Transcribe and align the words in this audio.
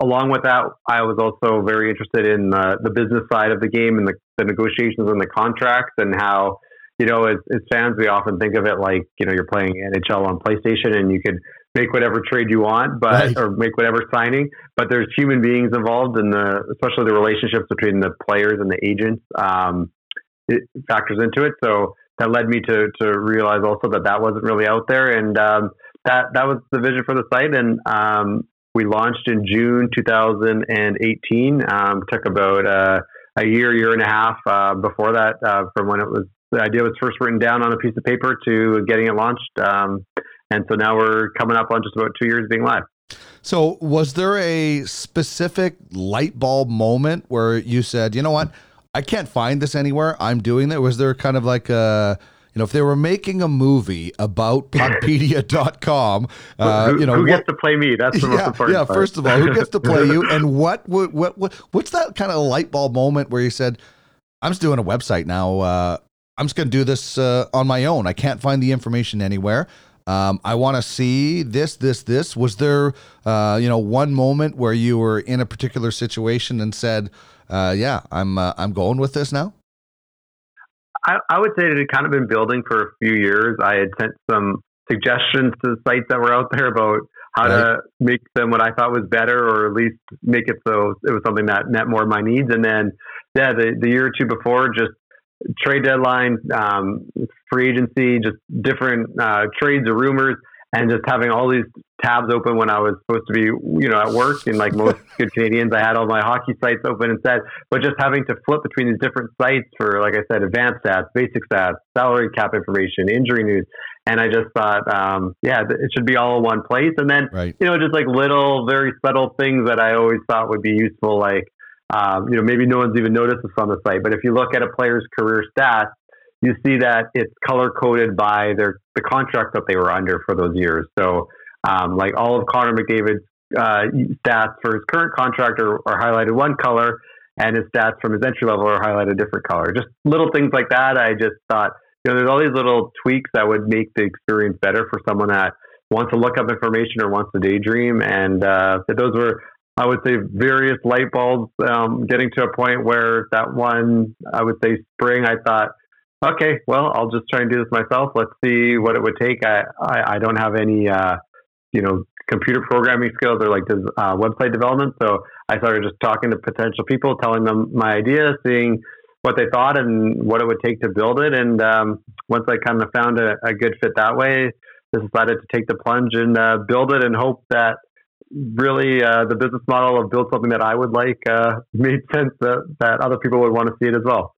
along 0.00 0.30
with 0.30 0.42
that, 0.42 0.64
I 0.88 1.02
was 1.02 1.18
also 1.18 1.62
very 1.62 1.90
interested 1.90 2.26
in 2.26 2.52
uh, 2.52 2.76
the 2.82 2.90
business 2.90 3.22
side 3.32 3.52
of 3.52 3.60
the 3.60 3.68
game 3.68 3.98
and 3.98 4.06
the, 4.06 4.14
the, 4.36 4.44
negotiations 4.44 5.08
and 5.08 5.20
the 5.20 5.26
contracts 5.26 5.94
and 5.98 6.14
how 6.14 6.58
you 6.98 7.06
know, 7.06 7.24
as, 7.24 7.36
as 7.54 7.60
fans, 7.70 7.94
we 7.96 8.08
often 8.08 8.38
think 8.38 8.56
of 8.56 8.66
it 8.66 8.78
like, 8.80 9.06
you 9.18 9.26
know, 9.26 9.32
you're 9.32 9.46
playing 9.46 9.74
NHL 9.74 10.26
on 10.26 10.38
PlayStation 10.40 10.96
and 10.96 11.12
you 11.12 11.20
could 11.24 11.38
make 11.74 11.92
whatever 11.92 12.20
trade 12.28 12.48
you 12.50 12.60
want, 12.60 13.00
but, 13.00 13.12
right. 13.12 13.38
or 13.38 13.50
make 13.50 13.76
whatever 13.76 14.02
signing, 14.12 14.50
but 14.76 14.88
there's 14.90 15.06
human 15.16 15.40
beings 15.40 15.70
involved 15.74 16.18
in 16.18 16.30
the, 16.30 16.64
especially 16.72 17.04
the 17.04 17.14
relationships 17.14 17.66
between 17.68 18.00
the 18.00 18.10
players 18.28 18.58
and 18.60 18.70
the 18.70 18.78
agents, 18.84 19.22
um, 19.36 19.92
it 20.48 20.62
factors 20.88 21.18
into 21.22 21.46
it. 21.46 21.52
So 21.62 21.94
that 22.18 22.32
led 22.32 22.48
me 22.48 22.60
to, 22.62 22.88
to 23.00 23.20
realize 23.20 23.60
also 23.64 23.90
that 23.90 24.02
that 24.04 24.20
wasn't 24.20 24.42
really 24.42 24.66
out 24.66 24.88
there. 24.88 25.06
And, 25.16 25.38
um, 25.38 25.70
that, 26.04 26.26
that 26.34 26.46
was 26.46 26.58
the 26.72 26.80
vision 26.80 27.04
for 27.04 27.14
the 27.14 27.24
site. 27.32 27.54
And, 27.54 27.78
um, 27.86 28.42
we 28.78 28.84
launched 28.84 29.26
in 29.26 29.44
June 29.44 29.88
2018. 29.92 31.62
Um, 31.68 32.02
took 32.08 32.26
about 32.26 32.64
uh, 32.64 33.00
a 33.36 33.44
year, 33.44 33.74
year 33.74 33.92
and 33.92 34.00
a 34.00 34.06
half 34.06 34.36
uh, 34.46 34.74
before 34.74 35.14
that, 35.14 35.34
uh, 35.44 35.64
from 35.76 35.88
when 35.88 36.00
it 36.00 36.08
was 36.08 36.26
the 36.52 36.62
idea 36.62 36.82
was 36.82 36.92
first 37.00 37.16
written 37.20 37.40
down 37.40 37.62
on 37.62 37.72
a 37.72 37.76
piece 37.76 37.92
of 37.96 38.04
paper 38.04 38.38
to 38.46 38.84
getting 38.86 39.06
it 39.06 39.14
launched. 39.14 39.50
Um, 39.60 40.06
and 40.50 40.64
so 40.70 40.76
now 40.76 40.96
we're 40.96 41.30
coming 41.32 41.56
up 41.56 41.70
on 41.70 41.82
just 41.82 41.94
about 41.96 42.12
two 42.20 42.26
years 42.26 42.46
being 42.48 42.62
live. 42.62 42.84
So, 43.42 43.78
was 43.80 44.14
there 44.14 44.38
a 44.38 44.84
specific 44.84 45.76
light 45.92 46.38
bulb 46.38 46.68
moment 46.68 47.24
where 47.28 47.58
you 47.58 47.82
said, 47.82 48.14
you 48.14 48.22
know 48.22 48.30
what, 48.30 48.52
I 48.94 49.02
can't 49.02 49.28
find 49.28 49.60
this 49.60 49.74
anywhere. 49.74 50.16
I'm 50.20 50.40
doing 50.40 50.68
that. 50.68 50.80
Was 50.80 50.98
there 50.98 51.14
kind 51.14 51.36
of 51.36 51.44
like 51.44 51.68
a 51.68 52.18
know, 52.58 52.64
if 52.64 52.72
they 52.72 52.82
were 52.82 52.96
making 52.96 53.42
a 53.42 53.48
movie 53.48 54.12
about 54.18 54.70
Puckpedia.com, 54.72 56.28
uh, 56.58 56.90
who, 56.90 57.00
you 57.00 57.06
know, 57.06 57.14
who 57.14 57.26
gets 57.26 57.46
to 57.46 57.54
play 57.54 57.76
me? 57.76 57.96
That's 57.96 58.20
the 58.20 58.26
yeah, 58.26 58.34
most 58.34 58.46
important. 58.46 58.78
Yeah, 58.78 58.84
part. 58.84 58.96
first 58.96 59.16
of 59.16 59.26
all, 59.26 59.38
who 59.38 59.54
gets 59.54 59.70
to 59.70 59.80
play 59.80 60.04
you, 60.04 60.28
and 60.30 60.54
what, 60.54 60.88
what, 60.88 61.12
what, 61.12 61.38
what, 61.38 61.54
what's 61.72 61.90
that 61.90 62.14
kind 62.14 62.30
of 62.30 62.44
light 62.44 62.70
bulb 62.70 62.94
moment 62.94 63.30
where 63.30 63.42
you 63.42 63.50
said, 63.50 63.78
"I'm 64.42 64.50
just 64.50 64.60
doing 64.60 64.78
a 64.78 64.84
website 64.84 65.26
now. 65.26 65.60
Uh, 65.60 65.96
I'm 66.36 66.46
just 66.46 66.56
going 66.56 66.70
to 66.70 66.76
do 66.76 66.84
this 66.84 67.18
uh, 67.18 67.46
on 67.52 67.66
my 67.66 67.84
own. 67.86 68.06
I 68.06 68.12
can't 68.12 68.40
find 68.40 68.62
the 68.62 68.72
information 68.72 69.22
anywhere." 69.22 69.66
Um, 70.06 70.40
I 70.42 70.54
want 70.54 70.76
to 70.76 70.82
see 70.82 71.42
this, 71.42 71.76
this, 71.76 72.02
this. 72.02 72.34
Was 72.34 72.56
there, 72.56 72.94
uh, 73.26 73.58
you 73.60 73.68
know, 73.68 73.76
one 73.76 74.14
moment 74.14 74.56
where 74.56 74.72
you 74.72 74.96
were 74.96 75.20
in 75.20 75.38
a 75.40 75.44
particular 75.44 75.90
situation 75.90 76.62
and 76.62 76.74
said, 76.74 77.10
uh, 77.50 77.74
"Yeah, 77.76 78.00
I'm, 78.10 78.38
uh, 78.38 78.54
I'm 78.56 78.72
going 78.72 78.96
with 78.96 79.12
this 79.12 79.32
now." 79.32 79.52
I, 81.08 81.16
I 81.30 81.38
would 81.38 81.52
say 81.58 81.64
it 81.66 81.78
had 81.78 81.88
kind 81.88 82.04
of 82.04 82.12
been 82.12 82.28
building 82.28 82.62
for 82.68 82.80
a 82.82 82.86
few 83.02 83.16
years. 83.16 83.56
I 83.62 83.76
had 83.76 83.88
sent 83.98 84.12
some 84.30 84.62
suggestions 84.90 85.54
to 85.64 85.76
sites 85.86 86.04
that 86.10 86.18
were 86.18 86.32
out 86.32 86.48
there 86.52 86.66
about 86.66 87.00
how 87.34 87.48
right. 87.48 87.76
to 87.76 87.76
make 88.00 88.20
them 88.34 88.50
what 88.50 88.60
I 88.60 88.72
thought 88.72 88.90
was 88.90 89.04
better, 89.08 89.38
or 89.38 89.68
at 89.68 89.72
least 89.72 89.96
make 90.22 90.48
it 90.48 90.56
so 90.66 90.94
it 91.04 91.12
was 91.12 91.22
something 91.24 91.46
that 91.46 91.68
met 91.68 91.88
more 91.88 92.02
of 92.02 92.08
my 92.08 92.20
needs. 92.20 92.48
And 92.50 92.64
then, 92.64 92.92
yeah, 93.34 93.52
the, 93.52 93.76
the 93.80 93.88
year 93.88 94.06
or 94.06 94.12
two 94.18 94.26
before, 94.26 94.68
just 94.68 94.92
trade 95.64 95.84
deadline, 95.84 96.36
um, 96.52 97.08
free 97.50 97.70
agency, 97.70 98.18
just 98.18 98.36
different 98.60 99.10
uh, 99.20 99.44
trades 99.60 99.88
or 99.88 99.96
rumors 99.96 100.36
and 100.74 100.90
just 100.90 101.02
having 101.06 101.30
all 101.30 101.50
these 101.50 101.64
tabs 102.02 102.32
open 102.32 102.56
when 102.56 102.70
I 102.70 102.78
was 102.78 102.94
supposed 103.00 103.26
to 103.28 103.32
be, 103.32 103.44
you 103.46 103.88
know, 103.88 104.00
at 104.00 104.12
work. 104.12 104.46
And 104.46 104.58
like 104.58 104.74
most 104.74 104.96
good 105.18 105.32
Canadians, 105.32 105.72
I 105.72 105.80
had 105.80 105.96
all 105.96 106.06
my 106.06 106.20
hockey 106.20 106.52
sites 106.62 106.80
open 106.86 107.10
instead. 107.10 107.40
But 107.70 107.82
just 107.82 107.94
having 107.98 108.24
to 108.26 108.34
flip 108.44 108.62
between 108.62 108.88
these 108.88 109.00
different 109.00 109.30
sites 109.40 109.68
for, 109.78 110.00
like 110.00 110.14
I 110.14 110.22
said, 110.30 110.42
advanced 110.42 110.84
stats, 110.84 111.06
basic 111.14 111.42
stats, 111.50 111.76
salary 111.96 112.28
cap 112.30 112.54
information, 112.54 113.08
injury 113.08 113.44
news. 113.44 113.66
And 114.06 114.20
I 114.20 114.26
just 114.26 114.48
thought, 114.56 114.92
um, 114.92 115.34
yeah, 115.42 115.60
it 115.62 115.90
should 115.96 116.06
be 116.06 116.16
all 116.16 116.38
in 116.38 116.42
one 116.42 116.62
place. 116.62 116.92
And 116.98 117.08
then, 117.08 117.28
right. 117.32 117.54
you 117.58 117.66
know, 117.66 117.78
just 117.78 117.92
like 117.92 118.06
little, 118.06 118.66
very 118.66 118.92
subtle 119.04 119.34
things 119.38 119.68
that 119.68 119.80
I 119.80 119.94
always 119.94 120.20
thought 120.28 120.48
would 120.50 120.62
be 120.62 120.72
useful, 120.72 121.18
like, 121.18 121.44
um, 121.90 122.28
you 122.28 122.36
know, 122.36 122.42
maybe 122.42 122.66
no 122.66 122.78
one's 122.78 122.98
even 122.98 123.14
noticed 123.14 123.40
this 123.42 123.52
on 123.58 123.68
the 123.68 123.78
site, 123.86 124.02
but 124.02 124.12
if 124.12 124.20
you 124.22 124.34
look 124.34 124.54
at 124.54 124.62
a 124.62 124.68
player's 124.78 125.06
career 125.18 125.42
stats, 125.58 125.88
you 126.42 126.54
see 126.64 126.78
that 126.78 127.06
it's 127.14 127.32
color 127.46 127.70
coded 127.70 128.16
by 128.16 128.52
their 128.56 128.78
the 128.94 129.02
contract 129.02 129.54
that 129.54 129.64
they 129.68 129.76
were 129.76 129.90
under 129.90 130.22
for 130.26 130.34
those 130.34 130.54
years. 130.54 130.86
So, 130.98 131.28
um, 131.68 131.96
like 131.96 132.14
all 132.16 132.38
of 132.38 132.46
Connor 132.46 132.74
McDavid's 132.74 133.24
uh, 133.56 133.84
stats 134.24 134.54
for 134.62 134.74
his 134.74 134.84
current 134.90 135.14
contract 135.14 135.60
are, 135.60 135.80
are, 135.88 136.00
highlighted 136.00 136.32
one 136.32 136.54
color, 136.54 137.00
and 137.38 137.56
his 137.56 137.66
stats 137.74 138.00
from 138.00 138.12
his 138.12 138.22
entry 138.24 138.46
level 138.46 138.66
are 138.68 138.80
highlighted 138.80 139.12
a 139.12 139.14
different 139.14 139.46
color. 139.46 139.72
Just 139.72 139.88
little 140.04 140.30
things 140.32 140.50
like 140.52 140.68
that. 140.70 140.96
I 140.96 141.14
just 141.14 141.36
thought, 141.50 141.72
you 142.04 142.12
know, 142.12 142.18
there's 142.18 142.30
all 142.30 142.38
these 142.38 142.54
little 142.54 142.92
tweaks 143.02 143.30
that 143.34 143.46
would 143.48 143.68
make 143.68 143.92
the 143.96 144.04
experience 144.04 144.58
better 144.60 144.86
for 144.90 145.00
someone 145.08 145.28
that 145.28 145.54
wants 145.90 146.12
to 146.12 146.18
look 146.18 146.38
up 146.38 146.50
information 146.50 147.02
or 147.02 147.10
wants 147.10 147.30
to 147.34 147.40
daydream. 147.40 148.02
And 148.02 148.44
uh, 148.44 148.80
those 148.94 149.14
were 149.14 149.40
I 149.78 149.86
would 149.86 150.00
say 150.04 150.14
various 150.20 150.78
light 150.82 151.12
bulbs 151.12 151.52
um, 151.64 152.04
getting 152.06 152.30
to 152.36 152.42
a 152.42 152.56
point 152.56 152.84
where 152.84 153.28
that 153.30 153.54
one, 153.54 154.16
I 154.34 154.42
would 154.42 154.56
say 154.62 154.78
spring, 154.94 155.24
I 155.24 155.36
thought, 155.46 155.68
okay, 156.24 156.60
well, 156.66 156.92
I'll 156.94 157.10
just 157.10 157.24
try 157.30 157.42
and 157.42 157.50
do 157.50 157.58
this 157.58 157.70
myself. 157.70 158.12
Let's 158.14 158.30
see 158.44 158.76
what 158.78 158.96
it 158.96 159.02
would 159.02 159.16
take. 159.20 159.44
I, 159.44 159.62
I, 159.80 160.14
I 160.14 160.18
don't 160.18 160.36
have 160.36 160.54
any, 160.54 160.88
uh, 160.88 161.16
you 161.72 161.82
know, 161.82 162.04
computer 162.28 162.60
programming 162.68 163.10
skills 163.14 163.38
or 163.40 163.48
like 163.48 163.64
this 163.66 163.78
uh, 163.96 164.16
website 164.16 164.52
development. 164.52 164.94
So 165.02 165.24
I 165.48 165.58
started 165.58 165.82
just 165.82 165.96
talking 166.02 166.30
to 166.30 166.38
potential 166.38 166.84
people, 166.84 167.16
telling 167.16 167.44
them 167.44 167.70
my 167.72 167.94
idea, 167.94 168.34
seeing 168.46 168.82
what 169.22 169.36
they 169.36 169.46
thought 169.52 169.78
and 169.78 170.22
what 170.22 170.40
it 170.40 170.46
would 170.46 170.58
take 170.64 170.80
to 170.80 170.88
build 170.90 171.20
it. 171.20 171.34
And 171.34 171.60
um, 171.60 172.04
once 172.28 172.44
I 172.48 172.56
kind 172.64 172.82
of 172.82 172.90
found 172.94 173.18
a, 173.18 173.34
a, 173.44 173.54
good 173.54 173.74
fit 173.82 173.92
that 173.96 174.16
way, 174.16 174.50
I 174.94 174.98
decided 174.98 175.38
to 175.40 175.46
take 175.52 175.66
the 175.66 175.74
plunge 175.74 176.10
and 176.12 176.36
uh, 176.38 176.58
build 176.68 176.92
it 176.92 177.04
and 177.04 177.16
hope 177.16 177.44
that 177.50 177.76
really 178.30 179.02
uh, 179.02 179.24
the 179.24 179.34
business 179.34 179.62
model 179.66 180.00
of 180.02 180.10
build 180.10 180.28
something 180.32 180.50
that 180.50 180.60
I 180.60 180.74
would 180.74 180.92
like 180.92 181.18
uh, 181.28 181.60
made 181.72 182.00
sense 182.14 182.30
that, 182.40 182.76
that 182.80 183.00
other 183.00 183.18
people 183.18 183.40
would 183.40 183.52
want 183.52 183.68
to 183.68 183.74
see 183.82 183.88
it 183.88 183.96
as 183.96 184.02
well. 184.04 184.34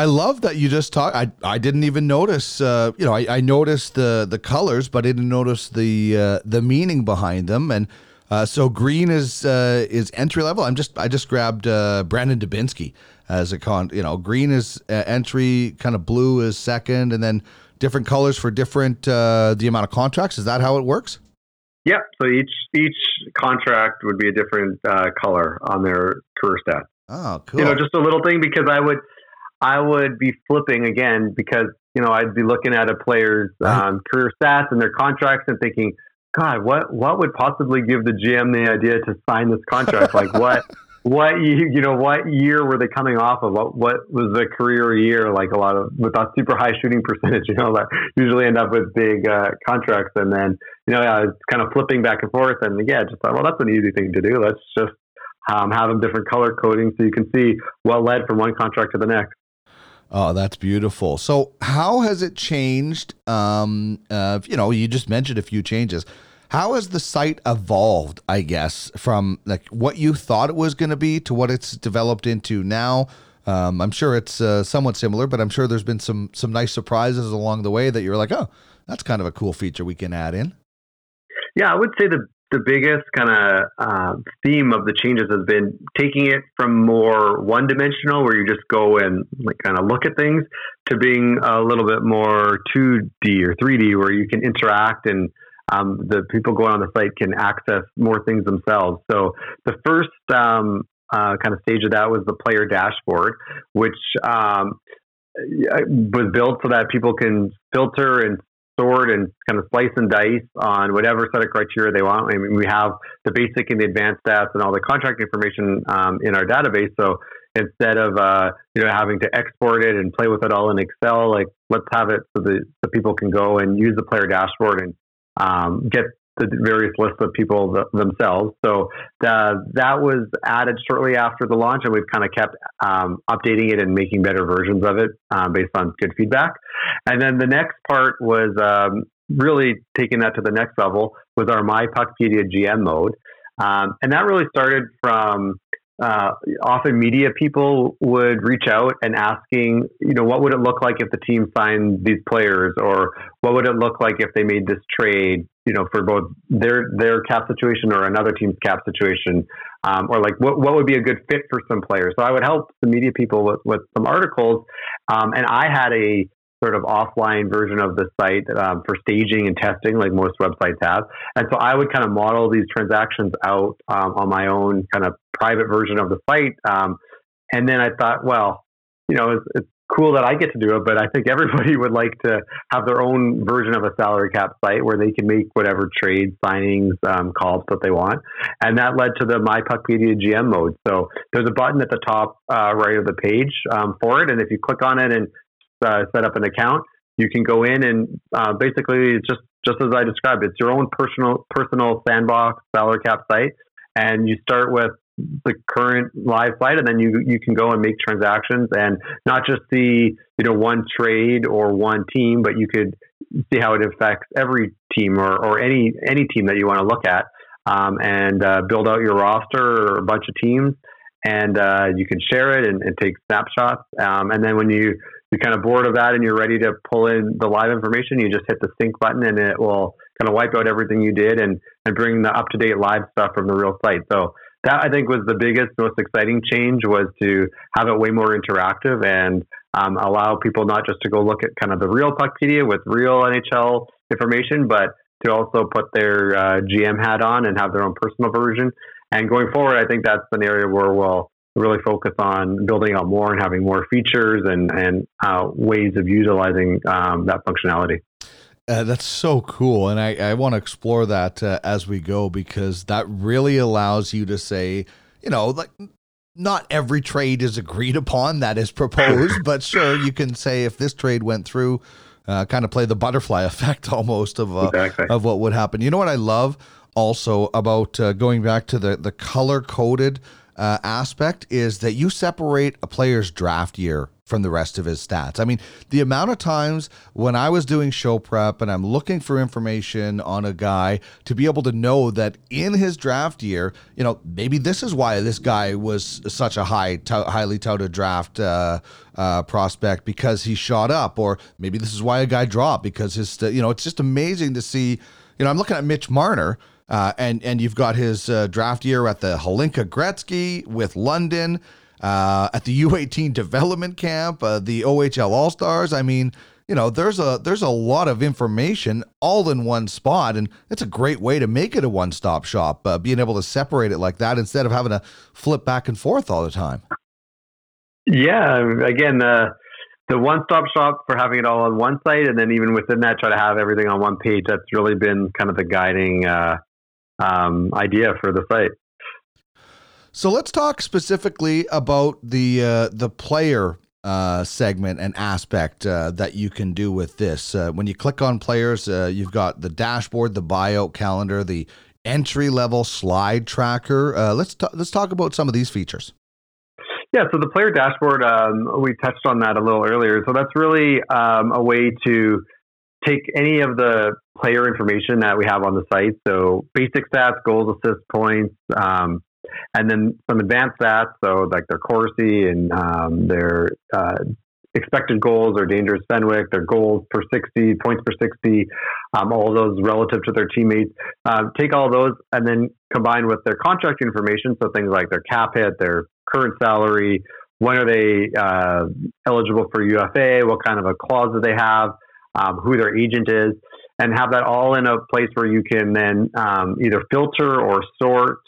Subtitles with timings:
[0.00, 1.14] I love that you just talked.
[1.14, 2.58] I, I didn't even notice.
[2.58, 6.38] Uh, you know, I, I noticed the the colors, but I didn't notice the uh,
[6.42, 7.70] the meaning behind them.
[7.70, 7.86] And
[8.30, 10.64] uh, so green is uh, is entry level.
[10.64, 12.94] I'm just I just grabbed uh, Brandon Dubinsky
[13.28, 13.90] as a con.
[13.92, 17.42] You know, green is uh, entry, kind of blue is second, and then
[17.78, 20.38] different colors for different the amount of contracts.
[20.38, 21.18] Is that how it works?
[21.84, 21.98] Yeah.
[22.22, 22.96] So each each
[23.34, 24.80] contract would be a different
[25.20, 26.84] color on their career stat.
[27.10, 27.60] Oh, cool.
[27.60, 28.98] You know, just a little thing because I would
[29.60, 34.00] I would be flipping again because you know I'd be looking at a player's um,
[34.10, 35.92] career stats and their contracts and thinking,
[36.38, 40.14] God, what what would possibly give the GM the idea to sign this contract?
[40.14, 40.64] like what
[41.02, 43.52] what you you know what year were they coming off of?
[43.52, 45.50] What what was the career year like?
[45.52, 48.70] A lot of with that super high shooting percentage, you know, that usually end up
[48.70, 52.30] with big uh, contracts, and then you know, yeah, it's kind of flipping back and
[52.30, 54.40] forth, and yeah, just thought, well, that's an easy thing to do.
[54.40, 54.92] Let's just
[55.50, 58.92] um, have them different color coding so you can see what led from one contract
[58.92, 59.34] to the next.
[60.10, 61.18] Oh, that's beautiful.
[61.18, 63.14] So, how has it changed?
[63.28, 66.04] Um, uh, you know, you just mentioned a few changes.
[66.48, 68.20] How has the site evolved?
[68.28, 71.76] I guess from like what you thought it was going to be to what it's
[71.76, 73.06] developed into now.
[73.46, 76.72] Um, I'm sure it's uh, somewhat similar, but I'm sure there's been some some nice
[76.72, 78.48] surprises along the way that you're like, oh,
[78.88, 80.54] that's kind of a cool feature we can add in.
[81.54, 85.44] Yeah, I would say the the biggest kind of uh, theme of the changes has
[85.46, 89.86] been taking it from more one dimensional, where you just go and like kind of
[89.86, 90.44] look at things,
[90.88, 95.30] to being a little bit more 2D or 3D, where you can interact and
[95.72, 99.02] um, the people going on the site can access more things themselves.
[99.10, 99.32] So
[99.64, 100.82] the first um,
[101.12, 103.34] uh, kind of stage of that was the player dashboard,
[103.72, 104.80] which um,
[105.36, 108.38] was built so that people can filter and
[108.80, 112.32] and kind of slice and dice on whatever set of criteria they want.
[112.32, 112.92] I mean, we have
[113.24, 116.90] the basic and the advanced stats and all the contract information um, in our database.
[116.98, 117.18] So
[117.54, 120.78] instead of uh, you know having to export it and play with it all in
[120.78, 124.80] Excel, like let's have it so the people can go and use the player dashboard
[124.80, 124.94] and
[125.36, 126.04] um, get
[126.36, 128.54] the various lists of people th- themselves.
[128.64, 128.88] So
[129.26, 133.72] uh, that was added shortly after the launch, and we've kind of kept um, updating
[133.72, 136.52] it and making better versions of it uh, based on good feedback.
[137.06, 141.48] And then the next part was um, really taking that to the next level was
[141.48, 143.14] our My Puckpedia GM mode.
[143.62, 145.60] Um, and that really started from
[146.00, 146.30] uh,
[146.62, 150.96] often media people would reach out and asking, you know, what would it look like
[150.98, 154.66] if the team signed these players, or what would it look like if they made
[154.66, 159.46] this trade, you know, for both their their cap situation or another team's cap situation,
[159.84, 162.14] um, or like what what would be a good fit for some players.
[162.18, 164.64] So I would help the media people with, with some articles,
[165.12, 166.26] um, and I had a
[166.62, 170.76] sort of offline version of the site um, for staging and testing, like most websites
[170.82, 171.04] have.
[171.36, 175.06] And so I would kind of model these transactions out um, on my own kind
[175.06, 176.56] of private version of the site.
[176.68, 176.96] Um,
[177.52, 178.64] and then I thought, well,
[179.08, 181.76] you know, it's, it's, cool that I get to do it, but I think everybody
[181.76, 182.40] would like to
[182.72, 186.32] have their own version of a salary cap site where they can make whatever trades,
[186.44, 188.20] signings, um, calls that they want.
[188.62, 190.76] And that led to the My Puckpedia GM mode.
[190.86, 194.30] So there's a button at the top uh, right of the page um, for it.
[194.30, 195.26] And if you click on it and
[195.84, 196.82] uh, set up an account,
[197.16, 200.86] you can go in and uh, basically just just as I described, it's your own
[200.90, 203.52] personal personal sandbox salary cap site,
[203.94, 204.92] and you start with
[205.44, 209.42] the current live site, and then you you can go and make transactions and not
[209.46, 212.96] just see you know one trade or one team, but you could
[213.52, 216.86] see how it affects every team or, or any any team that you want to
[216.86, 217.26] look at,
[217.66, 220.74] um, and uh, build out your roster or a bunch of teams,
[221.24, 224.98] and uh, you can share it and, and take snapshots, um, and then when you
[225.30, 228.20] you're kind of bored of that and you're ready to pull in the live information,
[228.20, 231.12] you just hit the sync button and it will kind of wipe out everything you
[231.12, 234.00] did and, and bring the up to date live stuff from the real site.
[234.10, 238.10] So that I think was the biggest, most exciting change was to have it way
[238.10, 241.88] more interactive and um, allow people not just to go look at kind of the
[241.88, 244.90] real Puckpedia with real NHL information, but
[245.24, 248.70] to also put their uh, GM hat on and have their own personal version.
[249.12, 253.06] And going forward, I think that's an area where we'll really focus on building out
[253.06, 258.00] more and having more features and and uh, ways of utilizing um, that functionality.
[258.68, 262.30] Uh, that's so cool, and I, I want to explore that uh, as we go
[262.30, 264.86] because that really allows you to say,
[265.22, 265.70] you know, like
[266.36, 270.78] not every trade is agreed upon that is proposed, but sure, you can say if
[270.78, 271.80] this trade went through,
[272.28, 275.06] uh, kind of play the butterfly effect almost of uh, exactly.
[275.10, 275.80] of what would happen.
[275.80, 276.56] You know what I love
[276.94, 280.20] also about uh, going back to the the color coded
[280.60, 285.04] uh, aspect is that you separate a player's draft year from the rest of his
[285.04, 285.40] stats.
[285.40, 289.20] I mean, the amount of times when I was doing show prep and I'm looking
[289.20, 293.72] for information on a guy to be able to know that in his draft year,
[293.96, 297.90] you know, maybe this is why this guy was such a high, t- highly touted
[297.90, 298.80] draft uh,
[299.16, 303.14] uh, prospect because he shot up, or maybe this is why a guy dropped because
[303.14, 305.00] his, you know, it's just amazing to see.
[305.38, 306.58] You know, I'm looking at Mitch Marner
[306.90, 311.60] uh, and and you've got his uh, draft year at the Hlinka Gretzky with London,
[312.00, 315.92] uh, at the U18 development camp, uh, the OHL All Stars.
[315.92, 316.32] I mean,
[316.66, 320.82] you know, there's a there's a lot of information all in one spot, and it's
[320.82, 322.86] a great way to make it a one stop shop.
[322.86, 325.98] Uh, being able to separate it like that instead of having to flip back and
[325.98, 326.82] forth all the time.
[328.06, 329.50] Yeah, again, uh,
[330.08, 333.00] the one stop shop for having it all on one site, and then even within
[333.00, 334.44] that, try to have everything on one page.
[334.48, 336.24] That's really been kind of the guiding
[337.20, 338.70] um, idea for the site.
[340.12, 346.34] So let's talk specifically about the uh, the player uh, segment and aspect uh, that
[346.34, 347.54] you can do with this.
[347.54, 351.66] Uh, when you click on players, uh, you've got the dashboard, the buyout calendar, the
[352.04, 354.16] entry level slide tracker.
[354.16, 356.12] Uh, let's t- let's talk about some of these features.
[357.12, 360.22] Yeah, so the player dashboard, um, we touched on that a little earlier.
[360.24, 362.44] So that's really um, a way to
[363.06, 366.14] take any of the player information that we have on the site.
[366.26, 369.22] So basic stats, goals, assists, points, um,
[369.74, 371.12] and then some advanced stats.
[371.24, 374.16] So like their Corsi and um, their uh,
[374.74, 378.66] expected goals or dangerous Fenwick, their goals per 60, points per 60,
[379.14, 380.92] um, all those relative to their teammates.
[381.24, 384.56] Uh, take all those and then combine with their contract information.
[384.62, 387.22] So things like their cap hit, their current salary,
[387.58, 388.84] when are they uh,
[389.26, 391.90] eligible for UFA, what kind of a clause do they have,
[392.34, 393.52] um, who their agent is,
[393.98, 397.82] and have that all in a place where you can then um, either filter or
[398.02, 398.38] sort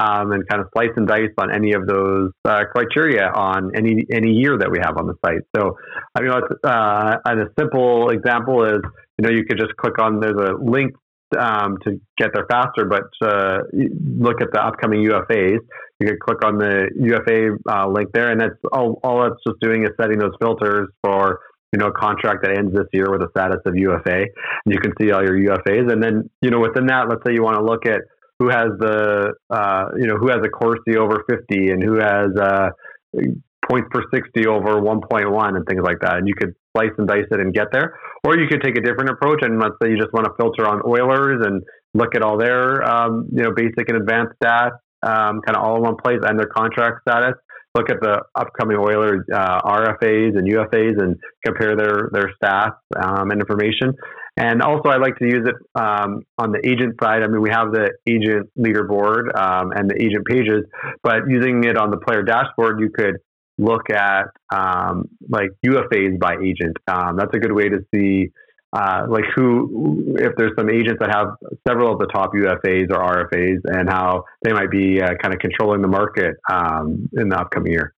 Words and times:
um, 0.00 0.32
and 0.32 0.48
kind 0.48 0.62
of 0.62 0.68
slice 0.72 0.90
and 0.96 1.06
dice 1.06 1.32
on 1.38 1.52
any 1.52 1.72
of 1.72 1.86
those 1.86 2.30
uh, 2.44 2.64
criteria 2.72 3.30
on 3.30 3.72
any 3.76 4.06
any 4.12 4.30
year 4.30 4.56
that 4.58 4.70
we 4.70 4.78
have 4.82 4.96
on 4.96 5.06
the 5.06 5.14
site. 5.24 5.42
So, 5.54 5.76
I 6.14 6.22
mean, 6.22 6.30
uh, 6.30 7.16
and 7.24 7.40
a 7.40 7.46
simple 7.58 8.10
example 8.10 8.64
is, 8.64 8.80
you 9.18 9.26
know, 9.26 9.30
you 9.30 9.44
could 9.44 9.58
just 9.58 9.76
click 9.76 9.98
on 9.98 10.20
there's 10.20 10.34
a 10.38 10.54
link 10.62 10.92
um, 11.38 11.78
to 11.84 12.00
get 12.18 12.30
there 12.34 12.46
faster, 12.50 12.84
but 12.84 13.04
uh, 13.26 13.58
look 13.72 14.40
at 14.40 14.48
the 14.52 14.60
upcoming 14.60 15.04
UFAs. 15.08 15.58
You 16.00 16.06
could 16.08 16.20
click 16.20 16.44
on 16.44 16.58
the 16.58 16.90
UFA 16.96 17.56
uh, 17.70 17.88
link 17.88 18.10
there, 18.12 18.30
and 18.30 18.40
that's 18.40 18.54
all. 18.72 18.98
All 19.04 19.26
it's 19.26 19.36
just 19.46 19.60
doing 19.60 19.82
is 19.84 19.90
setting 20.00 20.18
those 20.18 20.32
filters 20.40 20.88
for 21.02 21.40
you 21.72 21.78
know 21.78 21.86
a 21.86 21.92
contract 21.92 22.42
that 22.42 22.56
ends 22.56 22.72
this 22.74 22.86
year 22.92 23.10
with 23.10 23.22
a 23.22 23.28
status 23.30 23.60
of 23.64 23.76
UFA. 23.76 24.26
And 24.64 24.74
you 24.74 24.78
can 24.78 24.92
see 25.00 25.10
all 25.10 25.22
your 25.22 25.38
UFAs, 25.38 25.92
and 25.92 26.02
then 26.02 26.30
you 26.40 26.50
know 26.50 26.60
within 26.60 26.86
that, 26.86 27.08
let's 27.08 27.22
say 27.26 27.32
you 27.32 27.42
want 27.42 27.56
to 27.56 27.64
look 27.64 27.86
at 27.86 28.02
who 28.38 28.48
has 28.48 28.68
the 28.78 29.34
uh, 29.50 29.84
you 29.96 30.06
know 30.06 30.16
who 30.16 30.28
has 30.28 30.40
a 30.44 30.48
Corsi 30.48 30.96
over 30.96 31.24
fifty 31.28 31.70
and 31.70 31.82
who 31.82 31.94
has 31.94 32.30
uh, 32.36 32.70
points 33.68 33.88
per 33.90 34.02
60 34.12 34.46
over 34.46 34.80
1.1 34.80 35.56
and 35.56 35.66
things 35.66 35.82
like 35.82 36.00
that. 36.00 36.16
And 36.16 36.28
you 36.28 36.34
could 36.34 36.54
slice 36.76 36.90
and 36.98 37.06
dice 37.06 37.26
it 37.30 37.40
and 37.40 37.54
get 37.54 37.68
there. 37.72 37.98
Or 38.24 38.36
you 38.36 38.46
could 38.48 38.62
take 38.62 38.76
a 38.76 38.80
different 38.80 39.10
approach 39.10 39.40
and 39.42 39.58
let's 39.58 39.74
say 39.82 39.90
you 39.90 39.96
just 39.96 40.12
want 40.12 40.26
to 40.26 40.32
filter 40.38 40.66
on 40.66 40.82
Oilers 40.86 41.44
and 41.46 41.62
look 41.94 42.14
at 42.14 42.22
all 42.22 42.36
their, 42.36 42.82
um, 42.82 43.28
you 43.32 43.42
know, 43.42 43.52
basic 43.54 43.88
and 43.88 43.96
advanced 43.98 44.34
stats, 44.42 44.78
um, 45.02 45.40
kind 45.42 45.56
of 45.56 45.62
all 45.62 45.76
in 45.76 45.82
one 45.82 45.96
place 45.96 46.18
and 46.22 46.38
their 46.38 46.46
contract 46.46 47.02
status. 47.08 47.34
Look 47.74 47.88
at 47.88 48.00
the 48.00 48.22
upcoming 48.34 48.76
Oilers 48.76 49.24
uh, 49.32 49.60
RFAs 49.62 50.36
and 50.36 50.46
UFAs 50.46 51.02
and 51.02 51.16
compare 51.44 51.74
their 51.74 52.10
their 52.12 52.30
stats 52.42 52.76
um, 53.02 53.30
and 53.30 53.40
information. 53.40 53.94
And 54.36 54.62
also, 54.62 54.88
I 54.88 54.96
like 54.96 55.16
to 55.18 55.26
use 55.26 55.46
it 55.46 55.54
um, 55.74 56.22
on 56.38 56.52
the 56.52 56.60
agent 56.66 56.96
side. 57.02 57.22
I 57.22 57.26
mean, 57.26 57.42
we 57.42 57.50
have 57.50 57.72
the 57.72 57.90
agent 58.06 58.48
leaderboard 58.58 59.34
um, 59.38 59.72
and 59.72 59.90
the 59.90 59.96
agent 60.02 60.26
pages, 60.26 60.64
but 61.02 61.28
using 61.28 61.64
it 61.64 61.76
on 61.76 61.90
the 61.90 61.98
player 61.98 62.22
dashboard, 62.22 62.80
you 62.80 62.90
could 62.90 63.16
look 63.58 63.90
at 63.90 64.28
um, 64.54 65.08
like 65.28 65.50
UFAs 65.66 66.18
by 66.18 66.36
agent. 66.42 66.78
Um, 66.88 67.16
that's 67.16 67.34
a 67.34 67.38
good 67.38 67.52
way 67.52 67.68
to 67.68 67.84
see 67.94 68.30
uh, 68.72 69.06
like 69.08 69.24
who, 69.34 70.16
if 70.18 70.32
there's 70.36 70.52
some 70.56 70.70
agents 70.70 70.98
that 71.00 71.14
have 71.14 71.36
several 71.66 71.92
of 71.92 71.98
the 71.98 72.06
top 72.06 72.32
UFAs 72.32 72.90
or 72.90 73.28
RFAs, 73.28 73.60
and 73.64 73.88
how 73.88 74.24
they 74.42 74.52
might 74.52 74.70
be 74.70 75.00
uh, 75.00 75.14
kind 75.20 75.34
of 75.34 75.40
controlling 75.40 75.82
the 75.82 75.88
market 75.88 76.36
um, 76.50 77.08
in 77.12 77.28
the 77.28 77.38
upcoming 77.38 77.72
year. 77.72 77.94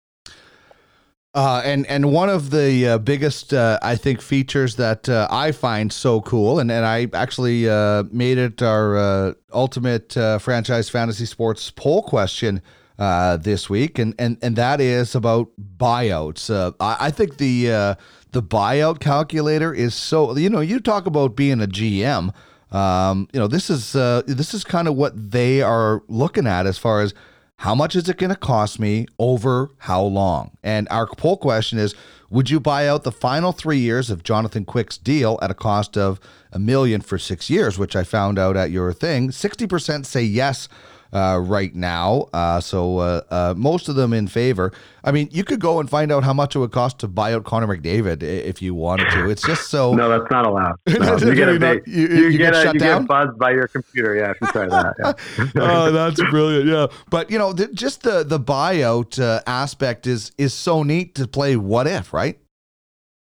Uh, 1.35 1.61
and 1.65 1.87
and 1.87 2.11
one 2.11 2.29
of 2.29 2.51
the 2.51 2.87
uh, 2.87 2.97
biggest 2.99 3.55
uh, 3.55 3.79
I 3.81 3.95
think 3.95 4.21
features 4.21 4.75
that 4.75 5.09
uh, 5.09 5.27
I 5.31 5.51
find 5.51 5.91
so 5.91 6.21
cool, 6.21 6.59
and, 6.59 6.71
and 6.71 6.85
I 6.85 7.07
actually 7.11 7.67
uh, 7.67 8.03
made 8.11 8.37
it 8.37 8.61
our 8.61 8.95
uh, 8.95 9.33
ultimate 9.51 10.13
franchise 10.13 10.89
fantasy 10.89 11.25
sports 11.25 11.71
poll 11.71 12.03
question 12.03 12.61
this 12.99 13.67
week, 13.67 13.97
and, 13.97 14.13
and 14.19 14.37
and 14.43 14.55
that 14.57 14.79
is 14.79 15.15
about 15.15 15.49
buyouts. 15.59 16.75
I, 16.79 16.97
I, 17.07 17.09
think 17.09 17.37
the 17.37 17.97
the 18.33 18.43
buyout 18.43 18.99
calculator 18.99 19.73
is 19.73 19.95
so 19.95 20.35
you 20.35 20.49
know 20.49 20.59
you 20.59 20.79
talk 20.79 21.05
about 21.05 21.35
being 21.35 21.61
a 21.61 21.67
GM. 21.67 22.33
Um, 22.71 23.27
you 23.31 23.39
know 23.39 23.47
this 23.47 23.69
is 23.69 23.95
uh, 23.95 24.23
this 24.25 24.53
is 24.53 24.63
kind 24.63 24.87
of 24.87 24.95
what 24.95 25.31
they 25.31 25.61
are 25.61 26.01
looking 26.07 26.47
at 26.47 26.65
as 26.65 26.77
far 26.77 27.01
as 27.01 27.13
how 27.57 27.75
much 27.75 27.95
is 27.95 28.09
it 28.09 28.17
going 28.17 28.31
to 28.31 28.35
cost 28.35 28.79
me 28.79 29.05
over 29.19 29.69
how 29.77 30.01
long. 30.01 30.51
And 30.63 30.87
our 30.89 31.07
poll 31.07 31.37
question 31.37 31.77
is: 31.77 31.95
Would 32.31 32.49
you 32.49 32.59
buy 32.59 32.87
out 32.87 33.03
the 33.03 33.11
final 33.11 33.51
three 33.51 33.77
years 33.77 34.09
of 34.09 34.23
Jonathan 34.23 34.65
Quick's 34.65 34.97
deal 34.97 35.37
at 35.41 35.51
a 35.51 35.55
cost 35.55 35.95
of 35.95 36.19
a 36.51 36.59
million 36.59 37.01
for 37.01 37.19
six 37.19 37.49
years? 37.49 37.77
Which 37.77 37.95
I 37.95 38.03
found 38.03 38.39
out 38.39 38.57
at 38.57 38.71
your 38.71 38.91
thing. 38.91 39.31
Sixty 39.31 39.67
percent 39.67 40.07
say 40.07 40.23
yes 40.23 40.67
uh, 41.13 41.39
right 41.41 41.73
now. 41.75 42.27
Uh, 42.33 42.59
so 42.59 42.97
uh, 42.97 43.21
uh, 43.29 43.53
most 43.55 43.87
of 43.87 43.95
them 43.95 44.13
in 44.13 44.27
favor. 44.27 44.71
I 45.03 45.11
mean, 45.11 45.29
you 45.31 45.43
could 45.43 45.59
go 45.59 45.79
and 45.79 45.89
find 45.89 46.11
out 46.11 46.23
how 46.23 46.33
much 46.33 46.55
it 46.55 46.59
would 46.59 46.71
cost 46.71 46.99
to 46.99 47.07
buy 47.07 47.33
out 47.33 47.43
Connor 47.43 47.67
McDavid 47.67 48.23
if 48.23 48.61
you 48.61 48.73
wanted 48.73 49.09
to. 49.11 49.29
It's 49.29 49.45
just 49.45 49.69
so. 49.69 49.93
no, 49.93 50.09
that's 50.09 50.31
not 50.31 50.45
allowed. 50.45 50.75
No, 51.03 51.17
you 51.17 51.35
get 51.35 51.49
a 51.49 51.59
big, 51.59 51.83
you, 51.85 52.07
you, 52.07 52.27
you, 52.29 52.37
get, 52.37 52.53
get, 52.53 52.67
a, 52.67 52.73
you 52.73 52.79
down? 52.79 53.01
get 53.01 53.07
buzzed 53.09 53.37
by 53.37 53.51
your 53.51 53.67
computer. 53.67 54.15
Yeah, 54.15 54.33
you 54.41 54.47
try 54.47 54.67
that. 54.67 55.17
Yeah. 55.37 55.51
oh, 55.57 55.91
that's 55.91 56.21
brilliant. 56.29 56.67
Yeah, 56.67 56.87
but 57.09 57.29
you 57.29 57.37
know, 57.37 57.53
just 57.53 58.03
the 58.03 58.23
the 58.23 58.39
buyout 58.39 59.21
uh, 59.21 59.41
aspect 59.45 60.07
is 60.07 60.31
is 60.37 60.53
so 60.53 60.83
neat 60.83 61.15
to 61.15 61.27
play. 61.27 61.57
What 61.57 61.87
if, 61.87 62.13
right? 62.13 62.39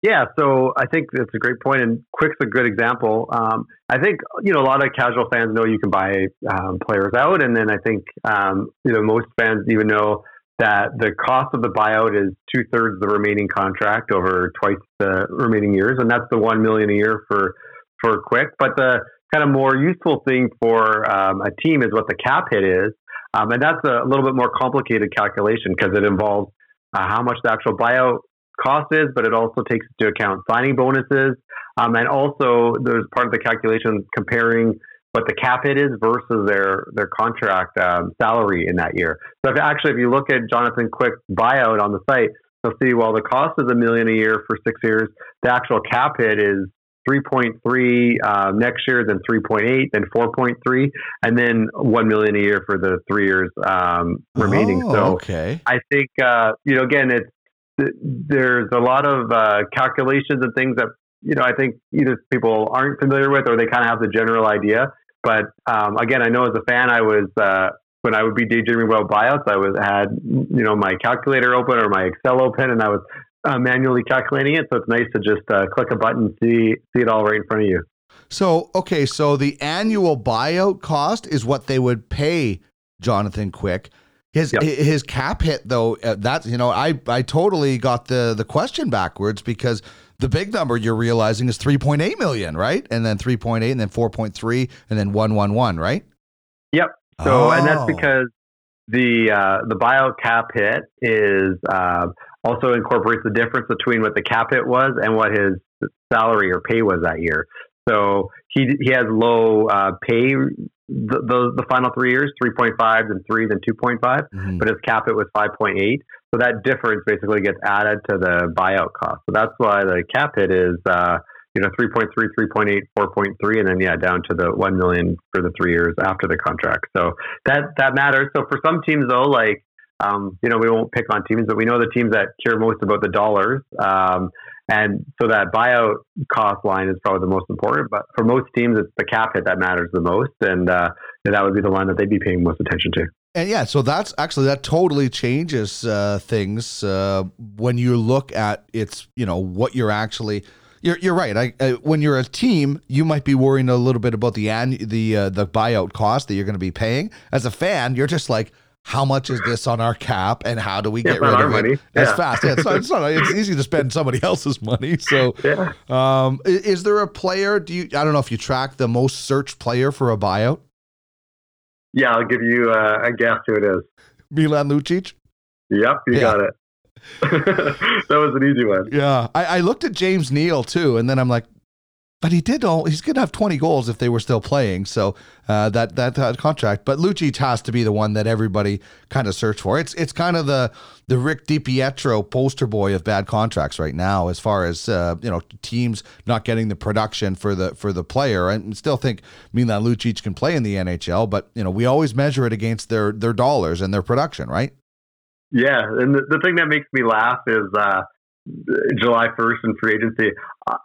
Yeah, 0.02 0.26
so 0.38 0.72
I 0.76 0.86
think 0.86 1.06
that's 1.12 1.30
a 1.34 1.38
great 1.38 1.56
point, 1.60 1.82
and 1.82 2.04
Quick's 2.12 2.36
a 2.40 2.46
good 2.46 2.66
example. 2.66 3.28
Um, 3.32 3.66
I 3.88 3.98
think 3.98 4.20
you 4.44 4.52
know 4.52 4.60
a 4.60 4.62
lot 4.62 4.84
of 4.84 4.92
casual 4.96 5.26
fans 5.32 5.50
know 5.52 5.64
you 5.64 5.78
can 5.80 5.90
buy 5.90 6.26
um, 6.48 6.78
players 6.86 7.14
out, 7.16 7.42
and 7.42 7.56
then 7.56 7.68
I 7.68 7.78
think 7.84 8.04
um, 8.22 8.68
you 8.84 8.92
know 8.92 9.02
most 9.02 9.26
fans 9.38 9.66
even 9.68 9.88
know 9.88 10.22
that 10.60 10.90
the 10.98 11.12
cost 11.12 11.48
of 11.52 11.62
the 11.62 11.68
buyout 11.68 12.14
is 12.14 12.32
two 12.54 12.62
thirds 12.72 13.00
the 13.00 13.08
remaining 13.08 13.48
contract 13.48 14.12
over 14.12 14.52
twice 14.62 14.78
the 15.00 15.26
remaining 15.30 15.74
years, 15.74 15.98
and 15.98 16.08
that's 16.08 16.26
the 16.30 16.38
one 16.38 16.62
million 16.62 16.90
a 16.90 16.94
year 16.94 17.24
for 17.28 17.54
for 18.00 18.22
Quick. 18.22 18.50
But 18.56 18.76
the 18.76 19.00
kind 19.34 19.42
of 19.42 19.50
more 19.50 19.74
useful 19.76 20.22
thing 20.28 20.48
for 20.62 21.10
um, 21.10 21.42
a 21.42 21.50
team 21.64 21.82
is 21.82 21.88
what 21.90 22.06
the 22.08 22.14
cap 22.14 22.44
hit 22.52 22.62
is, 22.62 22.92
um, 23.34 23.50
and 23.50 23.60
that's 23.60 23.82
a 23.84 24.06
little 24.06 24.24
bit 24.24 24.36
more 24.36 24.52
complicated 24.56 25.08
calculation 25.16 25.74
because 25.76 25.90
it 25.96 26.04
involves 26.04 26.52
uh, 26.94 27.06
how 27.08 27.22
much 27.22 27.38
the 27.42 27.52
actual 27.52 27.76
buyout 27.76 28.18
cost 28.60 28.86
is, 28.92 29.06
but 29.14 29.26
it 29.26 29.34
also 29.34 29.62
takes 29.68 29.86
into 29.98 30.10
account 30.10 30.42
signing 30.50 30.76
bonuses. 30.76 31.36
Um, 31.78 31.94
and 31.94 32.08
also, 32.08 32.74
there's 32.82 33.04
part 33.14 33.26
of 33.26 33.32
the 33.32 33.38
calculation 33.38 34.04
comparing 34.16 34.78
what 35.12 35.24
the 35.26 35.34
cap 35.34 35.60
hit 35.64 35.78
is 35.78 35.90
versus 36.02 36.46
their 36.46 36.86
their 36.92 37.08
contract 37.18 37.78
um, 37.78 38.12
salary 38.20 38.66
in 38.66 38.76
that 38.76 38.92
year. 38.96 39.18
So, 39.44 39.52
if 39.52 39.58
actually, 39.58 39.92
if 39.92 39.98
you 39.98 40.10
look 40.10 40.30
at 40.30 40.50
Jonathan 40.50 40.88
Quick's 40.90 41.18
buyout 41.30 41.80
on 41.80 41.92
the 41.92 42.00
site, 42.10 42.30
you'll 42.64 42.74
see 42.82 42.94
well 42.94 43.12
the 43.12 43.22
cost 43.22 43.54
is 43.58 43.70
a 43.70 43.74
million 43.74 44.08
a 44.08 44.12
year 44.12 44.42
for 44.46 44.58
six 44.66 44.80
years. 44.82 45.08
The 45.42 45.54
actual 45.54 45.80
cap 45.80 46.14
hit 46.18 46.40
is 46.40 46.66
3.3 47.08 48.16
uh, 48.22 48.52
next 48.52 48.82
year, 48.86 49.04
then 49.06 49.18
3.8, 49.30 49.86
then 49.92 50.04
4.3, 50.14 50.90
and 51.22 51.38
then 51.38 51.68
1 51.74 52.08
million 52.08 52.36
a 52.36 52.40
year 52.40 52.62
for 52.66 52.78
the 52.78 52.98
three 53.10 53.26
years 53.26 53.50
um, 53.66 54.24
remaining. 54.34 54.82
Oh, 54.84 54.92
so 54.92 55.04
okay. 55.14 55.60
I 55.66 55.78
think, 55.90 56.08
uh, 56.22 56.52
you 56.64 56.74
know, 56.74 56.82
again, 56.82 57.10
it's 57.10 57.30
there's 57.78 58.68
a 58.72 58.78
lot 58.78 59.06
of 59.06 59.30
uh, 59.30 59.62
calculations 59.72 60.42
and 60.42 60.54
things 60.54 60.76
that 60.76 60.88
you 61.22 61.34
know 61.34 61.42
I 61.42 61.52
think 61.54 61.76
either 61.92 62.24
people 62.30 62.68
aren't 62.72 63.00
familiar 63.00 63.30
with 63.30 63.48
or 63.48 63.56
they 63.56 63.66
kind 63.66 63.84
of 63.84 63.90
have 63.90 64.00
the 64.00 64.08
general 64.08 64.46
idea. 64.46 64.92
But 65.22 65.46
um, 65.66 65.96
again, 65.96 66.22
I 66.22 66.28
know 66.28 66.44
as 66.44 66.54
a 66.54 66.62
fan, 66.70 66.90
I 66.90 67.00
was 67.00 67.28
uh, 67.40 67.70
when 68.02 68.14
I 68.14 68.22
would 68.22 68.34
be 68.34 68.46
daydreaming 68.46 68.86
about 68.86 69.10
buyouts, 69.10 69.44
I 69.46 69.56
was 69.56 69.76
had 69.80 70.08
you 70.24 70.64
know 70.64 70.76
my 70.76 70.94
calculator 71.02 71.54
open 71.54 71.78
or 71.78 71.88
my 71.88 72.04
Excel 72.04 72.42
open, 72.42 72.70
and 72.70 72.82
I 72.82 72.88
was 72.88 73.00
uh, 73.44 73.58
manually 73.58 74.02
calculating 74.02 74.54
it. 74.54 74.66
So 74.72 74.78
it's 74.78 74.88
nice 74.88 75.06
to 75.14 75.20
just 75.20 75.48
uh, 75.50 75.66
click 75.74 75.90
a 75.90 75.96
button, 75.96 76.34
see 76.42 76.74
see 76.94 77.02
it 77.02 77.08
all 77.08 77.24
right 77.24 77.36
in 77.36 77.44
front 77.46 77.64
of 77.64 77.68
you. 77.68 77.82
So 78.28 78.70
okay, 78.74 79.06
so 79.06 79.36
the 79.36 79.60
annual 79.60 80.18
buyout 80.18 80.80
cost 80.80 81.26
is 81.26 81.44
what 81.44 81.66
they 81.66 81.78
would 81.78 82.08
pay 82.08 82.60
Jonathan 83.00 83.50
Quick. 83.50 83.90
His 84.38 84.52
yep. 84.52 84.62
his 84.62 85.02
cap 85.02 85.42
hit 85.42 85.68
though 85.68 85.96
uh, 86.02 86.16
that's 86.18 86.46
you 86.46 86.56
know 86.56 86.70
I 86.70 87.00
I 87.06 87.22
totally 87.22 87.78
got 87.78 88.06
the 88.06 88.34
the 88.36 88.44
question 88.44 88.90
backwards 88.90 89.42
because 89.42 89.82
the 90.18 90.28
big 90.28 90.52
number 90.52 90.76
you're 90.76 90.96
realizing 90.96 91.48
is 91.48 91.58
3.8 91.58 92.18
million 92.18 92.56
right 92.56 92.86
and 92.90 93.06
then 93.06 93.18
3.8 93.18 93.70
and 93.70 93.80
then 93.80 93.88
4.3 93.88 94.70
and 94.90 94.98
then 94.98 95.12
111 95.12 95.78
right 95.78 96.04
Yep. 96.72 96.88
So 97.24 97.48
oh. 97.48 97.50
and 97.50 97.66
that's 97.66 97.82
oh. 97.82 97.86
because 97.86 98.26
the 98.88 99.30
uh, 99.32 99.66
the 99.68 99.76
buyout 99.76 100.14
cap 100.22 100.46
hit 100.54 100.82
is 101.02 101.58
uh, 101.68 102.06
also 102.44 102.72
incorporates 102.72 103.22
the 103.24 103.32
difference 103.32 103.66
between 103.68 104.02
what 104.02 104.14
the 104.14 104.22
cap 104.22 104.48
hit 104.50 104.66
was 104.66 104.92
and 105.02 105.14
what 105.14 105.32
his 105.32 105.54
salary 106.12 106.50
or 106.50 106.60
pay 106.60 106.82
was 106.82 107.00
that 107.02 107.20
year. 107.20 107.46
So 107.88 108.30
he 108.48 108.66
he 108.80 108.92
has 108.92 109.04
low 109.08 109.66
uh, 109.66 109.92
pay 110.06 110.32
the, 110.88 111.20
the, 111.20 111.52
the 111.56 111.64
final 111.68 111.90
three 111.92 112.10
years, 112.10 112.32
3.5, 112.42 113.08
then 113.08 113.22
3, 113.30 113.46
then 113.46 113.60
2.5, 113.68 114.00
mm-hmm. 114.00 114.58
but 114.58 114.68
his 114.68 114.78
cap 114.84 115.04
it 115.08 115.14
was 115.14 115.26
5.8. 115.36 115.98
So 116.32 116.38
that 116.40 116.62
difference 116.64 117.02
basically 117.06 117.40
gets 117.40 117.58
added 117.64 118.00
to 118.10 118.18
the 118.18 118.52
buyout 118.56 118.92
cost. 118.92 119.20
So 119.26 119.32
that's 119.32 119.52
why 119.58 119.84
the 119.84 120.02
cap 120.12 120.32
hit 120.36 120.50
is, 120.50 120.76
uh, 120.88 121.18
you 121.54 121.62
know, 121.62 121.68
3.3, 121.80 122.08
3.8, 122.38 122.80
4.3, 122.98 123.58
and 123.60 123.68
then, 123.68 123.80
yeah, 123.80 123.96
down 123.96 124.22
to 124.28 124.34
the 124.34 124.54
1 124.54 124.78
million 124.78 125.16
for 125.32 125.42
the 125.42 125.50
three 125.60 125.72
years 125.72 125.94
after 126.00 126.26
the 126.26 126.36
contract. 126.36 126.86
So 126.96 127.12
that, 127.46 127.74
that 127.78 127.94
matters. 127.94 128.28
So 128.36 128.44
for 128.50 128.60
some 128.64 128.82
teams, 128.82 129.06
though, 129.08 129.22
like, 129.22 129.64
um, 130.00 130.38
you 130.42 130.48
know, 130.48 130.58
we 130.58 130.70
won't 130.70 130.92
pick 130.92 131.12
on 131.12 131.24
teams, 131.24 131.44
but 131.46 131.56
we 131.56 131.64
know 131.64 131.78
the 131.78 131.90
teams 131.92 132.12
that 132.12 132.28
care 132.44 132.58
most 132.58 132.82
about 132.82 133.02
the 133.02 133.08
dollars. 133.08 133.62
Um, 133.78 134.30
and 134.68 135.06
so 135.20 135.28
that 135.28 135.46
buyout 135.52 135.96
cost 136.30 136.64
line 136.64 136.88
is 136.88 136.96
probably 137.02 137.20
the 137.20 137.32
most 137.34 137.46
important. 137.48 137.90
But 137.90 138.02
for 138.14 138.24
most 138.24 138.46
teams, 138.54 138.78
it's 138.78 138.92
the 138.98 139.04
cap 139.04 139.30
hit 139.34 139.46
that 139.46 139.58
matters 139.58 139.88
the 139.92 140.00
most. 140.00 140.32
And 140.42 140.68
uh, 140.68 140.90
that 141.24 141.42
would 141.42 141.54
be 141.54 141.62
the 141.62 141.70
line 141.70 141.86
that 141.86 141.96
they'd 141.96 142.10
be 142.10 142.18
paying 142.18 142.42
most 142.42 142.60
attention 142.60 142.92
to. 142.94 143.06
And 143.34 143.48
yeah, 143.48 143.64
so 143.64 143.82
that's 143.82 144.12
actually 144.18 144.46
that 144.46 144.62
totally 144.62 145.08
changes 145.08 145.84
uh, 145.84 146.18
things 146.20 146.82
uh, 146.82 147.24
when 147.56 147.78
you 147.78 147.96
look 147.96 148.32
at 148.32 148.64
it's 148.72 149.06
you 149.16 149.26
know 149.26 149.38
what 149.38 149.74
you're 149.74 149.90
actually. 149.90 150.44
You're, 150.80 150.98
you're 150.98 151.14
right. 151.14 151.36
I, 151.36 151.54
uh, 151.58 151.72
when 151.82 152.02
you're 152.02 152.20
a 152.20 152.24
team, 152.24 152.80
you 152.86 153.04
might 153.04 153.24
be 153.24 153.34
worrying 153.34 153.68
a 153.68 153.74
little 153.74 153.98
bit 153.98 154.14
about 154.14 154.34
the 154.34 154.46
the 154.76 155.16
uh, 155.16 155.28
the 155.28 155.44
buyout 155.44 155.92
cost 155.92 156.28
that 156.28 156.34
you're 156.34 156.44
going 156.44 156.54
to 156.54 156.60
be 156.60 156.70
paying. 156.70 157.10
As 157.32 157.44
a 157.44 157.50
fan, 157.50 157.96
you're 157.96 158.06
just 158.06 158.30
like, 158.30 158.52
how 158.88 159.04
much 159.04 159.28
is 159.28 159.38
this 159.44 159.66
on 159.66 159.82
our 159.82 159.92
cap 159.92 160.42
and 160.46 160.58
how 160.58 160.80
do 160.80 160.90
we 160.90 161.02
Yeah, 161.04 161.12
get 161.12 161.20
rid 161.20 161.40
of 161.40 161.50
money. 161.50 161.72
it 161.74 161.80
as 161.94 162.08
Yeah. 162.08 162.16
fast? 162.16 162.42
Yeah, 162.42 162.52
it's, 162.54 162.64
not, 162.64 162.76
it's, 162.76 162.88
not, 162.90 163.02
it's 163.12 163.30
easy 163.34 163.54
to 163.54 163.62
spend 163.62 163.92
somebody 163.92 164.18
else's 164.22 164.62
money. 164.62 164.96
So, 164.96 165.34
Yeah. 165.44 165.72
um, 165.90 166.40
i- 166.46 166.48
is 166.72 166.84
there 166.84 166.98
a 167.00 167.06
player? 167.06 167.60
Do 167.60 167.74
you? 167.74 167.82
I 167.84 168.02
don't 168.02 168.14
know 168.14 168.18
if 168.18 168.32
you 168.32 168.38
track 168.38 168.78
the 168.78 168.88
most 168.88 169.26
searched 169.26 169.58
player 169.58 169.92
for 169.92 170.10
a 170.10 170.16
buyout. 170.16 170.60
Yeah, 171.92 172.12
I'll 172.12 172.24
give 172.24 172.40
you 172.42 172.70
uh, 172.70 173.00
a 173.04 173.12
guess 173.12 173.38
who 173.46 173.56
it 173.56 173.64
is. 173.64 173.82
Milan 174.30 174.70
Lucic. 174.70 175.12
Yep, 175.68 175.96
you 176.06 176.20
got 176.20 176.40
it. 176.40 176.54
that 177.20 178.06
was 178.08 178.34
an 178.34 178.42
easy 178.50 178.64
one. 178.64 178.88
Yeah, 178.90 179.28
I, 179.34 179.44
I 179.44 179.60
looked 179.60 179.84
at 179.84 179.92
James 179.92 180.32
Neal 180.32 180.64
too, 180.64 180.96
and 180.96 181.10
then 181.10 181.18
I'm 181.18 181.28
like, 181.28 181.44
but 182.20 182.32
he 182.32 182.40
did 182.40 182.64
all. 182.64 182.84
He's 182.84 183.00
gonna 183.00 183.20
have 183.20 183.30
20 183.30 183.56
goals 183.58 183.88
if 183.88 183.98
they 183.98 184.08
were 184.08 184.18
still 184.18 184.40
playing. 184.40 184.86
So 184.86 185.14
uh, 185.46 185.68
that 185.70 185.94
that 185.96 186.18
uh, 186.18 186.34
contract, 186.34 186.84
but 186.84 186.98
Lucic 186.98 187.36
has 187.36 187.62
to 187.62 187.72
be 187.72 187.84
the 187.84 187.92
one 187.92 188.14
that 188.14 188.26
everybody 188.26 188.80
kind 189.08 189.28
of 189.28 189.34
search 189.34 189.60
for. 189.60 189.78
It's 189.78 189.94
it's 189.94 190.12
kind 190.12 190.36
of 190.36 190.46
the 190.46 190.72
the 191.06 191.16
Rick 191.16 191.46
DiPietro 191.46 192.28
poster 192.28 192.66
boy 192.66 192.94
of 192.94 193.04
bad 193.04 193.26
contracts 193.26 193.78
right 193.78 193.94
now, 193.94 194.28
as 194.28 194.40
far 194.40 194.64
as 194.64 194.88
uh, 194.88 195.14
you 195.22 195.30
know, 195.30 195.42
teams 195.62 196.02
not 196.26 196.44
getting 196.44 196.68
the 196.68 196.76
production 196.76 197.36
for 197.36 197.54
the 197.54 197.74
for 197.76 197.92
the 197.92 198.02
player. 198.02 198.50
And 198.50 198.76
still 198.76 198.96
think 198.96 199.22
Milan 199.52 199.84
Lucic 199.84 200.22
can 200.22 200.34
play 200.34 200.56
in 200.56 200.64
the 200.64 200.74
NHL, 200.74 201.30
but 201.30 201.50
you 201.54 201.62
know, 201.62 201.70
we 201.70 201.86
always 201.86 202.14
measure 202.14 202.44
it 202.46 202.52
against 202.52 202.88
their 202.88 203.12
their 203.12 203.32
dollars 203.32 203.80
and 203.80 203.94
their 203.94 204.02
production, 204.02 204.48
right? 204.48 204.72
Yeah, 205.50 205.80
and 205.80 206.14
the, 206.14 206.22
the 206.28 206.40
thing 206.44 206.56
that 206.56 206.66
makes 206.66 206.86
me 206.92 207.02
laugh 207.02 207.38
is 207.46 207.64
uh, 207.78 208.02
July 208.98 209.28
1st 209.38 209.56
in 209.64 209.74
free 209.80 209.94
agency. 209.94 210.30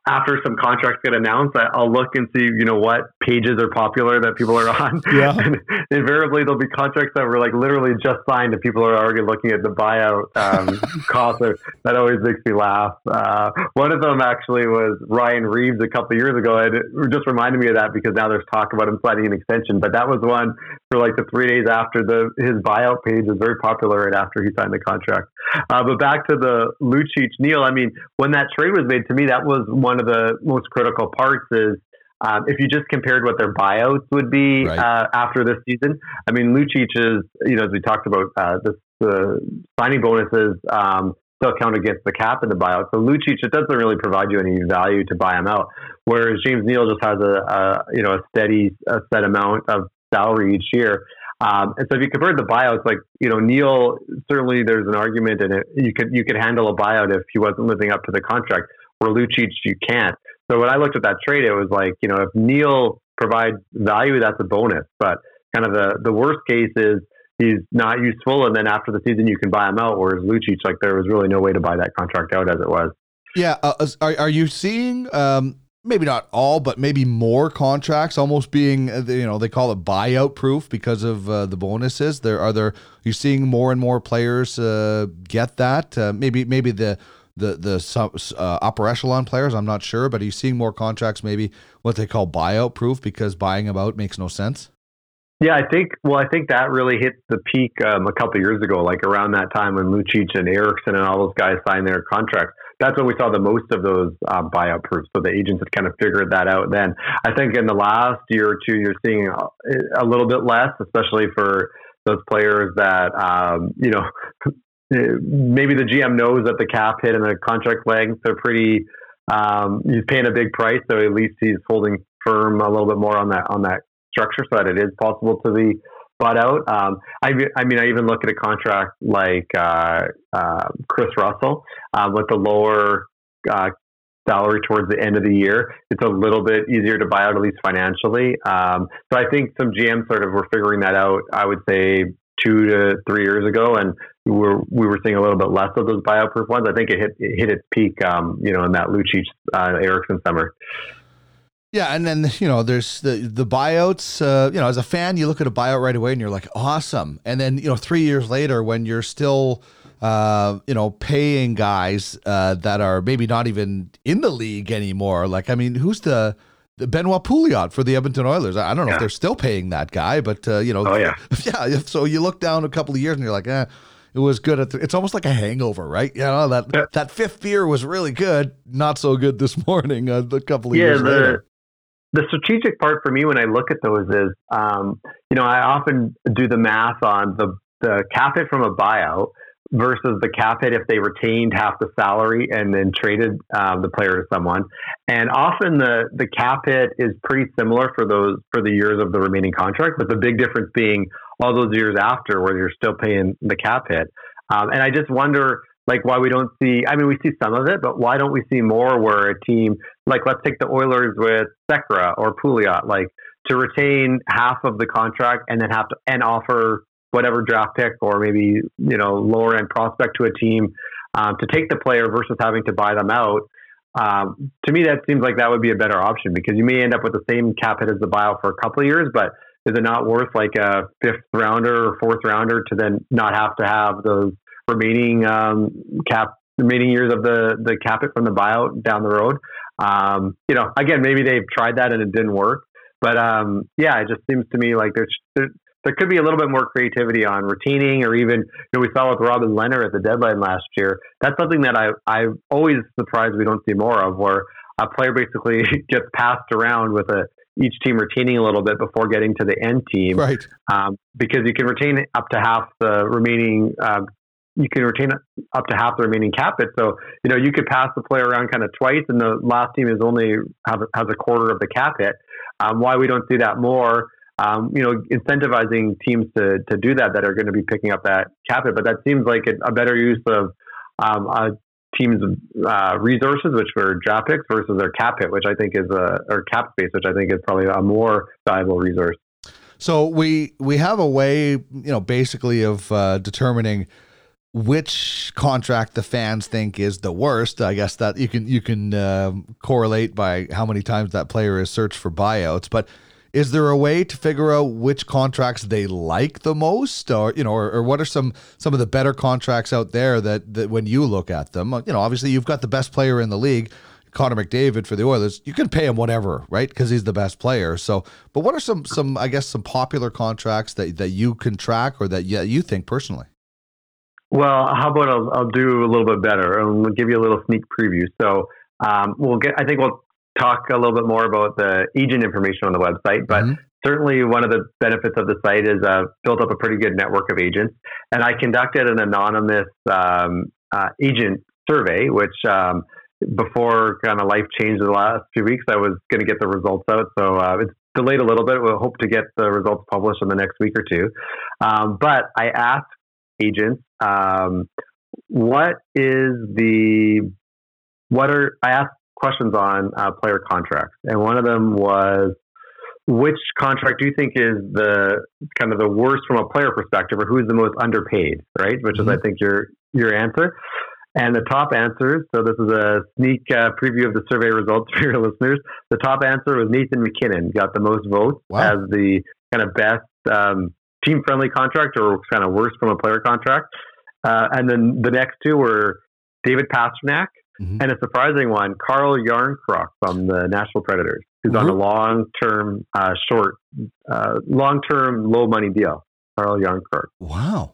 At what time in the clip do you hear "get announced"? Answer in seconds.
1.03-1.55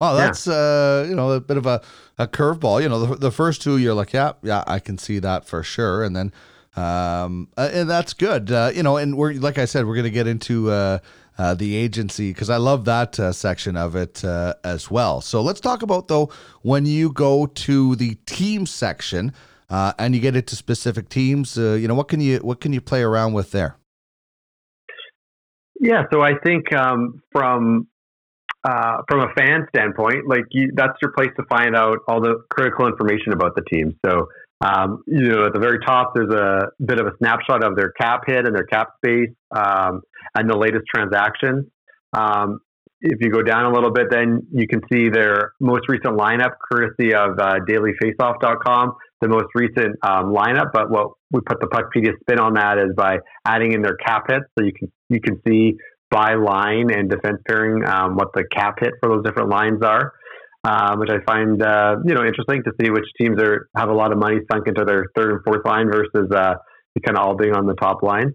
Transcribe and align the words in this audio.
Wow, 0.00 0.14
that's 0.14 0.46
yeah. 0.46 0.54
uh, 0.54 1.06
you 1.06 1.14
know 1.14 1.32
a 1.32 1.40
bit 1.40 1.58
of 1.58 1.66
a, 1.66 1.82
a 2.16 2.26
curveball. 2.26 2.82
You 2.82 2.88
know, 2.88 3.04
the, 3.04 3.16
the 3.16 3.30
first 3.30 3.60
two 3.60 3.76
you're 3.76 3.92
like, 3.92 4.14
yeah, 4.14 4.32
yeah, 4.42 4.64
I 4.66 4.78
can 4.78 4.96
see 4.96 5.18
that 5.18 5.44
for 5.44 5.62
sure, 5.62 6.02
and 6.02 6.16
then 6.16 6.32
um, 6.74 7.48
uh, 7.58 7.68
and 7.70 7.90
that's 7.90 8.14
good. 8.14 8.50
Uh, 8.50 8.70
you 8.74 8.82
know, 8.82 8.96
and 8.96 9.18
we're 9.18 9.34
like 9.34 9.58
I 9.58 9.66
said, 9.66 9.86
we're 9.86 9.96
gonna 9.96 10.08
get 10.08 10.26
into 10.26 10.70
uh, 10.70 11.00
uh, 11.38 11.54
the 11.54 11.76
agency 11.76 12.32
because 12.32 12.50
I 12.50 12.56
love 12.56 12.84
that 12.84 13.18
uh, 13.18 13.32
section 13.32 13.76
of 13.76 13.96
it 13.96 14.24
uh, 14.24 14.54
as 14.64 14.90
well. 14.90 15.20
So 15.20 15.42
let's 15.42 15.60
talk 15.60 15.82
about 15.82 16.08
though 16.08 16.30
when 16.62 16.86
you 16.86 17.12
go 17.12 17.46
to 17.46 17.96
the 17.96 18.14
team 18.26 18.66
section 18.66 19.32
uh, 19.68 19.92
and 19.98 20.14
you 20.14 20.20
get 20.20 20.36
into 20.36 20.56
specific 20.56 21.08
teams. 21.08 21.56
Uh, 21.56 21.72
you 21.72 21.88
know 21.88 21.94
what 21.94 22.08
can 22.08 22.20
you 22.20 22.38
what 22.38 22.60
can 22.60 22.72
you 22.72 22.80
play 22.80 23.02
around 23.02 23.32
with 23.32 23.52
there? 23.52 23.76
Yeah, 25.80 26.02
so 26.12 26.20
I 26.20 26.32
think 26.44 26.74
um, 26.74 27.22
from 27.32 27.86
from 28.62 29.20
a 29.20 29.32
fan 29.34 29.66
standpoint, 29.74 30.28
like 30.28 30.44
you, 30.50 30.70
that's 30.74 30.98
your 31.00 31.12
place 31.12 31.30
to 31.36 31.44
find 31.48 31.74
out 31.74 31.98
all 32.06 32.20
the 32.20 32.44
critical 32.50 32.86
information 32.86 33.32
about 33.32 33.54
the 33.54 33.62
team. 33.62 33.96
So 34.04 34.28
um, 34.62 35.02
you 35.06 35.28
know, 35.28 35.46
at 35.46 35.52
the 35.54 35.58
very 35.58 35.78
top, 35.80 36.12
there's 36.14 36.32
a 36.32 36.68
bit 36.84 37.00
of 37.00 37.06
a 37.06 37.12
snapshot 37.18 37.64
of 37.64 37.76
their 37.76 37.92
cap 37.92 38.22
hit 38.26 38.46
and 38.46 38.54
their 38.54 38.66
cap 38.66 38.88
space 38.98 39.30
um, 39.50 40.02
and 40.34 40.48
the 40.48 40.56
latest 40.56 40.84
transactions. 40.94 41.66
Um, 42.12 42.60
if 43.00 43.18
you 43.20 43.30
go 43.30 43.42
down 43.42 43.64
a 43.64 43.72
little 43.72 43.90
bit, 43.90 44.08
then 44.10 44.46
you 44.52 44.66
can 44.68 44.82
see 44.92 45.08
their 45.08 45.52
most 45.60 45.88
recent 45.88 46.18
lineup, 46.18 46.52
courtesy 46.70 47.14
of 47.14 47.38
uh, 47.38 47.60
dailyfaceoff.com, 47.66 48.92
the 49.22 49.28
most 49.28 49.46
recent 49.54 49.96
um, 50.02 50.34
lineup. 50.34 50.72
But 50.74 50.90
what 50.90 51.12
we 51.30 51.40
put 51.40 51.60
the 51.60 51.66
Puckpedia 51.66 52.12
spin 52.20 52.38
on 52.38 52.54
that 52.54 52.76
is 52.76 52.94
by 52.94 53.18
adding 53.46 53.72
in 53.72 53.80
their 53.80 53.96
cap 53.96 54.24
hits, 54.28 54.44
so 54.58 54.64
you 54.64 54.72
can 54.78 54.92
you 55.08 55.20
can 55.20 55.40
see 55.48 55.76
by 56.10 56.34
line 56.34 56.90
and 56.92 57.08
defense 57.08 57.38
pairing 57.48 57.86
um, 57.88 58.16
what 58.16 58.28
the 58.34 58.44
cap 58.54 58.74
hit 58.80 58.92
for 59.00 59.08
those 59.14 59.24
different 59.24 59.48
lines 59.48 59.80
are 59.82 60.12
um, 60.64 60.98
which 60.98 61.10
I 61.10 61.18
find 61.26 61.62
uh, 61.62 61.96
you 62.04 62.14
know 62.14 62.24
interesting 62.24 62.62
to 62.64 62.72
see 62.80 62.90
which 62.90 63.06
teams 63.20 63.40
are 63.42 63.68
have 63.76 63.88
a 63.88 63.94
lot 63.94 64.12
of 64.12 64.18
money 64.18 64.38
sunk 64.50 64.66
into 64.68 64.84
their 64.84 65.04
third 65.16 65.32
and 65.32 65.40
fourth 65.44 65.64
line 65.64 65.90
versus 65.90 66.30
uh, 66.34 66.54
kind 67.04 67.16
of 67.16 67.24
all 67.24 67.36
being 67.36 67.54
on 67.54 67.66
the 67.66 67.74
top 67.74 68.02
line. 68.02 68.32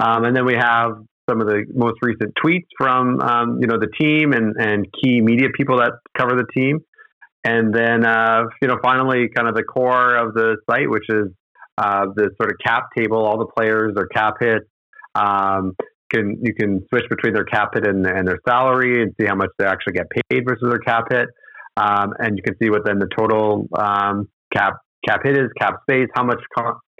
Um, 0.00 0.24
and 0.24 0.36
then 0.36 0.44
we 0.44 0.54
have 0.54 0.92
some 1.30 1.40
of 1.40 1.46
the 1.46 1.64
most 1.72 1.98
recent 2.02 2.32
tweets 2.44 2.66
from 2.78 3.20
um, 3.20 3.58
you 3.60 3.66
know 3.66 3.78
the 3.78 3.88
team 4.00 4.32
and 4.32 4.54
and 4.58 4.86
key 5.02 5.20
media 5.20 5.48
people 5.56 5.78
that 5.78 5.92
cover 6.16 6.36
the 6.36 6.46
team. 6.54 6.80
And 7.44 7.74
then 7.74 8.04
uh, 8.04 8.42
you 8.60 8.68
know 8.68 8.76
finally 8.82 9.28
kind 9.34 9.48
of 9.48 9.54
the 9.54 9.64
core 9.64 10.14
of 10.14 10.34
the 10.34 10.56
site, 10.70 10.90
which 10.90 11.04
is 11.08 11.28
uh, 11.78 12.06
the 12.14 12.30
sort 12.40 12.50
of 12.50 12.58
cap 12.64 12.88
table, 12.96 13.24
all 13.24 13.38
the 13.38 13.50
players, 13.56 13.94
their 13.94 14.06
cap 14.06 14.34
hits. 14.40 14.66
Um, 15.14 15.74
can 16.12 16.38
you 16.42 16.54
can 16.54 16.84
switch 16.90 17.04
between 17.08 17.32
their 17.32 17.44
cap 17.44 17.70
hit 17.74 17.86
and, 17.86 18.06
and 18.06 18.28
their 18.28 18.38
salary 18.46 19.02
and 19.02 19.14
see 19.18 19.26
how 19.26 19.34
much 19.34 19.48
they 19.58 19.64
actually 19.64 19.94
get 19.94 20.06
paid 20.30 20.44
versus 20.46 20.68
their 20.68 20.78
cap 20.78 21.04
hit. 21.10 21.28
Um, 21.76 22.12
and 22.18 22.36
you 22.36 22.42
can 22.42 22.56
see 22.62 22.70
what 22.70 22.84
then 22.84 22.98
the 22.98 23.08
total 23.16 23.68
um, 23.78 24.28
cap 24.52 24.74
cap 25.06 25.20
hit 25.24 25.36
is, 25.36 25.50
cap 25.58 25.80
space, 25.82 26.08
how 26.14 26.24
much 26.24 26.40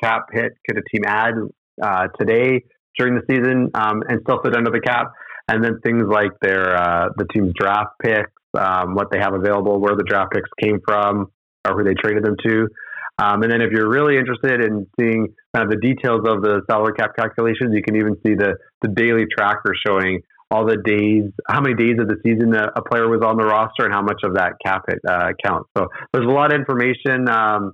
cap 0.02 0.26
hit 0.32 0.52
could 0.68 0.78
a 0.78 0.82
team 0.90 1.04
add 1.06 1.34
uh, 1.82 2.08
today 2.18 2.64
during 2.98 3.14
the 3.14 3.22
season 3.30 3.70
um, 3.74 4.02
and 4.08 4.20
still 4.22 4.40
fit 4.42 4.56
under 4.56 4.70
the 4.70 4.80
cap, 4.80 5.12
and 5.48 5.62
then 5.62 5.78
things 5.80 6.04
like 6.08 6.32
their 6.40 6.76
uh, 6.76 7.08
the 7.16 7.26
team's 7.32 7.52
draft 7.58 7.92
picks, 8.02 8.30
um, 8.58 8.94
what 8.94 9.08
they 9.10 9.18
have 9.18 9.34
available, 9.34 9.80
where 9.80 9.96
the 9.96 10.04
draft 10.04 10.32
picks 10.32 10.50
came 10.60 10.78
from, 10.86 11.30
or 11.66 11.76
who 11.76 11.84
they 11.84 11.94
traded 11.94 12.24
them 12.24 12.36
to. 12.44 12.68
Um, 13.18 13.42
and 13.42 13.52
then 13.52 13.60
if 13.60 13.70
you're 13.70 13.90
really 13.90 14.16
interested 14.16 14.64
in 14.64 14.86
seeing 14.98 15.28
kind 15.54 15.64
of 15.64 15.70
the 15.70 15.76
details 15.76 16.22
of 16.26 16.42
the 16.42 16.62
salary 16.68 16.94
cap 16.94 17.10
calculations, 17.16 17.72
you 17.74 17.82
can 17.82 17.96
even 17.96 18.16
see 18.26 18.34
the, 18.34 18.54
the 18.80 18.88
daily 18.88 19.26
tracker 19.30 19.74
showing 19.86 20.20
all 20.52 20.66
the 20.66 20.76
days, 20.76 21.32
how 21.48 21.62
many 21.62 21.74
days 21.74 21.96
of 21.98 22.08
the 22.08 22.16
season 22.22 22.54
a, 22.54 22.68
a 22.76 22.82
player 22.84 23.08
was 23.08 23.22
on 23.24 23.38
the 23.38 23.44
roster, 23.44 23.84
and 23.84 23.92
how 23.92 24.02
much 24.02 24.20
of 24.22 24.34
that 24.34 24.52
cap 24.64 24.82
it 24.88 25.00
uh, 25.08 25.32
counts. 25.42 25.70
So 25.76 25.88
there's 26.12 26.26
a 26.26 26.30
lot 26.30 26.52
of 26.52 26.60
information 26.60 27.26
um, 27.28 27.72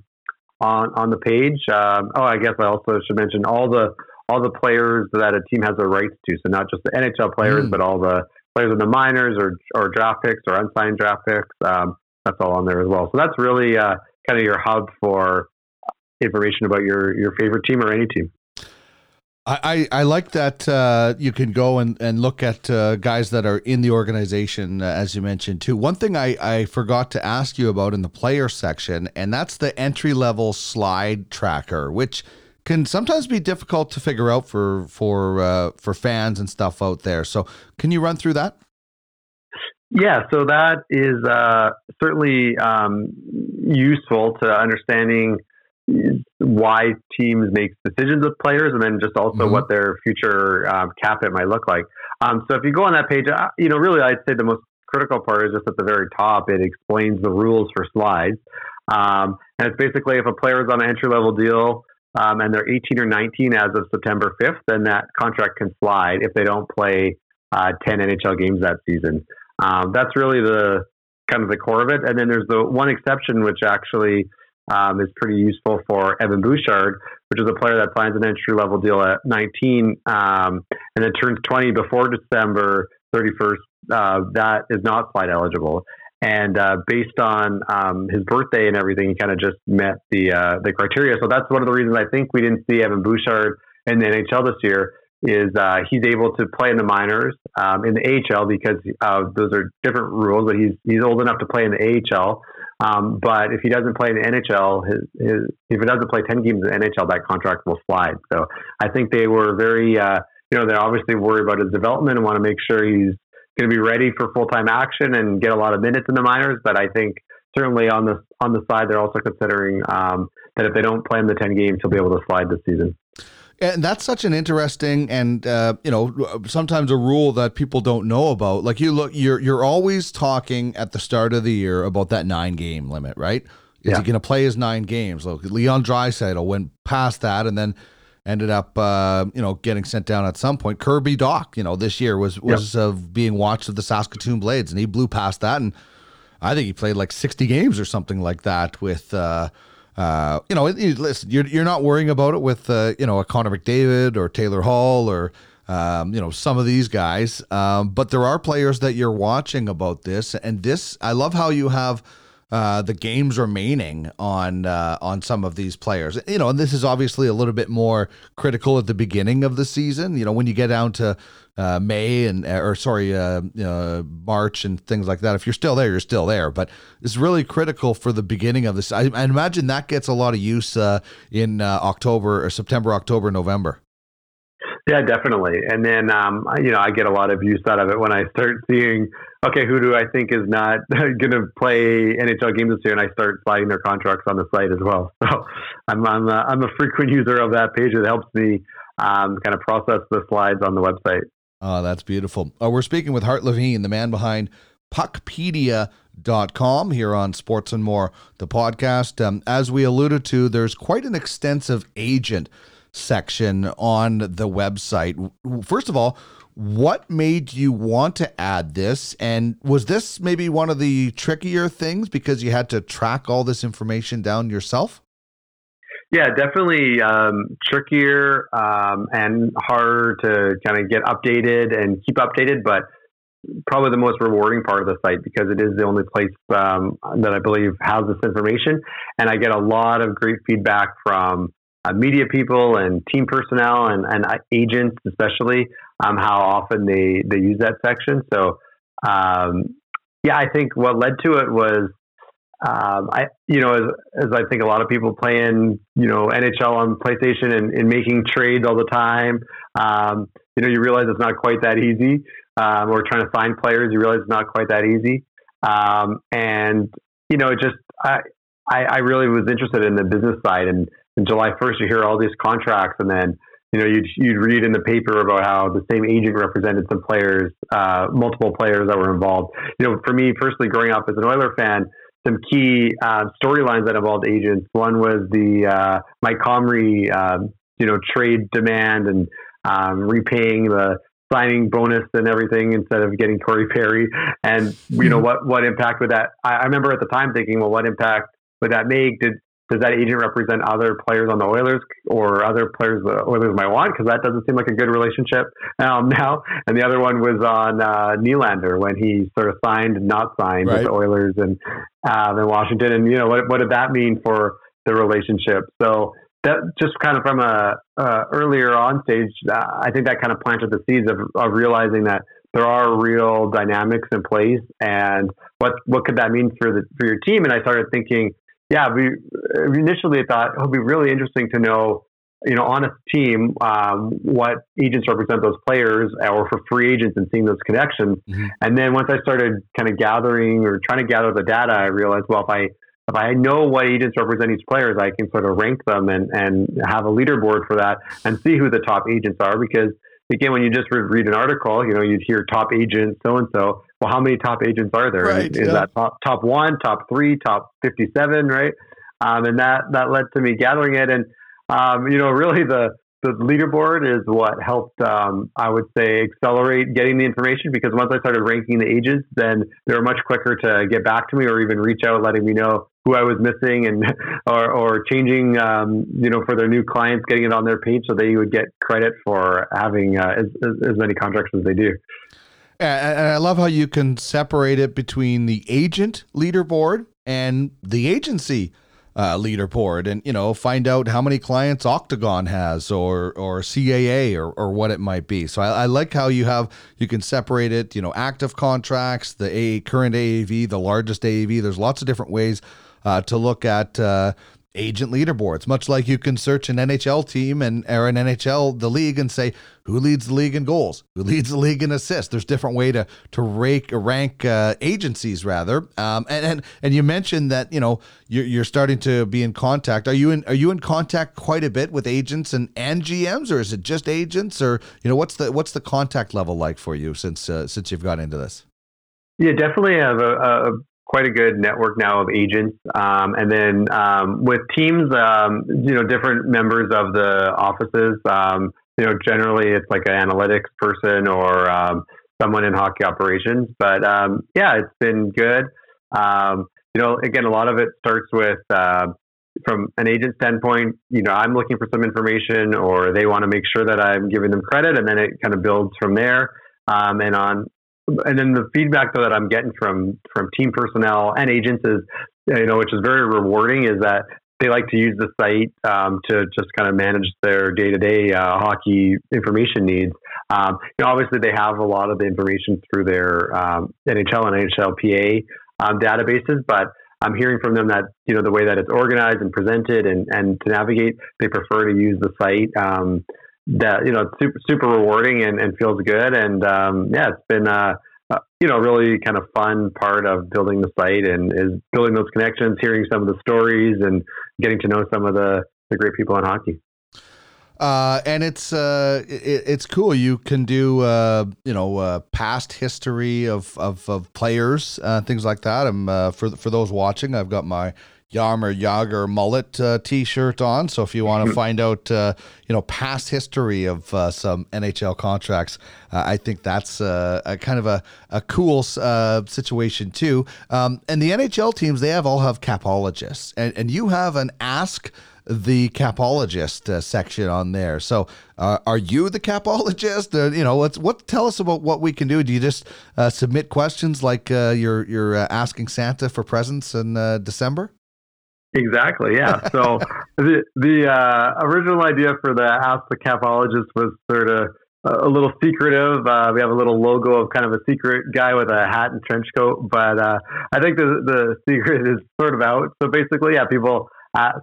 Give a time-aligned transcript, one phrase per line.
[0.61, 1.59] on on the page.
[1.67, 3.95] Um, oh, I guess I also should mention all the
[4.29, 6.37] all the players that a team has the rights to.
[6.37, 7.71] So not just the NHL players, mm.
[7.71, 8.23] but all the
[8.55, 11.57] players in the minors or or draft picks or unsigned draft picks.
[11.65, 13.11] Um, that's all on there as well.
[13.11, 13.97] So that's really uh,
[14.29, 15.49] kind of your hub for
[16.23, 18.31] information about your your favorite team or any team.
[19.51, 23.47] I, I, like that uh, you can go and, and look at uh, guys that
[23.47, 25.75] are in the organization, uh, as you mentioned, too.
[25.75, 29.57] One thing I, I forgot to ask you about in the player section, and that's
[29.57, 32.25] the entry level slide tracker, which
[32.67, 37.03] can sometimes be difficult to figure out for for uh, for fans and stuff out
[37.03, 37.25] there.
[37.25, 37.47] So,
[37.79, 38.59] can you run through that?
[39.91, 41.71] Yeah, so that is uh,
[42.03, 43.15] certainly um,
[43.63, 45.39] useful to understanding
[46.39, 49.53] why teams make decisions with players, and then just also mm-hmm.
[49.53, 51.85] what their future um, cap it might look like.
[52.21, 54.45] Um, so if you go on that page, uh, you know, really, I'd say the
[54.45, 56.51] most critical part is just at the very top.
[56.51, 58.39] It explains the rules for slides,
[58.93, 61.85] um, and it's basically if a player is on an entry level deal.
[62.19, 66.21] Um, and they're 18 or 19 as of September 5th, then that contract can slide
[66.23, 67.17] if they don't play
[67.53, 69.25] uh, 10 NHL games that season.
[69.63, 70.85] Um, that's really the
[71.31, 72.09] kind of the core of it.
[72.09, 74.25] And then there's the one exception, which actually
[74.71, 78.55] um, is pretty useful for Evan Bouchard, which is a player that signs an entry
[78.55, 80.65] level deal at 19 um,
[80.97, 83.57] and then turns 20 before December 31st.
[83.91, 85.85] Uh, that is not slide eligible.
[86.21, 90.33] And uh, based on um, his birthday and everything, he kind of just met the
[90.33, 91.17] uh, the criteria.
[91.21, 94.07] So that's one of the reasons I think we didn't see Evan Bouchard in the
[94.07, 94.95] NHL this year.
[95.23, 98.77] Is uh, he's able to play in the minors um, in the AHL because
[99.35, 102.43] those are different rules, but he's he's old enough to play in the AHL.
[102.81, 106.23] Um, but if he doesn't play in the NHL, his, his, if he doesn't play
[106.23, 108.15] 10 games in the NHL, that contract will slide.
[108.33, 108.47] So
[108.81, 110.21] I think they were very, uh,
[110.51, 113.15] you know, they're obviously worried about his development and want to make sure he's
[113.59, 116.15] going to be ready for full time action and get a lot of minutes in
[116.15, 116.61] the minors.
[116.63, 117.17] But I think
[117.57, 121.19] certainly on the on the side, they're also considering um, that if they don't play
[121.19, 122.97] in the 10 games, he'll be able to slide this season.
[123.61, 128.07] And that's such an interesting and uh, you know sometimes a rule that people don't
[128.07, 128.63] know about.
[128.63, 132.25] Like you look, you're you're always talking at the start of the year about that
[132.25, 133.43] nine game limit, right?
[133.83, 133.99] Is yeah.
[133.99, 135.27] he going to play his nine games?
[135.27, 137.75] Look, Leon Draisaitl went past that and then
[138.25, 140.79] ended up uh, you know getting sent down at some point.
[140.79, 142.83] Kirby Dach, you know, this year was was yep.
[142.83, 145.73] uh, being watched of the Saskatoon Blades, and he blew past that, and
[146.41, 149.13] I think he played like sixty games or something like that with.
[149.13, 149.49] Uh,
[149.99, 153.25] uh, you know, listen, you're you're not worrying about it with uh, you know a
[153.25, 155.33] Connor McDavid or Taylor Hall or
[155.67, 159.69] um, you know some of these guys, um, but there are players that you're watching
[159.69, 162.05] about this, and this I love how you have.
[162.51, 166.73] Uh, the games remaining on uh, on some of these players, you know, and this
[166.73, 170.17] is obviously a little bit more critical at the beginning of the season.
[170.17, 171.15] You know, when you get down to
[171.59, 175.35] uh, May and uh, or sorry uh, uh, March and things like that.
[175.35, 176.51] If you're still there, you're still there.
[176.51, 176.71] But
[177.03, 178.93] it's really critical for the beginning of this.
[178.93, 180.77] I, I imagine that gets a lot of use
[181.31, 183.83] in October or September, October, November.
[184.89, 185.61] Yeah, definitely.
[185.69, 188.13] And then um, you know I get a lot of use out of it when
[188.13, 189.09] I start seeing
[189.47, 193.01] okay, who do I think is not going to play NHL games this year, and
[193.01, 195.13] I start sliding their contracts on the site as well.
[195.29, 195.45] So
[195.89, 197.95] I'm I'm a, I'm a frequent user of that page.
[197.95, 198.63] It helps me
[198.99, 201.23] um, kind of process the slides on the website.
[201.61, 202.53] Oh, that's beautiful.
[202.63, 204.51] Uh, we're speaking with Hart Levine, the man behind
[204.93, 209.25] puckpedia.com here on Sports and More, the podcast.
[209.25, 212.49] Um, as we alluded to, there's quite an extensive agent
[212.93, 215.33] section on the website.
[215.65, 216.17] First of all,
[216.55, 219.15] what made you want to add this?
[219.21, 223.45] And was this maybe one of the trickier things because you had to track all
[223.45, 225.01] this information down yourself?
[226.11, 232.65] Yeah, definitely um, trickier um, and harder to kind of get updated and keep updated,
[232.65, 232.83] but
[233.67, 236.99] probably the most rewarding part of the site because it is the only place um,
[237.23, 238.81] that I believe has this information.
[239.19, 241.53] And I get a lot of great feedback from
[241.89, 245.67] uh, media people and team personnel and, and uh, agents, especially,
[246.05, 248.23] um, how often they, they use that section.
[248.33, 248.59] So,
[249.07, 249.77] um,
[250.23, 251.91] yeah, I think what led to it was
[252.67, 253.83] um, I, you know, as,
[254.25, 257.89] as I think a lot of people playing, you know, NHL on PlayStation and, and
[257.89, 259.41] making trades all the time,
[259.79, 260.27] um,
[260.57, 262.25] you know, you realize it's not quite that easy.
[262.57, 265.25] Um, or trying to find players, you realize it's not quite that easy.
[265.63, 266.93] Um, and
[267.31, 268.19] you know, it just I,
[268.69, 270.67] I, I really was interested in the business side.
[270.67, 270.89] And,
[271.19, 273.37] in July 1st, you hear all these contracts, and then
[273.73, 277.03] you know, you'd, you'd read in the paper about how the same agent represented some
[277.03, 279.55] players, uh, multiple players that were involved.
[279.79, 281.85] You know, for me personally, growing up as an Oiler fan,
[282.27, 284.67] some key uh, storylines that involved agents.
[284.73, 287.41] One was the uh, Mike Comrie, uh,
[287.79, 289.29] you know, trade demand and
[289.65, 290.99] um, repaying the
[291.31, 294.09] signing bonus and everything instead of getting Corey Perry.
[294.43, 295.25] And you know mm-hmm.
[295.25, 296.31] what what impact would that?
[296.43, 298.29] I, I remember at the time thinking, well, what impact
[298.63, 299.21] would that make?
[299.21, 299.35] Did
[299.71, 303.69] does that agent represent other players on the Oilers or other players the Oilers might
[303.69, 303.93] want?
[303.93, 305.47] Because that doesn't seem like a good relationship
[305.79, 306.43] um, now.
[306.67, 310.33] And the other one was on uh, Nylander when he sort of signed and not
[310.41, 310.79] signed right.
[310.79, 311.59] with the Oilers and
[312.09, 312.93] um, in Washington.
[312.93, 314.57] And you know what what did that mean for
[314.87, 315.65] the relationship?
[315.83, 316.15] So
[316.45, 320.33] that just kind of from a uh, earlier on stage, uh, I think that kind
[320.33, 322.23] of planted the seeds of, of realizing that
[322.55, 327.07] there are real dynamics in place, and what what could that mean for the for
[327.07, 327.45] your team?
[327.45, 328.33] And I started thinking,
[328.71, 329.11] yeah, we
[329.79, 332.05] initially thought it would be really interesting to know,
[332.45, 337.17] you know, on a team, um, what agents represent those players, or for free agents,
[337.17, 338.19] and seeing those connections.
[338.29, 338.47] Mm-hmm.
[338.61, 341.87] And then once I started kind of gathering or trying to gather the data, I
[341.87, 342.69] realized, well, if I
[343.09, 346.29] if I know what agents represent each players, I can sort of rank them and,
[346.31, 349.59] and have a leaderboard for that and see who the top agents are.
[349.59, 349.95] Because
[350.31, 353.49] again, when you just read an article, you know, you'd hear top agent so and
[353.55, 353.83] so.
[354.01, 355.25] Well, how many top agents are there?
[355.25, 355.73] Right, is yeah.
[355.73, 358.73] that top top one, top three, top fifty seven, right?
[359.21, 361.25] Um, and that that led to me gathering it, and
[361.69, 362.91] um, you know, really the
[363.23, 368.13] the leaderboard is what helped, um, I would say, accelerate getting the information because once
[368.15, 371.47] I started ranking the agents, then they were much quicker to get back to me
[371.47, 374.05] or even reach out, letting me know who I was missing and
[374.47, 378.05] or, or changing, um, you know, for their new clients, getting it on their page
[378.09, 380.47] so they would get credit for having uh, as,
[380.89, 381.97] as many contracts as they do.
[382.81, 388.73] And I love how you can separate it between the agent leaderboard and the agency
[389.17, 394.37] uh, leaderboard and you know find out how many clients Octagon has or or CAA
[394.37, 395.49] or, or what it might be.
[395.49, 396.69] So I, I like how you have
[396.99, 397.97] you can separate it.
[397.97, 401.61] You know, active contracts, the a current AAV, the largest AAV.
[401.61, 402.63] There's lots of different ways
[403.05, 404.35] uh, to look at uh,
[404.75, 408.91] agent leaderboards, much like you can search an NHL team and or an NHL the
[408.91, 409.53] league and say
[409.85, 412.31] who leads the league in goals, who leads the league in assists.
[412.31, 415.89] There's different way to to rank rank uh, agencies rather.
[415.97, 419.53] Um, and and and you mentioned that you know you're, you're starting to be in
[419.53, 420.07] contact.
[420.09, 423.51] Are you in are you in contact quite a bit with agents and and GMs,
[423.51, 426.79] or is it just agents, or you know what's the what's the contact level like
[426.79, 428.65] for you since uh, since you've got into this?
[429.39, 430.73] Yeah, definitely have a, a
[431.09, 432.77] quite a good network now of agents.
[432.95, 438.71] Um, and then um, with teams, um, you know, different members of the offices, um,
[438.99, 442.05] you know, generally it's like an analytics person or
[442.41, 443.69] someone in hockey operations.
[443.79, 444.03] But
[444.55, 445.65] yeah, it's been good.
[446.15, 449.07] you know, again, a lot of it starts with uh,
[449.67, 453.49] from an agent standpoint, you know, I'm looking for some information or they want to
[453.49, 456.51] make sure that I'm giving them credit and then it kind of builds from there.
[456.87, 457.67] Um, and on
[458.25, 462.01] and then the feedback though that I'm getting from from team personnel and agents is,
[462.47, 464.25] you know, which is very rewarding, is that
[464.61, 467.99] they like to use the site um, to just kind of manage their day to
[467.99, 470.13] day hockey information needs.
[470.51, 474.47] Um, you know, obviously, they have a lot of the information through their um, NHL
[474.47, 475.45] and NHLPA
[475.81, 476.89] um, databases, but
[477.21, 480.27] I'm hearing from them that you know the way that it's organized and presented and
[480.31, 482.71] and to navigate, they prefer to use the site.
[483.71, 487.69] That you know super super rewarding and, and feels good and um, yeah it's been
[487.69, 487.95] uh,
[488.61, 492.29] you know really kind of fun part of building the site and is building those
[492.33, 494.23] connections hearing some of the stories and
[494.61, 496.81] getting to know some of the, the great people in hockey
[497.81, 500.13] uh, and it's uh, it, it's cool.
[500.13, 505.45] You can do uh, you know uh, past history of of, of players, uh, things
[505.45, 505.87] like that.
[505.87, 507.37] I'm uh, for for those watching.
[507.37, 507.95] I've got my
[508.33, 510.89] Jaromir Jagr mullet uh, T-shirt on.
[510.91, 512.35] So if you want to find out, uh,
[512.67, 515.79] you know, past history of uh, some NHL contracts,
[516.13, 520.45] uh, I think that's uh, a kind of a, a cool uh, situation too.
[520.69, 524.51] Um, and the NHL teams, they have all have capologists, and, and you have an
[524.61, 525.11] ask
[525.47, 527.99] the capologist section on there.
[527.99, 528.27] So
[528.59, 530.35] are you the capologist?
[530.55, 532.43] you know, let's what tell us about what we can do.
[532.43, 532.87] Do you just
[533.31, 537.93] submit questions like you're you're asking Santa for presents in December?
[538.79, 539.35] Exactly.
[539.37, 539.61] Yeah.
[539.71, 539.99] So
[540.37, 544.69] the the uh, original idea for the Ask the Capologist was sort of
[545.05, 546.27] a little secretive.
[546.27, 549.11] Uh, we have a little logo of kind of a secret guy with a hat
[549.13, 550.39] and trench coat, but uh,
[550.73, 552.95] I think the the secret is sort of out.
[553.03, 554.09] So basically, yeah, people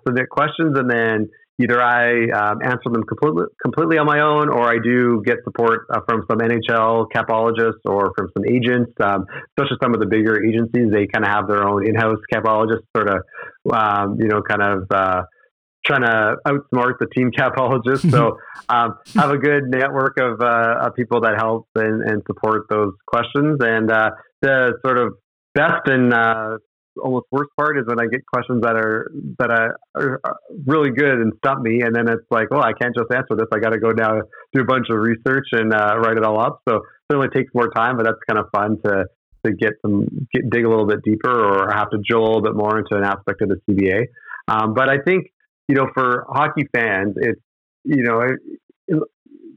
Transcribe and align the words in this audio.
submit 0.07 0.29
questions 0.29 0.77
and 0.77 0.89
then 0.89 1.29
either 1.61 1.81
I 1.81 2.29
um, 2.31 2.61
answer 2.63 2.89
them 2.91 3.03
completely, 3.03 3.45
completely 3.61 3.97
on 3.97 4.05
my 4.05 4.19
own, 4.19 4.49
or 4.49 4.69
I 4.69 4.77
do 4.83 5.23
get 5.25 5.37
support 5.43 5.87
uh, 5.89 6.01
from 6.07 6.25
some 6.29 6.39
NHL 6.39 7.07
capologists 7.15 7.85
or 7.85 8.11
from 8.17 8.29
some 8.35 8.45
agents, 8.45 8.91
um, 9.01 9.25
especially 9.57 9.77
some 9.81 9.93
of 9.93 9.99
the 9.99 10.05
bigger 10.05 10.43
agencies. 10.43 10.91
They 10.91 11.07
kind 11.07 11.25
of 11.25 11.31
have 11.31 11.47
their 11.47 11.67
own 11.67 11.87
in-house 11.87 12.19
capologists, 12.33 12.87
sort 12.95 13.09
of, 13.09 13.21
um, 13.71 14.17
you 14.19 14.27
know, 14.27 14.41
kind 14.41 14.61
of 14.61 14.87
uh, 14.91 15.23
trying 15.85 16.01
to 16.01 16.35
outsmart 16.45 16.93
the 16.99 17.07
team 17.15 17.31
capologists. 17.37 18.09
so 18.11 18.37
um, 18.69 18.97
have 19.15 19.31
a 19.31 19.37
good 19.37 19.63
network 19.67 20.17
of, 20.19 20.41
uh, 20.41 20.87
of 20.87 20.95
people 20.95 21.21
that 21.21 21.35
help 21.37 21.67
and, 21.75 22.01
and, 22.01 22.21
support 22.27 22.63
those 22.69 22.93
questions. 23.07 23.59
And 23.61 23.89
uh, 23.91 24.09
the 24.41 24.73
sort 24.85 24.97
of 24.97 25.13
best 25.53 25.87
and 25.87 26.13
uh, 26.13 26.57
almost 27.01 27.25
worst 27.31 27.49
part 27.57 27.77
is 27.77 27.85
when 27.87 27.99
I 27.99 28.05
get 28.07 28.25
questions 28.25 28.61
that 28.63 28.75
are 28.75 29.11
that 29.39 29.51
are, 29.51 29.77
are 29.95 30.37
really 30.65 30.91
good 30.91 31.19
and 31.19 31.33
stump 31.37 31.61
me, 31.61 31.81
and 31.81 31.95
then 31.95 32.07
it's 32.09 32.25
like, 32.29 32.49
well, 32.51 32.61
I 32.63 32.73
can't 32.73 32.95
just 32.95 33.11
answer 33.13 33.35
this. 33.35 33.47
I 33.53 33.59
got 33.59 33.71
to 33.71 33.79
go 33.79 33.91
now 33.91 34.21
do 34.53 34.61
a 34.61 34.65
bunch 34.65 34.87
of 34.89 34.97
research 34.97 35.47
and 35.51 35.73
uh, 35.73 35.97
write 35.99 36.17
it 36.17 36.23
all 36.23 36.39
up. 36.39 36.61
So 36.67 36.77
it 36.77 36.83
certainly 37.11 37.29
takes 37.29 37.53
more 37.53 37.69
time, 37.69 37.97
but 37.97 38.05
that's 38.05 38.19
kind 38.27 38.39
of 38.39 38.45
fun 38.51 38.77
to 38.85 39.05
to 39.45 39.53
get 39.53 39.73
some 39.81 40.07
get, 40.33 40.49
dig 40.49 40.65
a 40.65 40.69
little 40.69 40.87
bit 40.87 40.99
deeper 41.03 41.31
or 41.31 41.71
have 41.71 41.89
to 41.91 41.97
drill 42.07 42.23
a 42.23 42.25
little 42.25 42.43
bit 42.43 42.55
more 42.55 42.77
into 42.77 42.95
an 42.95 43.03
aspect 43.03 43.41
of 43.41 43.49
the 43.49 43.59
CBA. 43.69 44.05
Um, 44.47 44.73
but 44.73 44.89
I 44.89 44.97
think 45.05 45.27
you 45.67 45.75
know 45.75 45.87
for 45.93 46.25
hockey 46.29 46.67
fans, 46.73 47.15
it's 47.17 47.41
you 47.83 48.03
know. 48.03 48.21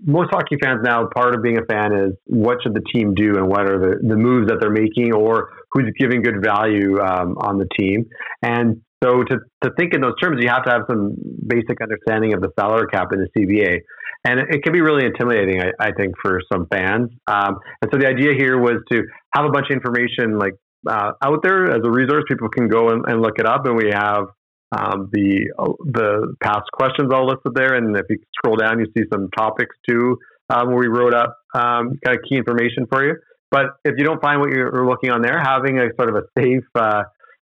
Most 0.04 0.28
hockey 0.30 0.56
fans 0.62 0.80
now, 0.82 1.08
part 1.14 1.34
of 1.34 1.42
being 1.42 1.58
a 1.58 1.64
fan 1.64 1.92
is 1.92 2.14
what 2.26 2.58
should 2.62 2.74
the 2.74 2.82
team 2.92 3.14
do 3.14 3.36
and 3.36 3.48
what 3.48 3.62
are 3.70 3.78
the, 3.78 4.08
the 4.08 4.16
moves 4.16 4.48
that 4.48 4.58
they're 4.60 4.70
making 4.70 5.12
or 5.12 5.50
who's 5.72 5.92
giving 5.98 6.22
good 6.22 6.42
value 6.42 7.00
um, 7.00 7.36
on 7.38 7.58
the 7.58 7.66
team. 7.78 8.06
And 8.42 8.82
So 9.04 9.22
to, 9.22 9.38
to 9.64 9.70
think 9.78 9.94
in 9.94 10.00
those 10.00 10.14
terms, 10.22 10.38
you 10.42 10.48
have 10.48 10.64
to 10.64 10.70
have 10.70 10.82
some 10.88 11.14
basic 11.46 11.80
understanding 11.82 12.34
of 12.34 12.40
the 12.40 12.50
salary 12.58 12.86
cap 12.92 13.08
in 13.12 13.20
the 13.20 13.28
CBA. 13.36 13.80
And 14.24 14.40
it, 14.40 14.62
can 14.64 14.72
be 14.72 14.80
really 14.80 15.06
intimidating, 15.06 15.62
I, 15.62 15.70
I 15.80 15.92
think, 15.92 16.14
for 16.20 16.40
some 16.52 16.66
fans. 16.72 17.10
Um, 17.26 17.58
and 17.80 17.90
so 17.92 17.98
the 17.98 18.06
idea 18.06 18.32
here 18.36 18.58
was 18.58 18.82
to 18.90 19.02
have 19.34 19.44
a 19.44 19.50
bunch 19.50 19.66
of 19.70 19.76
information 19.76 20.38
like 20.38 20.54
uh, 20.88 21.12
out 21.22 21.42
there 21.42 21.70
as 21.70 21.80
a 21.84 21.90
resource. 21.90 22.24
People 22.28 22.48
can 22.48 22.68
go 22.68 22.88
and, 22.90 23.04
and 23.06 23.22
look 23.22 23.38
it 23.38 23.46
up, 23.46 23.66
and 23.66 23.76
we 23.76 23.90
have 23.92 24.24
um, 24.72 25.08
the 25.12 25.50
the 25.84 26.34
past 26.42 26.70
questions 26.72 27.10
all 27.12 27.26
listed 27.26 27.52
there. 27.54 27.74
And 27.74 27.96
if 27.96 28.04
you 28.08 28.18
scroll 28.36 28.56
down, 28.56 28.80
you 28.80 28.86
see 28.96 29.04
some 29.12 29.28
topics 29.36 29.74
too, 29.88 30.18
um, 30.50 30.68
where 30.68 30.78
we 30.78 30.88
wrote 30.88 31.14
up 31.14 31.36
um, 31.54 31.98
kind 32.04 32.18
of 32.18 32.24
key 32.28 32.36
information 32.36 32.86
for 32.90 33.04
you. 33.04 33.16
But 33.50 33.66
if 33.84 33.94
you 33.96 34.04
don't 34.04 34.20
find 34.20 34.40
what 34.40 34.50
you're 34.50 34.86
looking 34.86 35.10
on 35.10 35.22
there, 35.22 35.40
having 35.42 35.78
a 35.78 35.88
sort 35.98 36.10
of 36.10 36.16
a 36.16 36.22
safe 36.38 36.64
uh, 36.74 37.04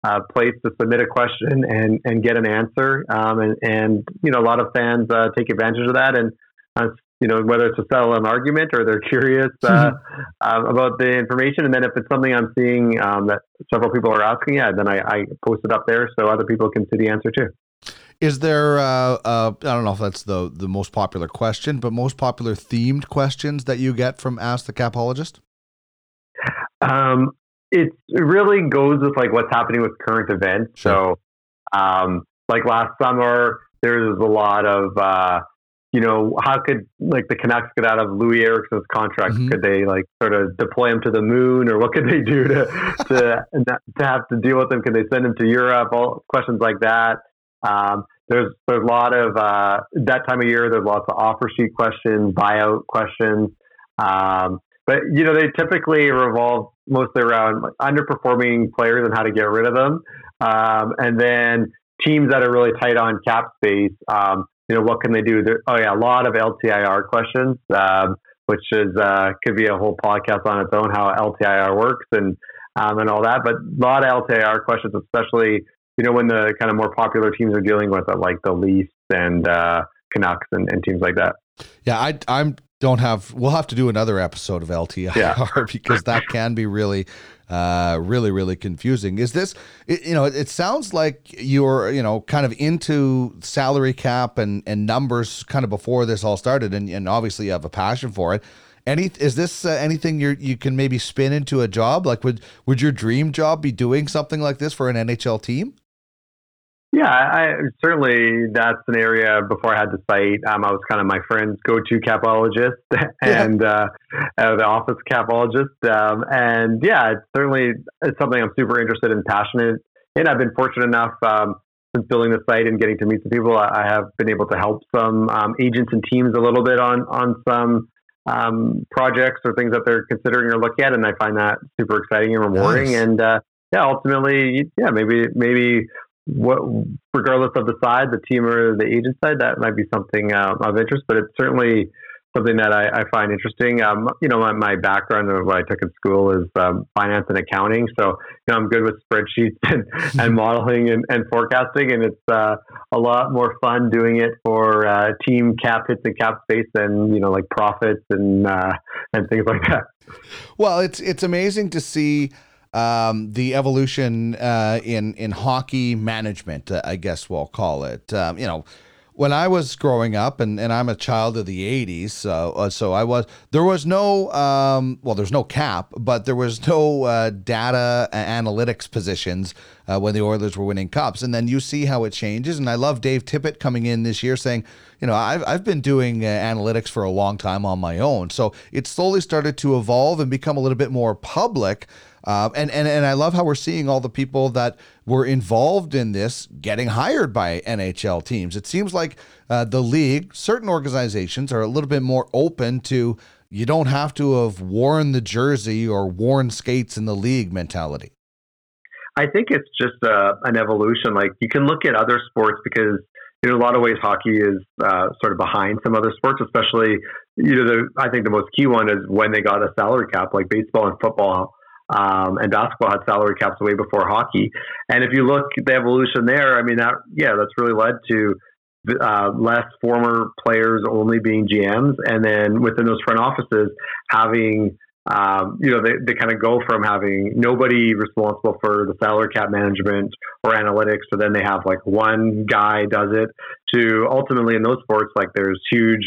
uh, 0.03 0.19
place 0.33 0.53
to 0.65 0.71
submit 0.79 0.99
a 1.01 1.05
question 1.05 1.63
and, 1.67 1.99
and 2.03 2.21
get 2.21 2.35
an 2.35 2.45
answer, 2.45 3.05
um, 3.09 3.39
and, 3.39 3.57
and 3.61 4.07
you 4.21 4.31
know 4.31 4.39
a 4.39 4.45
lot 4.45 4.59
of 4.59 4.67
fans 4.75 5.07
uh, 5.09 5.29
take 5.37 5.49
advantage 5.49 5.87
of 5.87 5.93
that, 5.93 6.17
and 6.17 6.33
uh, 6.75 6.87
you 7.21 7.27
know 7.27 7.41
whether 7.43 7.67
it's 7.67 7.77
to 7.77 7.85
settle 7.91 8.13
an 8.13 8.25
argument 8.25 8.71
or 8.73 8.85
they're 8.85 8.99
curious 8.99 9.51
uh, 9.63 9.91
mm-hmm. 10.43 10.65
about 10.67 10.97
the 10.99 11.09
information, 11.09 11.65
and 11.65 11.73
then 11.73 11.83
if 11.83 11.91
it's 11.95 12.07
something 12.11 12.33
I'm 12.33 12.51
seeing 12.57 12.99
um, 13.01 13.27
that 13.27 13.39
several 13.73 13.91
people 13.91 14.11
are 14.11 14.23
asking, 14.23 14.55
yeah, 14.55 14.71
then 14.75 14.87
I, 14.87 14.99
I 14.99 15.25
post 15.45 15.61
it 15.63 15.71
up 15.71 15.85
there 15.87 16.09
so 16.17 16.27
other 16.27 16.45
people 16.45 16.69
can 16.69 16.85
see 16.85 16.97
the 16.97 17.09
answer 17.09 17.31
too. 17.31 17.47
Is 18.21 18.39
there? 18.39 18.79
Uh, 18.79 19.17
uh, 19.25 19.51
I 19.61 19.73
don't 19.73 19.83
know 19.83 19.93
if 19.93 19.99
that's 19.99 20.23
the 20.23 20.49
the 20.53 20.67
most 20.67 20.91
popular 20.91 21.27
question, 21.27 21.79
but 21.79 21.91
most 21.91 22.17
popular 22.17 22.53
themed 22.53 23.07
questions 23.09 23.65
that 23.65 23.77
you 23.77 23.93
get 23.93 24.19
from 24.19 24.39
Ask 24.39 24.65
the 24.65 24.73
Capologist. 24.73 25.39
Um, 26.81 27.31
it 27.71 27.89
really 28.09 28.69
goes 28.69 28.99
with 29.01 29.17
like 29.17 29.33
what's 29.33 29.49
happening 29.51 29.81
with 29.81 29.91
current 29.99 30.29
events. 30.29 30.79
Sure. 30.79 31.17
So, 31.73 31.79
um, 31.79 32.23
like 32.47 32.65
last 32.65 32.91
summer, 33.01 33.59
there 33.81 33.99
was 33.99 34.19
a 34.19 34.31
lot 34.31 34.65
of, 34.65 34.97
uh, 34.97 35.41
you 35.95 36.01
know, 36.01 36.37
how 36.43 36.59
could 36.59 36.85
like 36.99 37.23
the 37.29 37.37
Canucks 37.37 37.69
get 37.77 37.85
out 37.85 37.99
of 37.99 38.09
Loui 38.09 38.41
Eriksson's 38.41 38.83
contract? 38.93 39.35
Mm-hmm. 39.35 39.47
Could 39.47 39.61
they 39.61 39.85
like 39.85 40.03
sort 40.21 40.33
of 40.33 40.57
deploy 40.57 40.91
him 40.91 41.01
to 41.03 41.09
the 41.09 41.21
moon, 41.21 41.71
or 41.71 41.79
what 41.79 41.93
could 41.93 42.05
they 42.09 42.19
do 42.19 42.43
to 42.43 42.65
to 43.07 43.45
to 43.63 44.05
have 44.05 44.27
to 44.27 44.37
deal 44.41 44.57
with 44.57 44.69
him? 44.69 44.81
Can 44.81 44.91
they 44.91 45.05
send 45.09 45.25
him 45.25 45.33
to 45.39 45.47
Europe? 45.47 45.93
All 45.93 46.25
questions 46.27 46.59
like 46.59 46.81
that. 46.81 47.19
Um, 47.65 48.03
there's 48.27 48.53
there's 48.67 48.83
a 48.83 48.85
lot 48.85 49.13
of 49.13 49.37
uh, 49.37 49.79
that 49.93 50.27
time 50.27 50.41
of 50.41 50.47
year. 50.49 50.69
There's 50.69 50.83
lots 50.83 51.05
of 51.07 51.15
offer 51.17 51.49
sheet 51.57 51.73
questions, 51.73 52.33
buyout 52.33 52.85
questions. 52.87 53.51
Um, 53.97 54.59
but 54.85 54.97
you 55.13 55.23
know, 55.23 55.33
they 55.33 55.47
typically 55.57 56.11
revolve 56.11 56.73
mostly 56.89 57.21
around 57.21 57.61
like, 57.61 57.73
underperforming 57.81 58.73
players 58.77 59.05
and 59.05 59.15
how 59.15 59.23
to 59.23 59.31
get 59.31 59.47
rid 59.47 59.65
of 59.65 59.73
them, 59.73 60.03
um, 60.41 60.91
and 60.97 61.17
then 61.17 61.71
teams 62.05 62.31
that 62.31 62.43
are 62.43 62.51
really 62.51 62.73
tight 62.81 62.97
on 62.97 63.21
cap 63.25 63.45
space. 63.63 63.93
Um, 64.11 64.45
you 64.67 64.75
know, 64.75 64.81
what 64.81 65.01
can 65.01 65.11
they 65.11 65.21
do? 65.21 65.43
There, 65.43 65.61
oh 65.67 65.77
yeah, 65.77 65.93
a 65.93 65.97
lot 65.97 66.27
of 66.27 66.33
LTIR 66.33 67.07
questions, 67.07 67.57
um, 67.73 68.15
which 68.47 68.63
is 68.71 68.95
uh, 68.99 69.31
could 69.45 69.55
be 69.55 69.67
a 69.67 69.77
whole 69.77 69.97
podcast 70.03 70.45
on 70.45 70.61
its 70.61 70.71
own 70.73 70.89
how 70.91 71.13
LTIR 71.13 71.77
works 71.77 72.05
and 72.11 72.37
um, 72.75 72.99
and 72.99 73.09
all 73.09 73.23
that. 73.23 73.41
But 73.43 73.55
a 73.55 73.77
lot 73.77 74.05
of 74.05 74.23
LTIR 74.23 74.65
questions, 74.65 74.93
especially 74.95 75.61
you 75.97 76.03
know 76.03 76.11
when 76.11 76.27
the 76.27 76.53
kind 76.59 76.71
of 76.71 76.77
more 76.77 76.93
popular 76.93 77.31
teams 77.31 77.55
are 77.55 77.61
dealing 77.61 77.89
with 77.89 78.05
it, 78.07 78.17
like 78.17 78.37
the 78.43 78.53
Leafs 78.53 78.91
and 79.13 79.47
uh, 79.47 79.83
Canucks 80.11 80.47
and, 80.51 80.71
and 80.71 80.83
teams 80.83 81.01
like 81.01 81.15
that. 81.15 81.35
Yeah, 81.83 81.99
I, 81.99 82.17
I'm 82.27 82.55
don't 82.79 82.99
have 82.99 83.33
we'll 83.33 83.51
have 83.51 83.67
to 83.67 83.75
do 83.75 83.89
another 83.89 84.19
episode 84.19 84.61
of 84.61 84.69
LTIR 84.69 85.15
yeah. 85.15 85.47
because 85.71 86.03
that 86.03 86.27
can 86.27 86.53
be 86.55 86.65
really 86.65 87.05
uh, 87.49 87.99
really 88.01 88.31
really 88.31 88.55
confusing. 88.55 89.17
Is 89.19 89.33
this 89.33 89.53
it, 89.87 90.03
you 90.05 90.13
know 90.13 90.25
it, 90.25 90.35
it, 90.35 90.49
sounds 90.49 90.93
like 90.93 91.33
you're 91.37 91.91
you 91.91 92.03
know 92.03 92.21
kind 92.21 92.45
of 92.45 92.53
into 92.59 93.35
salary 93.41 93.93
cap 93.93 94.37
and 94.37 94.63
and 94.65 94.85
numbers 94.85 95.43
kind 95.43 95.63
of 95.63 95.69
before 95.69 96.05
this 96.05 96.23
all 96.23 96.37
started 96.37 96.73
and, 96.73 96.89
and 96.89 97.07
obviously 97.07 97.45
you 97.45 97.51
have 97.51 97.65
a 97.65 97.69
passion 97.69 98.11
for 98.11 98.33
it. 98.33 98.43
Any 98.85 99.09
is 99.19 99.35
this 99.35 99.65
uh, 99.65 99.69
anything 99.69 100.19
you 100.19 100.35
you 100.39 100.57
can 100.57 100.75
maybe 100.75 100.97
spin 100.97 101.33
into 101.33 101.61
a 101.61 101.67
job? 101.67 102.05
Like 102.05 102.23
would 102.23 102.41
would 102.65 102.81
your 102.81 102.91
dream 102.91 103.31
job 103.31 103.61
be 103.61 103.71
doing 103.71 104.07
something 104.07 104.41
like 104.41 104.57
this 104.57 104.73
for 104.73 104.89
an 104.89 104.95
NHL 104.95 105.41
team 105.41 105.75
yeah, 106.91 107.09
I 107.09 107.53
certainly 107.83 108.47
that's 108.53 108.79
an 108.87 108.97
area 108.97 109.41
before 109.49 109.75
I 109.75 109.79
had 109.79 109.89
the 109.91 109.99
site. 110.09 110.39
Um, 110.47 110.63
I 110.63 110.71
was 110.71 110.79
kind 110.89 111.01
of 111.01 111.07
my 111.07 111.19
friend's 111.27 111.59
go-to 111.67 111.99
capologist 111.99 112.79
and 113.21 113.59
yeah. 113.61 113.87
uh, 114.37 114.55
the 114.55 114.63
office 114.63 114.95
capologist. 115.11 115.75
Um, 115.83 116.23
and 116.31 116.81
yeah, 116.83 117.11
it's 117.11 117.21
certainly 117.35 117.71
it's 118.01 118.17
something 118.19 118.41
I'm 118.41 118.51
super 118.57 118.79
interested 118.79 119.11
and 119.11 119.25
passionate 119.25 119.81
in. 120.15 120.27
I've 120.27 120.37
been 120.37 120.53
fortunate 120.55 120.85
enough 120.85 121.15
um, 121.21 121.55
since 121.93 122.07
building 122.07 122.31
the 122.31 122.39
site 122.49 122.67
and 122.67 122.79
getting 122.79 122.97
to 122.99 123.05
meet 123.05 123.21
some 123.23 123.29
people. 123.29 123.57
I, 123.57 123.83
I 123.83 123.87
have 123.87 124.05
been 124.17 124.29
able 124.29 124.47
to 124.47 124.57
help 124.57 124.83
some 124.95 125.27
um, 125.29 125.55
agents 125.59 125.89
and 125.91 126.03
teams 126.11 126.31
a 126.35 126.39
little 126.39 126.63
bit 126.63 126.79
on 126.79 127.01
on 127.01 127.43
some 127.47 127.89
um, 128.25 128.85
projects 128.91 129.41
or 129.43 129.53
things 129.53 129.71
that 129.71 129.81
they're 129.85 130.05
considering 130.05 130.51
or 130.51 130.59
looking 130.59 130.85
at, 130.85 130.93
and 130.93 131.05
I 131.05 131.11
find 131.19 131.37
that 131.37 131.57
super 131.79 132.03
exciting 132.03 132.35
and 132.35 132.55
rewarding. 132.55 132.93
Nice. 132.93 133.01
And 133.01 133.21
uh, 133.21 133.39
yeah, 133.73 133.83
ultimately, 133.83 134.71
yeah, 134.77 134.91
maybe 134.91 135.25
maybe 135.33 135.87
what, 136.25 136.59
regardless 137.13 137.51
of 137.55 137.65
the 137.65 137.75
side, 137.83 138.07
the 138.11 138.19
team 138.29 138.45
or 138.45 138.75
the 138.77 138.85
agent 138.85 139.17
side, 139.23 139.39
that 139.39 139.59
might 139.59 139.75
be 139.75 139.83
something 139.93 140.33
um, 140.33 140.57
of 140.61 140.77
interest. 140.77 141.03
But 141.07 141.17
it's 141.17 141.33
certainly 141.39 141.91
something 142.35 142.57
that 142.57 142.71
I, 142.73 143.01
I 143.01 143.03
find 143.11 143.31
interesting. 143.31 143.81
Um, 143.81 144.09
you 144.21 144.27
know, 144.27 144.39
my, 144.39 144.51
my, 144.53 144.75
background 144.75 145.31
of 145.31 145.45
what 145.45 145.57
I 145.57 145.61
took 145.61 145.81
in 145.81 145.89
school 145.95 146.31
is 146.31 146.49
um, 146.59 146.85
finance 146.95 147.25
and 147.29 147.37
accounting, 147.37 147.87
so 147.97 148.17
you 148.47 148.53
know 148.53 148.55
I'm 148.55 148.67
good 148.67 148.83
with 148.83 148.95
spreadsheets 149.11 149.57
and, 149.63 149.85
and 150.19 150.35
modeling 150.35 150.89
and, 150.89 151.05
and, 151.09 151.25
forecasting, 151.31 151.91
and 151.91 152.03
it's 152.03 152.21
uh, 152.29 152.55
a 152.91 152.99
lot 152.99 153.31
more 153.31 153.55
fun 153.61 153.89
doing 153.89 154.17
it 154.17 154.31
for 154.43 154.85
uh, 154.85 155.11
team 155.27 155.55
cap 155.61 155.83
hits 155.87 156.01
and 156.03 156.17
cap 156.17 156.39
space 156.49 156.67
than 156.73 157.13
you 157.13 157.19
know 157.19 157.31
like 157.31 157.45
profits 157.49 158.03
and 158.09 158.45
uh, 158.45 158.73
and 159.13 159.29
things 159.29 159.45
like 159.47 159.61
that. 159.69 159.83
Well, 160.57 160.79
it's 160.79 160.99
it's 160.99 161.23
amazing 161.23 161.69
to 161.71 161.79
see 161.79 162.31
um, 162.75 163.31
the 163.31 163.55
evolution 163.55 164.35
uh, 164.35 164.81
in 164.83 165.13
in 165.15 165.31
hockey 165.31 165.95
management, 165.95 166.69
uh, 166.69 166.81
I 166.83 166.97
guess 166.97 167.29
we'll 167.29 167.47
call 167.47 167.85
it. 167.85 168.13
Um, 168.13 168.37
you 168.37 168.45
know, 168.45 168.65
when 169.13 169.31
I 169.31 169.47
was 169.47 169.77
growing 169.77 170.17
up, 170.17 170.41
and, 170.41 170.59
and 170.59 170.73
I'm 170.73 170.89
a 170.89 170.95
child 170.95 171.37
of 171.37 171.45
the 171.45 171.85
'80s, 171.85 172.11
so 172.11 172.51
uh, 172.51 172.69
so 172.69 172.91
I 172.91 173.05
was 173.05 173.25
there 173.51 173.63
was 173.63 173.85
no 173.85 174.29
um, 174.33 174.99
well, 175.03 175.15
there's 175.15 175.31
no 175.31 175.45
cap, 175.45 175.93
but 175.97 176.25
there 176.25 176.35
was 176.35 176.67
no 176.67 177.03
uh, 177.03 177.29
data 177.29 178.09
analytics 178.11 178.91
positions 178.91 179.55
uh, 179.87 179.97
when 179.97 180.13
the 180.13 180.21
Oilers 180.21 180.57
were 180.57 180.65
winning 180.65 180.89
cups, 180.89 181.21
and 181.21 181.33
then 181.33 181.47
you 181.47 181.61
see 181.61 181.85
how 181.85 182.03
it 182.03 182.11
changes. 182.11 182.59
And 182.59 182.69
I 182.69 182.75
love 182.75 182.99
Dave 182.99 183.23
Tippett 183.23 183.57
coming 183.57 183.85
in 183.85 184.03
this 184.03 184.21
year 184.21 184.35
saying, 184.35 184.65
you 184.99 185.07
know, 185.07 185.15
I've 185.15 185.45
I've 185.47 185.63
been 185.63 185.79
doing 185.79 186.25
uh, 186.25 186.27
analytics 186.27 186.89
for 186.89 187.03
a 187.03 187.09
long 187.09 187.37
time 187.37 187.65
on 187.65 187.79
my 187.79 187.99
own, 187.99 188.31
so 188.31 188.53
it 188.73 188.85
slowly 188.85 189.21
started 189.21 189.57
to 189.59 189.77
evolve 189.77 190.19
and 190.19 190.29
become 190.29 190.57
a 190.57 190.59
little 190.59 190.77
bit 190.77 190.91
more 190.91 191.15
public. 191.15 191.87
Uh, 192.25 192.49
and, 192.55 192.71
and, 192.71 192.87
and 192.87 193.05
I 193.05 193.13
love 193.13 193.33
how 193.33 193.43
we're 193.43 193.55
seeing 193.55 193.87
all 193.87 193.99
the 193.99 194.09
people 194.09 194.49
that 194.49 194.77
were 195.05 195.25
involved 195.25 195.93
in 195.93 196.11
this 196.11 196.47
getting 196.59 196.87
hired 196.87 197.31
by 197.31 197.61
NHL 197.67 198.23
teams. 198.23 198.55
It 198.55 198.65
seems 198.65 198.93
like 198.93 199.17
uh, 199.49 199.65
the 199.65 199.81
league, 199.81 200.35
certain 200.35 200.67
organizations 200.67 201.51
are 201.51 201.61
a 201.61 201.67
little 201.67 201.89
bit 201.89 202.01
more 202.01 202.27
open 202.33 202.79
to 202.81 203.17
you 203.49 203.65
don't 203.65 203.87
have 203.87 204.13
to 204.15 204.43
have 204.43 204.59
worn 204.59 205.11
the 205.11 205.21
jersey 205.21 205.87
or 205.87 206.07
worn 206.07 206.49
skates 206.49 206.97
in 206.97 207.05
the 207.05 207.15
league 207.15 207.53
mentality. 207.53 208.11
I 209.17 209.27
think 209.27 209.47
it's 209.49 209.69
just 209.79 210.03
uh, 210.03 210.33
an 210.43 210.57
evolution. 210.57 211.13
Like 211.13 211.31
you 211.39 211.47
can 211.47 211.65
look 211.65 211.85
at 211.85 211.95
other 211.95 212.19
sports 212.29 212.59
because 212.63 212.99
in 213.43 213.51
a 213.51 213.57
lot 213.57 213.75
of 213.75 213.81
ways 213.81 213.95
hockey 214.01 214.37
is 214.37 214.57
uh, 214.83 215.09
sort 215.21 215.31
of 215.31 215.37
behind 215.37 215.79
some 215.85 215.95
other 215.95 216.11
sports, 216.17 216.41
especially 216.43 216.97
you 217.37 217.55
know 217.55 217.65
the 217.65 217.89
I 217.97 218.09
think 218.09 218.25
the 218.25 218.31
most 218.31 218.47
key 218.57 218.65
one 218.65 218.89
is 218.89 219.05
when 219.07 219.31
they 219.31 219.41
got 219.41 219.61
a 219.61 219.69
salary 219.77 220.07
cap, 220.11 220.33
like 220.33 220.49
baseball 220.49 220.87
and 220.87 220.97
football 220.99 221.53
um, 221.89 222.37
and 222.37 222.51
basketball 222.51 222.91
had 222.91 223.05
salary 223.05 223.35
caps 223.35 223.59
way 223.61 223.73
before 223.73 224.07
hockey. 224.07 224.51
And 224.89 225.03
if 225.03 225.11
you 225.13 225.25
look 225.25 225.45
at 225.57 225.65
the 225.65 225.73
evolution 225.73 226.25
there, 226.25 226.57
I 226.57 226.63
mean, 226.63 226.77
that 226.77 226.93
yeah, 227.13 227.33
that's 227.37 227.51
really 227.57 227.73
led 227.73 227.95
to 228.09 228.35
uh, 229.01 229.31
less 229.37 229.65
former 229.81 230.31
players 230.45 230.83
only 230.89 231.19
being 231.19 231.47
GMs, 231.47 231.95
and 232.05 232.23
then 232.23 232.61
within 232.61 232.85
those 232.85 232.99
front 233.05 233.19
offices 233.19 233.69
having. 234.09 234.77
Um, 235.07 235.59
you 235.61 235.69
know, 235.69 235.83
they, 235.83 235.91
they 236.03 236.15
kind 236.15 236.33
of 236.33 236.41
go 236.41 236.61
from 236.67 236.81
having 236.81 237.33
nobody 237.35 237.93
responsible 237.93 238.57
for 238.59 238.87
the 238.87 238.95
salary 238.99 239.27
cap 239.31 239.51
management 239.51 240.09
or 240.43 240.53
analytics, 240.53 241.05
so 241.13 241.19
then 241.19 241.31
they 241.31 241.43
have 241.43 241.59
like 241.63 241.85
one 241.85 242.47
guy 242.49 242.87
does 242.89 243.09
it, 243.11 243.29
to 243.75 244.07
ultimately 244.09 244.55
in 244.55 244.63
those 244.63 244.79
sports, 244.81 245.13
like 245.15 245.27
there's 245.35 245.61
huge, 245.71 246.01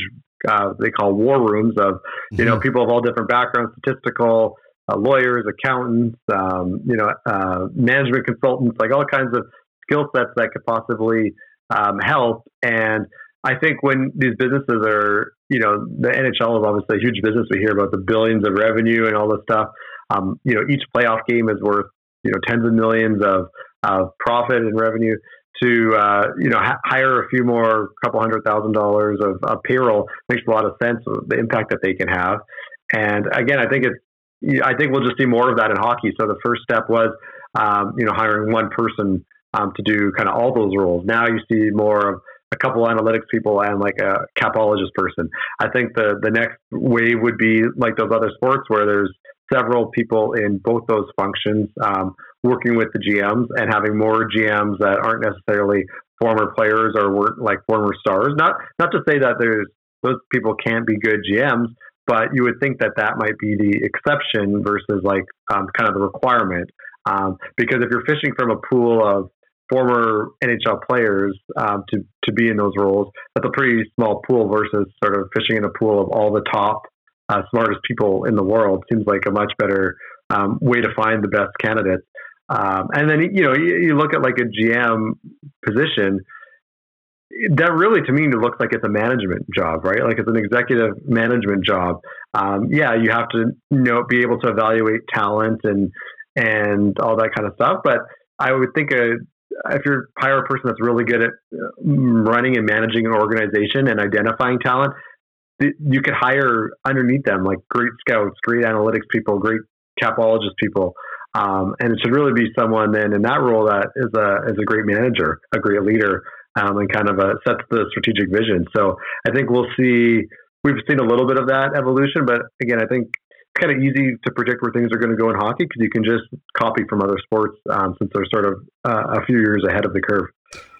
uh, 0.48 0.72
they 0.80 0.90
call 0.90 1.12
war 1.12 1.40
rooms 1.40 1.74
of, 1.78 2.00
you 2.32 2.44
know, 2.44 2.54
mm-hmm. 2.54 2.62
people 2.62 2.82
of 2.82 2.90
all 2.90 3.00
different 3.00 3.28
backgrounds, 3.28 3.70
statistical, 3.78 4.56
uh, 4.88 4.96
lawyers, 4.96 5.44
accountants, 5.48 6.18
um, 6.32 6.80
you 6.86 6.96
know, 6.96 7.12
uh, 7.26 7.66
management 7.74 8.26
consultants, 8.26 8.76
like 8.80 8.92
all 8.92 9.04
kinds 9.04 9.36
of 9.36 9.44
skill 9.82 10.06
sets 10.14 10.30
that 10.36 10.50
could 10.52 10.64
possibly 10.66 11.34
um, 11.70 11.98
help. 11.98 12.44
And 12.62 13.06
I 13.44 13.54
think 13.56 13.82
when 13.82 14.12
these 14.14 14.34
businesses 14.38 14.84
are, 14.84 15.32
you 15.48 15.60
know, 15.60 15.86
the 15.86 16.08
NHL 16.08 16.60
is 16.60 16.66
obviously 16.66 16.96
a 16.96 17.00
huge 17.00 17.22
business. 17.22 17.46
We 17.50 17.60
hear 17.60 17.72
about 17.72 17.92
the 17.92 17.98
billions 17.98 18.46
of 18.46 18.54
revenue 18.54 19.06
and 19.06 19.16
all 19.16 19.28
this 19.28 19.40
stuff. 19.50 19.68
Um, 20.10 20.40
you 20.44 20.54
know, 20.54 20.62
each 20.68 20.82
playoff 20.94 21.20
game 21.28 21.48
is 21.48 21.60
worth, 21.60 21.86
you 22.24 22.32
know, 22.32 22.38
tens 22.46 22.66
of 22.66 22.72
millions 22.72 23.22
of 23.22 23.48
of 23.84 24.10
profit 24.18 24.56
and 24.56 24.78
revenue 24.78 25.16
to 25.62 25.94
uh, 25.96 26.26
you 26.38 26.50
know 26.50 26.58
ha- 26.58 26.78
hire 26.84 27.22
a 27.22 27.28
few 27.28 27.44
more 27.44 27.90
couple 28.04 28.20
hundred 28.20 28.44
thousand 28.44 28.72
dollars 28.72 29.18
of, 29.20 29.38
of 29.44 29.62
payroll 29.62 30.08
makes 30.28 30.42
a 30.46 30.50
lot 30.50 30.64
of 30.64 30.72
sense 30.82 30.98
of 31.06 31.28
the 31.28 31.38
impact 31.38 31.70
that 31.70 31.78
they 31.82 31.94
can 31.94 32.08
have 32.08 32.38
and 32.94 33.26
again 33.32 33.58
i 33.58 33.68
think 33.68 33.84
it's 33.84 33.96
I 34.62 34.74
think 34.78 34.92
we'll 34.92 35.04
just 35.04 35.18
see 35.18 35.26
more 35.26 35.50
of 35.50 35.58
that 35.58 35.70
in 35.70 35.76
hockey. 35.76 36.12
So 36.20 36.26
the 36.26 36.38
first 36.44 36.62
step 36.62 36.88
was, 36.88 37.10
um, 37.58 37.94
you 37.98 38.04
know, 38.04 38.12
hiring 38.14 38.52
one 38.52 38.70
person 38.70 39.24
um, 39.54 39.72
to 39.76 39.82
do 39.82 40.12
kind 40.16 40.28
of 40.28 40.36
all 40.36 40.54
those 40.54 40.72
roles. 40.76 41.04
Now 41.06 41.26
you 41.26 41.40
see 41.50 41.70
more 41.70 42.14
of 42.14 42.20
a 42.52 42.56
couple 42.56 42.86
analytics 42.86 43.28
people 43.30 43.60
and 43.60 43.80
like 43.80 43.98
a 44.00 44.26
capologist 44.38 44.92
person. 44.94 45.28
I 45.60 45.68
think 45.70 45.94
the 45.94 46.18
the 46.22 46.30
next 46.30 46.58
wave 46.70 47.20
would 47.20 47.36
be 47.36 47.62
like 47.76 47.96
those 47.96 48.10
other 48.12 48.30
sports 48.36 48.64
where 48.68 48.86
there's 48.86 49.12
several 49.52 49.88
people 49.90 50.34
in 50.34 50.58
both 50.58 50.82
those 50.88 51.06
functions 51.18 51.68
um, 51.82 52.14
working 52.42 52.76
with 52.76 52.88
the 52.92 53.00
GMs 53.00 53.46
and 53.56 53.72
having 53.72 53.96
more 53.96 54.28
GMs 54.28 54.78
that 54.78 54.98
aren't 55.02 55.24
necessarily 55.24 55.84
former 56.20 56.52
players 56.56 56.94
or 56.96 57.12
were 57.12 57.34
like 57.38 57.58
former 57.66 57.92
stars. 58.00 58.34
Not 58.36 58.54
not 58.78 58.90
to 58.92 59.00
say 59.08 59.18
that 59.18 59.36
there's 59.38 59.66
those 60.02 60.16
people 60.32 60.54
can't 60.54 60.86
be 60.86 60.96
good 60.98 61.20
GMs, 61.30 61.66
but 62.08 62.28
you 62.32 62.42
would 62.44 62.58
think 62.60 62.80
that 62.80 62.92
that 62.96 63.18
might 63.18 63.38
be 63.38 63.54
the 63.54 63.84
exception 63.84 64.64
versus 64.64 65.04
like 65.04 65.24
um, 65.52 65.66
kind 65.76 65.88
of 65.88 65.94
the 65.94 66.00
requirement. 66.00 66.68
Um, 67.04 67.36
because 67.56 67.78
if 67.82 67.90
you're 67.90 68.04
fishing 68.06 68.34
from 68.36 68.50
a 68.50 68.56
pool 68.56 69.06
of 69.06 69.30
former 69.70 70.30
NHL 70.42 70.80
players 70.88 71.38
um, 71.56 71.84
to 71.90 71.98
to 72.24 72.32
be 72.32 72.48
in 72.48 72.56
those 72.56 72.72
roles, 72.76 73.12
that's 73.34 73.46
a 73.46 73.52
pretty 73.52 73.84
small 73.94 74.22
pool 74.26 74.48
versus 74.48 74.86
sort 75.04 75.16
of 75.16 75.28
fishing 75.36 75.58
in 75.58 75.64
a 75.64 75.70
pool 75.78 76.02
of 76.02 76.08
all 76.08 76.32
the 76.32 76.42
top 76.50 76.82
uh, 77.28 77.42
smartest 77.50 77.80
people 77.86 78.24
in 78.24 78.34
the 78.34 78.42
world. 78.42 78.84
Seems 78.90 79.04
like 79.06 79.22
a 79.28 79.30
much 79.30 79.52
better 79.58 79.96
um, 80.30 80.58
way 80.62 80.80
to 80.80 80.88
find 80.96 81.22
the 81.22 81.28
best 81.28 81.50
candidates. 81.62 82.06
Um, 82.48 82.88
and 82.94 83.10
then 83.10 83.20
you 83.34 83.42
know 83.42 83.54
you, 83.54 83.76
you 83.80 83.96
look 83.96 84.14
at 84.14 84.22
like 84.22 84.38
a 84.38 84.44
GM 84.44 85.12
position 85.64 86.20
that 87.30 87.72
really 87.72 88.00
to 88.02 88.12
me 88.12 88.28
looks 88.28 88.58
like 88.58 88.72
it's 88.72 88.84
a 88.84 88.88
management 88.88 89.46
job, 89.54 89.84
right? 89.84 90.02
Like 90.02 90.18
it's 90.18 90.28
an 90.28 90.36
executive 90.36 90.94
management 91.06 91.64
job. 91.64 92.00
Um, 92.34 92.68
yeah, 92.70 92.94
you 92.94 93.10
have 93.10 93.28
to 93.30 93.52
know 93.70 94.04
be 94.08 94.20
able 94.22 94.40
to 94.40 94.48
evaluate 94.48 95.02
talent 95.12 95.60
and 95.64 95.90
and 96.36 96.98
all 97.00 97.16
that 97.16 97.30
kind 97.34 97.46
of 97.46 97.54
stuff. 97.54 97.80
But 97.84 97.98
I 98.38 98.52
would 98.52 98.70
think 98.74 98.92
a 98.92 99.16
if 99.70 99.82
you 99.84 100.04
hire 100.18 100.38
a 100.38 100.44
person 100.44 100.64
that's 100.66 100.80
really 100.80 101.04
good 101.04 101.22
at 101.22 101.30
uh, 101.30 101.68
running 101.84 102.56
and 102.56 102.66
managing 102.66 103.06
an 103.06 103.12
organization 103.12 103.88
and 103.88 104.00
identifying 104.00 104.58
talent, 104.60 104.92
you 105.60 106.00
could 106.02 106.14
hire 106.14 106.70
underneath 106.84 107.24
them 107.24 107.44
like 107.44 107.58
great 107.68 107.90
scouts, 108.00 108.36
great 108.42 108.64
analytics 108.64 109.08
people, 109.10 109.38
great 109.38 109.60
capologist 110.00 110.54
people. 110.62 110.94
Um, 111.34 111.74
and 111.80 111.92
it 111.92 111.98
should 112.02 112.14
really 112.14 112.32
be 112.32 112.48
someone 112.58 112.92
then 112.92 113.12
in 113.12 113.22
that 113.22 113.40
role 113.40 113.66
that 113.66 113.88
is 113.96 114.10
a 114.16 114.50
is 114.50 114.58
a 114.60 114.64
great 114.64 114.86
manager, 114.86 115.40
a 115.54 115.58
great 115.58 115.82
leader, 115.82 116.22
um, 116.58 116.78
and 116.78 116.92
kind 116.92 117.08
of 117.08 117.18
a, 117.18 117.34
sets 117.46 117.62
the 117.70 117.86
strategic 117.90 118.30
vision. 118.30 118.66
So 118.76 118.96
I 119.26 119.32
think 119.32 119.50
we'll 119.50 119.70
see. 119.78 120.22
We've 120.64 120.82
seen 120.88 120.98
a 120.98 121.04
little 121.04 121.26
bit 121.26 121.38
of 121.38 121.46
that 121.48 121.76
evolution, 121.76 122.26
but 122.26 122.42
again, 122.60 122.82
I 122.82 122.86
think 122.86 123.06
it's 123.14 123.60
kind 123.60 123.72
of 123.72 123.82
easy 123.82 124.16
to 124.24 124.32
predict 124.32 124.60
where 124.62 124.72
things 124.72 124.90
are 124.92 124.98
going 124.98 125.10
to 125.10 125.16
go 125.16 125.30
in 125.30 125.36
hockey 125.36 125.64
because 125.64 125.80
you 125.80 125.90
can 125.90 126.02
just 126.04 126.24
copy 126.56 126.82
from 126.88 127.00
other 127.00 127.16
sports 127.22 127.56
um, 127.70 127.94
since 127.98 128.10
they're 128.12 128.26
sort 128.32 128.44
of 128.44 128.54
uh, 128.84 129.20
a 129.20 129.24
few 129.26 129.38
years 129.38 129.64
ahead 129.68 129.84
of 129.84 129.92
the 129.92 130.00
curve. 130.00 130.26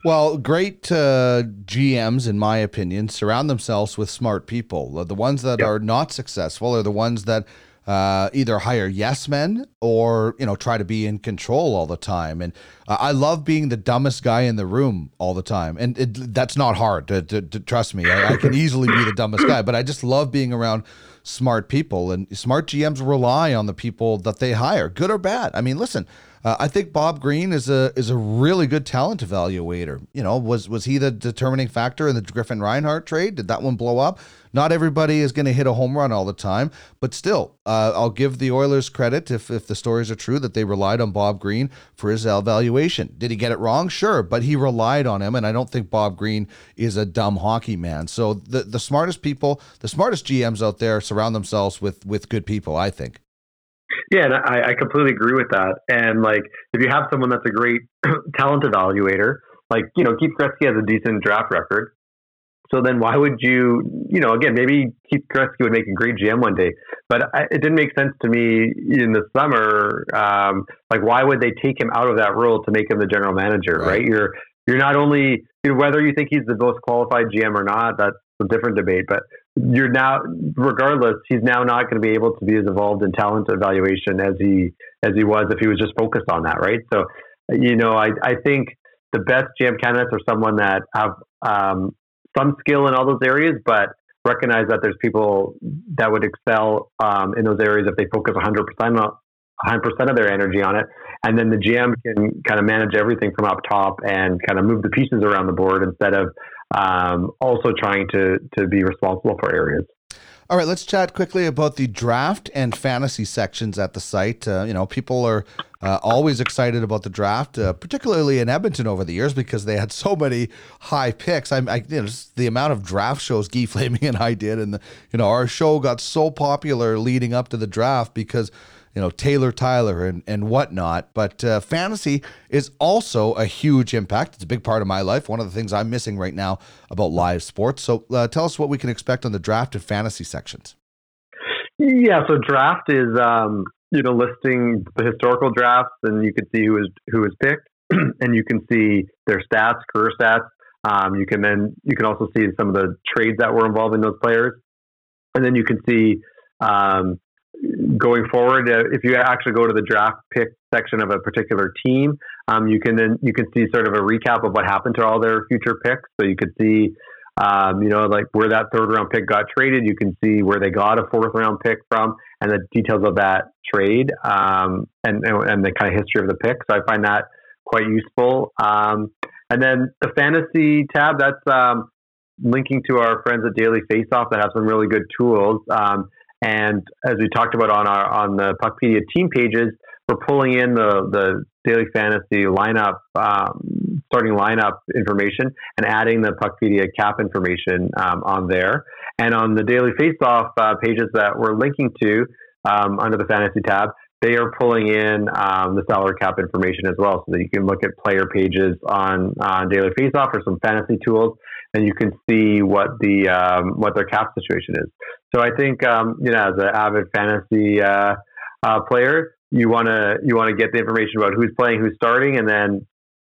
Well, 0.05 0.39
great 0.39 0.91
uh, 0.91 1.43
GMs, 1.65 2.29
in 2.29 2.39
my 2.39 2.59
opinion, 2.59 3.09
surround 3.09 3.51
themselves 3.51 3.99
with 3.99 4.09
smart 4.09 4.47
people. 4.47 5.05
The 5.05 5.15
ones 5.15 5.43
that 5.43 5.59
yep. 5.59 5.69
are 5.69 5.79
not 5.79 6.13
successful 6.13 6.75
are 6.75 6.83
the 6.83 6.91
ones 6.91 7.25
that 7.25 7.47
uh, 7.89 8.29
either 8.35 8.59
hire 8.59 8.87
yes 8.87 9.29
men 9.29 9.67
or 9.81 10.37
you 10.39 10.45
know 10.45 10.55
try 10.55 10.77
to 10.77 10.85
be 10.85 11.07
in 11.07 11.19
control 11.19 11.75
all 11.75 11.87
the 11.87 11.97
time. 11.97 12.43
And 12.43 12.53
uh, 12.87 12.99
I 13.01 13.13
love 13.13 13.45
being 13.45 13.71
the 13.71 13.79
dumbest 13.79 14.23
guy 14.23 14.43
in 14.43 14.57
the 14.57 14.67
room 14.67 15.11
all 15.17 15.33
the 15.33 15.43
time, 15.43 15.79
and 15.81 15.99
it, 15.99 16.35
that's 16.35 16.55
not 16.55 16.77
hard. 16.77 17.09
To, 17.09 17.23
to, 17.23 17.41
to 17.41 17.59
trust 17.59 17.95
me, 17.95 18.09
I, 18.11 18.35
I, 18.35 18.37
can 18.37 18.53
easily 18.53 18.89
be 18.89 19.05
the 19.05 19.15
dumbest 19.15 19.47
guy. 19.47 19.63
But 19.63 19.75
I 19.75 19.83
just 19.83 20.05
love 20.05 20.31
being 20.31 20.53
around 20.53 20.83
smart 21.23 21.71
people, 21.71 22.13
and 22.13 22.29
smart 22.37 22.69
GMs 22.69 23.05
rely 23.05 23.55
on 23.55 23.65
the 23.65 23.75
people 23.75 24.19
that 24.19 24.39
they 24.39 24.53
hire, 24.53 24.91
good 24.91 25.11
or 25.11 25.19
bad. 25.19 25.53
I 25.55 25.63
mean, 25.63 25.79
listen. 25.79 26.07
Uh, 26.45 26.57
I 26.59 26.69
think 26.69 26.93
Bob 26.93 27.21
Green 27.21 27.53
is 27.53 27.69
a 27.69 27.93
is 27.97 28.11
a 28.11 28.17
really 28.17 28.67
good 28.67 28.87
talent 28.87 29.25
evaluator. 29.25 30.07
You 30.13 30.23
know, 30.23 30.37
was 30.37 30.69
was 30.69 30.85
he 30.85 30.99
the 30.99 31.11
determining 31.11 31.69
factor 31.69 32.09
in 32.09 32.15
the 32.15 32.23
Griffin 32.23 32.61
Reinhart 32.61 33.07
trade? 33.07 33.35
Did 33.35 33.49
that 33.49 33.63
one 33.63 33.77
blow 33.77 33.99
up? 33.99 34.19
Not 34.53 34.73
everybody 34.73 35.21
is 35.21 35.33
going 35.33 35.47
to 35.47 35.53
hit 35.53 35.67
a 35.67 35.75
home 35.75 35.97
run 35.97 36.11
all 36.11 36.25
the 36.25 36.33
time, 36.33 36.71
but 37.01 37.13
still, 37.13 37.57
uh, 37.67 37.93
I'll 37.95 38.11
give 38.11 38.39
the 38.39 38.51
Oilers 38.51 38.89
credit 38.89 39.31
if 39.31 39.51
if 39.51 39.67
the 39.67 39.75
stories 39.75 40.11
are 40.11 40.17
true 40.17 40.39
that 40.39 40.55
they 40.55 40.65
relied 40.65 41.01
on 41.01 41.11
Bob 41.11 41.41
Green 41.41 41.71
for 41.95 42.11
his 42.11 42.25
evaluation. 42.25 43.15
Did 43.19 43.31
he 43.31 43.37
get 43.37 43.53
it 43.53 43.59
wrong? 43.59 43.89
Sure, 43.89 44.23
but 44.23 44.43
he 44.43 44.57
relied 44.57 45.07
on 45.07 45.23
him, 45.23 45.35
and 45.35 45.47
I 45.47 45.53
don't 45.53 45.71
think 45.71 45.91
Bob 45.91 46.17
Green 46.17 46.49
is 46.77 46.97
a 46.97 47.05
dumb 47.05 47.37
hockey 47.37 47.77
man. 47.77 48.07
So 48.07 48.35
the 48.35 48.63
the 48.63 48.81
smartest 48.81 49.23
people, 49.23 49.61
the 49.81 49.89
smartest 49.89 50.27
GMs 50.27 50.63
out 50.63 50.79
there, 50.79 51.01
surround 51.01 51.35
themselves 51.35 51.83
with 51.83 52.07
with 52.07 52.29
good 52.29 52.47
people. 52.47 52.77
I 52.77 52.91
think. 52.91 53.21
Yeah, 54.11 54.25
and 54.25 54.35
I, 54.35 54.71
I 54.71 54.75
completely 54.75 55.13
agree 55.13 55.35
with 55.35 55.51
that. 55.51 55.81
And 55.89 56.23
like, 56.23 56.43
if 56.73 56.83
you 56.83 56.89
have 56.91 57.05
someone 57.11 57.29
that's 57.31 57.45
a 57.47 57.51
great 57.51 57.83
talent 58.37 58.65
evaluator, 58.65 59.37
like 59.71 59.85
you 59.97 60.05
know, 60.05 60.17
Keith 60.17 60.33
Gretzky 60.41 60.67
has 60.67 60.75
a 60.79 60.87
decent 60.87 61.23
draft 61.23 61.53
record. 61.53 61.93
So 62.71 62.83
then, 62.83 63.01
why 63.01 63.17
would 63.17 63.37
you, 63.41 63.83
you 64.11 64.21
know, 64.21 64.33
again, 64.33 64.53
maybe 64.55 64.87
Keith 65.11 65.25
Gretzky 65.33 65.61
would 65.61 65.73
make 65.73 65.87
a 65.87 65.95
great 65.95 66.17
GM 66.17 66.41
one 66.41 66.55
day, 66.55 66.71
but 67.09 67.23
I, 67.35 67.45
it 67.51 67.63
didn't 67.63 67.77
make 67.77 67.91
sense 67.99 68.13
to 68.23 68.29
me 68.29 68.73
in 68.91 69.13
the 69.13 69.23
summer. 69.37 70.05
Um, 70.15 70.65
like, 70.91 71.03
why 71.03 71.23
would 71.23 71.41
they 71.41 71.53
take 71.63 71.81
him 71.81 71.91
out 71.95 72.09
of 72.09 72.19
that 72.19 72.37
role 72.37 72.63
to 72.65 72.71
make 72.71 72.91
him 72.91 72.99
the 72.99 73.07
general 73.07 73.33
manager? 73.33 73.79
Right? 73.79 73.87
right? 73.87 74.03
You're 74.03 74.31
you're 74.67 74.79
not 74.79 74.97
only 74.97 75.45
whether 75.65 76.01
you 76.01 76.13
think 76.15 76.29
he's 76.31 76.45
the 76.47 76.57
most 76.59 76.81
qualified 76.83 77.27
GM 77.35 77.55
or 77.55 77.65
not. 77.65 77.97
That's 77.99 78.17
a 78.41 78.45
different 78.49 78.77
debate. 78.77 79.05
But 79.09 79.21
you're 79.57 79.91
now, 79.91 80.21
regardless, 80.57 81.17
he's 81.29 81.43
now 81.43 81.65
not 81.65 81.91
going 81.91 82.01
to 82.01 82.07
be 82.07 82.15
able 82.15 82.37
to 82.37 82.45
be 82.45 82.57
as 82.57 82.67
involved 82.67 83.03
in 83.03 83.13
talent 83.13 83.49
evaluation 83.51 84.21
as 84.21 84.35
he 84.39 84.73
as 85.03 85.13
he 85.17 85.25
was 85.25 85.47
if 85.51 85.59
he 85.61 85.69
was 85.69 85.79
just 85.79 85.93
focused 85.99 86.31
on 86.31 86.45
that, 86.45 86.61
right? 86.61 86.81
So, 86.93 87.05
you 87.53 87.77
know, 87.77 87.93
I 87.93 88.11
I 88.23 88.35
think 88.45 88.69
the 89.13 89.21
best 89.21 89.47
GM 89.61 89.81
candidates 89.81 90.11
are 90.13 90.21
someone 90.29 90.57
that 90.57 90.83
have 90.95 91.11
um, 91.43 91.95
some 92.37 92.57
skill 92.61 92.87
in 92.87 92.95
all 92.95 93.07
those 93.07 93.21
areas, 93.25 93.55
but 93.65 93.91
recognize 94.25 94.67
that 94.69 94.81
there's 94.83 94.97
people 95.01 95.55
that 95.97 96.11
would 96.13 96.25
excel 96.25 96.93
um, 97.03 97.35
in 97.37 97.45
those 97.45 97.59
areas 97.61 97.89
if 97.89 97.97
they 97.97 98.07
focus 98.13 98.35
100% 98.37 99.01
on 99.01 99.13
100% 99.67 100.11
of 100.11 100.17
their 100.17 100.31
energy 100.31 100.63
on 100.63 100.77
it. 100.77 100.87
And 101.25 101.39
then 101.39 101.51
the 101.51 101.57
GM 101.57 101.95
can 102.05 102.43
kind 102.47 102.61
of 102.61 102.67
manage 102.67 102.95
everything 102.95 103.33
from 103.37 103.47
up 103.47 103.61
top 103.69 103.97
and 104.07 104.41
kind 104.47 104.59
of 104.59 104.65
move 104.65 104.83
the 104.83 104.91
pieces 104.91 105.23
around 105.23 105.47
the 105.47 105.53
board 105.53 105.83
instead 105.83 106.15
of 106.15 106.29
um, 106.77 107.31
also 107.41 107.73
trying 107.79 108.07
to, 108.13 108.39
to 108.59 108.67
be 108.67 108.83
responsible 108.83 109.37
for 109.41 109.55
areas. 109.55 109.85
All 110.51 110.57
right, 110.57 110.67
let's 110.67 110.87
chat 110.87 111.13
quickly 111.13 111.45
about 111.45 111.77
the 111.77 111.87
draft 111.87 112.49
and 112.55 112.75
fantasy 112.75 113.27
sections 113.27 113.79
at 113.79 113.93
the 113.93 114.01
site. 114.01 114.49
Uh, 114.49 114.65
you 114.67 114.73
know, 114.73 114.87
people 114.87 115.27
are 115.27 115.45
uh, 115.83 115.99
always 116.03 116.41
excited 116.41 116.83
about 116.83 117.03
the 117.03 117.11
draft, 117.11 117.59
uh, 117.59 117.75
particularly 117.75 118.39
in 118.39 118.49
Edmonton 118.49 118.87
over 118.87 119.05
the 119.05 119.13
years 119.13 119.35
because 119.35 119.67
they 119.67 119.77
had 119.77 119.93
so 119.93 120.17
many 120.17 120.49
high 120.81 121.13
picks. 121.13 121.53
I, 121.53 121.59
I 121.59 121.85
you 121.87 122.03
know, 122.03 122.09
the 122.37 122.47
amount 122.47 122.73
of 122.73 122.83
draft 122.83 123.21
shows 123.21 123.47
Guy 123.47 123.67
Flaming 123.67 124.03
and 124.07 124.17
I 124.17 124.33
did, 124.33 124.59
and 124.59 124.73
the, 124.73 124.81
you 125.13 125.19
know, 125.19 125.29
our 125.29 125.47
show 125.47 125.81
got 125.81 126.01
so 126.01 126.31
popular 126.31 126.99
leading 126.99 127.35
up 127.35 127.49
to 127.49 127.59
the 127.59 127.67
draft 127.67 128.15
because 128.15 128.51
you 128.99 129.03
know 129.03 129.11
Taylor 129.11 129.53
Tyler 129.53 130.05
and 130.07 130.25
and 130.27 130.49
whatnot. 130.49 131.15
But 131.15 131.45
uh, 131.45 131.61
fantasy 131.61 132.21
is 132.51 132.73
also 132.81 133.33
a 133.35 133.45
huge 133.45 133.95
impact. 133.95 134.35
It's 134.35 134.43
a 134.43 134.47
big 134.47 134.65
part 134.65 134.83
of 134.83 134.89
my 134.89 135.03
life. 135.03 135.29
One 135.29 135.39
of 135.39 135.47
the 135.47 135.53
things 135.53 135.73
I'm 135.73 135.89
missing 135.89 136.19
right 136.19 136.35
now 136.35 136.59
about 136.91 137.13
live 137.13 137.45
sports. 137.45 137.81
So 137.81 138.05
uh, 138.11 138.27
tell 138.27 138.45
us 138.45 138.59
what 138.59 138.69
we 138.69 138.77
can 138.77 138.91
expect 138.91 139.25
on 139.25 139.31
the 139.31 139.39
draft 139.39 139.77
and 139.77 139.85
fantasy 139.85 140.25
sections. 140.25 140.75
Yeah, 141.79 142.27
so 142.27 142.39
draft 142.39 142.91
is 142.93 143.17
um, 143.23 143.67
you 143.93 144.03
know 144.03 144.11
listing 144.11 144.85
the 144.97 145.05
historical 145.05 145.53
drafts, 145.53 145.95
and 146.03 146.25
you 146.25 146.35
can 146.35 146.47
see 146.53 146.67
who 146.67 146.79
is 146.79 146.89
who 147.13 147.25
is 147.25 147.37
picked, 147.41 147.69
and 148.21 148.35
you 148.35 148.43
can 148.43 148.67
see 148.69 149.05
their 149.29 149.41
stats, 149.49 149.79
career 149.95 150.11
stats. 150.21 150.49
Um, 150.83 151.15
you 151.15 151.25
can 151.25 151.41
then 151.41 151.77
you 151.85 151.95
can 151.95 152.05
also 152.05 152.27
see 152.37 152.47
some 152.59 152.71
of 152.71 152.75
the 152.75 152.97
trades 153.17 153.37
that 153.39 153.55
were 153.55 153.65
involving 153.65 154.01
those 154.01 154.19
players, 154.21 154.55
and 155.37 155.45
then 155.45 155.55
you 155.55 155.63
can 155.63 155.79
see 155.89 156.17
um, 156.61 157.21
going 157.99 158.25
forward, 158.31 158.69
uh, 158.71 158.85
if 158.93 159.03
you 159.05 159.17
actually 159.17 159.53
go 159.53 159.67
to 159.67 159.73
the 159.73 159.83
draft 159.83 160.19
pick 160.33 160.49
section 160.75 161.03
of 161.03 161.11
a 161.11 161.19
particular 161.19 161.73
team, 161.85 162.19
um, 162.49 162.69
you 162.69 162.81
can 162.81 162.97
then 162.97 163.19
you 163.23 163.33
can 163.33 163.47
see 163.55 163.67
sort 163.73 163.87
of 163.87 163.95
a 163.95 164.01
recap 164.01 164.47
of 164.47 164.53
what 164.53 164.65
happened 164.65 164.95
to 164.97 165.05
all 165.05 165.21
their 165.21 165.45
future 165.49 165.77
picks. 165.85 166.09
So 166.21 166.27
you 166.27 166.37
could 166.37 166.53
see, 166.61 166.95
um, 167.41 167.83
you 167.83 167.89
know, 167.89 168.07
like 168.07 168.27
where 168.33 168.49
that 168.51 168.67
third 168.73 168.91
round 168.91 169.11
pick 169.11 169.27
got 169.27 169.45
traded. 169.57 169.85
You 169.85 169.97
can 169.97 170.17
see 170.25 170.43
where 170.43 170.61
they 170.61 170.71
got 170.71 170.99
a 170.99 171.07
fourth 171.11 171.33
round 171.35 171.59
pick 171.65 171.79
from, 171.91 172.17
and 172.41 172.51
the 172.51 172.61
details 172.73 173.03
of 173.05 173.17
that 173.17 173.51
trade, 173.73 174.13
um, 174.25 174.87
and 175.05 175.25
and 175.25 175.65
the 175.65 175.73
kind 175.79 175.95
of 175.95 176.01
history 176.01 176.23
of 176.23 176.29
the 176.29 176.37
pick. 176.37 176.57
So 176.71 176.77
I 176.77 176.81
find 176.89 177.05
that 177.05 177.25
quite 177.65 177.85
useful. 177.87 178.53
Um, 178.63 179.11
and 179.51 179.63
then 179.63 179.93
the 180.01 180.11
fantasy 180.17 180.87
tab, 180.95 181.19
that's 181.19 181.37
um, 181.51 181.91
linking 182.43 182.83
to 182.89 182.99
our 182.99 183.23
friends 183.23 183.45
at 183.47 183.55
Daily 183.55 183.81
Faceoff 183.91 184.31
that 184.31 184.41
have 184.41 184.51
some 184.55 184.67
really 184.67 184.87
good 184.87 185.05
tools. 185.19 185.63
Um, 185.71 186.09
and 186.43 186.87
as 187.05 187.15
we 187.19 187.29
talked 187.35 187.55
about 187.55 187.71
on 187.71 187.87
our 187.87 188.11
on 188.11 188.37
the 188.37 188.55
Puckpedia 188.63 189.01
team 189.15 189.29
pages, 189.29 189.73
we're 190.09 190.19
pulling 190.27 190.55
in 190.55 190.75
the 190.75 191.09
the 191.11 191.45
daily 191.65 191.85
fantasy 191.93 192.45
lineup, 192.45 193.01
um, 193.15 194.03
starting 194.07 194.33
lineup 194.33 194.79
information, 194.95 195.53
and 195.77 195.87
adding 195.87 196.23
the 196.23 196.31
Puckpedia 196.31 196.87
cap 196.99 197.21
information 197.21 197.91
um, 197.97 198.23
on 198.25 198.49
there. 198.49 198.85
And 199.19 199.35
on 199.35 199.55
the 199.55 199.65
daily 199.65 199.91
face-off 199.99 200.53
uh, 200.57 200.77
pages 200.81 201.09
that 201.15 201.37
we're 201.37 201.59
linking 201.59 201.91
to 202.03 202.27
um, 202.65 203.01
under 203.01 203.17
the 203.17 203.25
fantasy 203.25 203.61
tab, 203.61 203.91
they 204.23 204.37
are 204.37 204.53
pulling 204.59 204.89
in 204.89 205.29
um, 205.29 205.75
the 205.75 205.83
salary 205.91 206.15
cap 206.21 206.39
information 206.39 206.87
as 206.87 206.95
well, 206.99 207.25
so 207.27 207.33
that 207.33 207.41
you 207.41 207.49
can 207.53 207.67
look 207.67 207.85
at 207.85 207.91
player 208.05 208.27
pages 208.33 208.77
on 208.89 209.35
on 209.41 209.69
daily 209.69 209.91
faceoff 209.99 210.31
or 210.35 210.43
some 210.45 210.59
fantasy 210.61 210.99
tools, 211.05 211.37
and 211.75 211.85
you 211.85 211.95
can 211.95 212.13
see 212.29 212.63
what 212.63 212.99
the 213.01 213.29
um, 213.29 213.79
what 213.79 213.95
their 213.95 214.07
cap 214.07 214.29
situation 214.39 214.75
is. 214.79 214.91
So 215.35 215.43
I 215.43 215.51
think 215.57 215.85
um, 215.85 216.17
you 216.21 216.31
know, 216.31 216.49
as 216.49 216.55
an 216.59 216.71
avid 216.73 217.07
fantasy 217.15 217.83
uh, 217.83 218.15
uh, 218.63 218.81
player, 218.83 219.35
you 219.51 219.69
want 219.69 219.87
to 219.89 220.17
you 220.25 220.37
want 220.37 220.51
to 220.51 220.57
get 220.57 220.73
the 220.73 220.79
information 220.79 221.19
about 221.19 221.35
who's 221.35 221.53
playing, 221.59 221.81
who's 221.81 221.95
starting, 221.97 222.39
and 222.39 222.49
then 222.49 222.87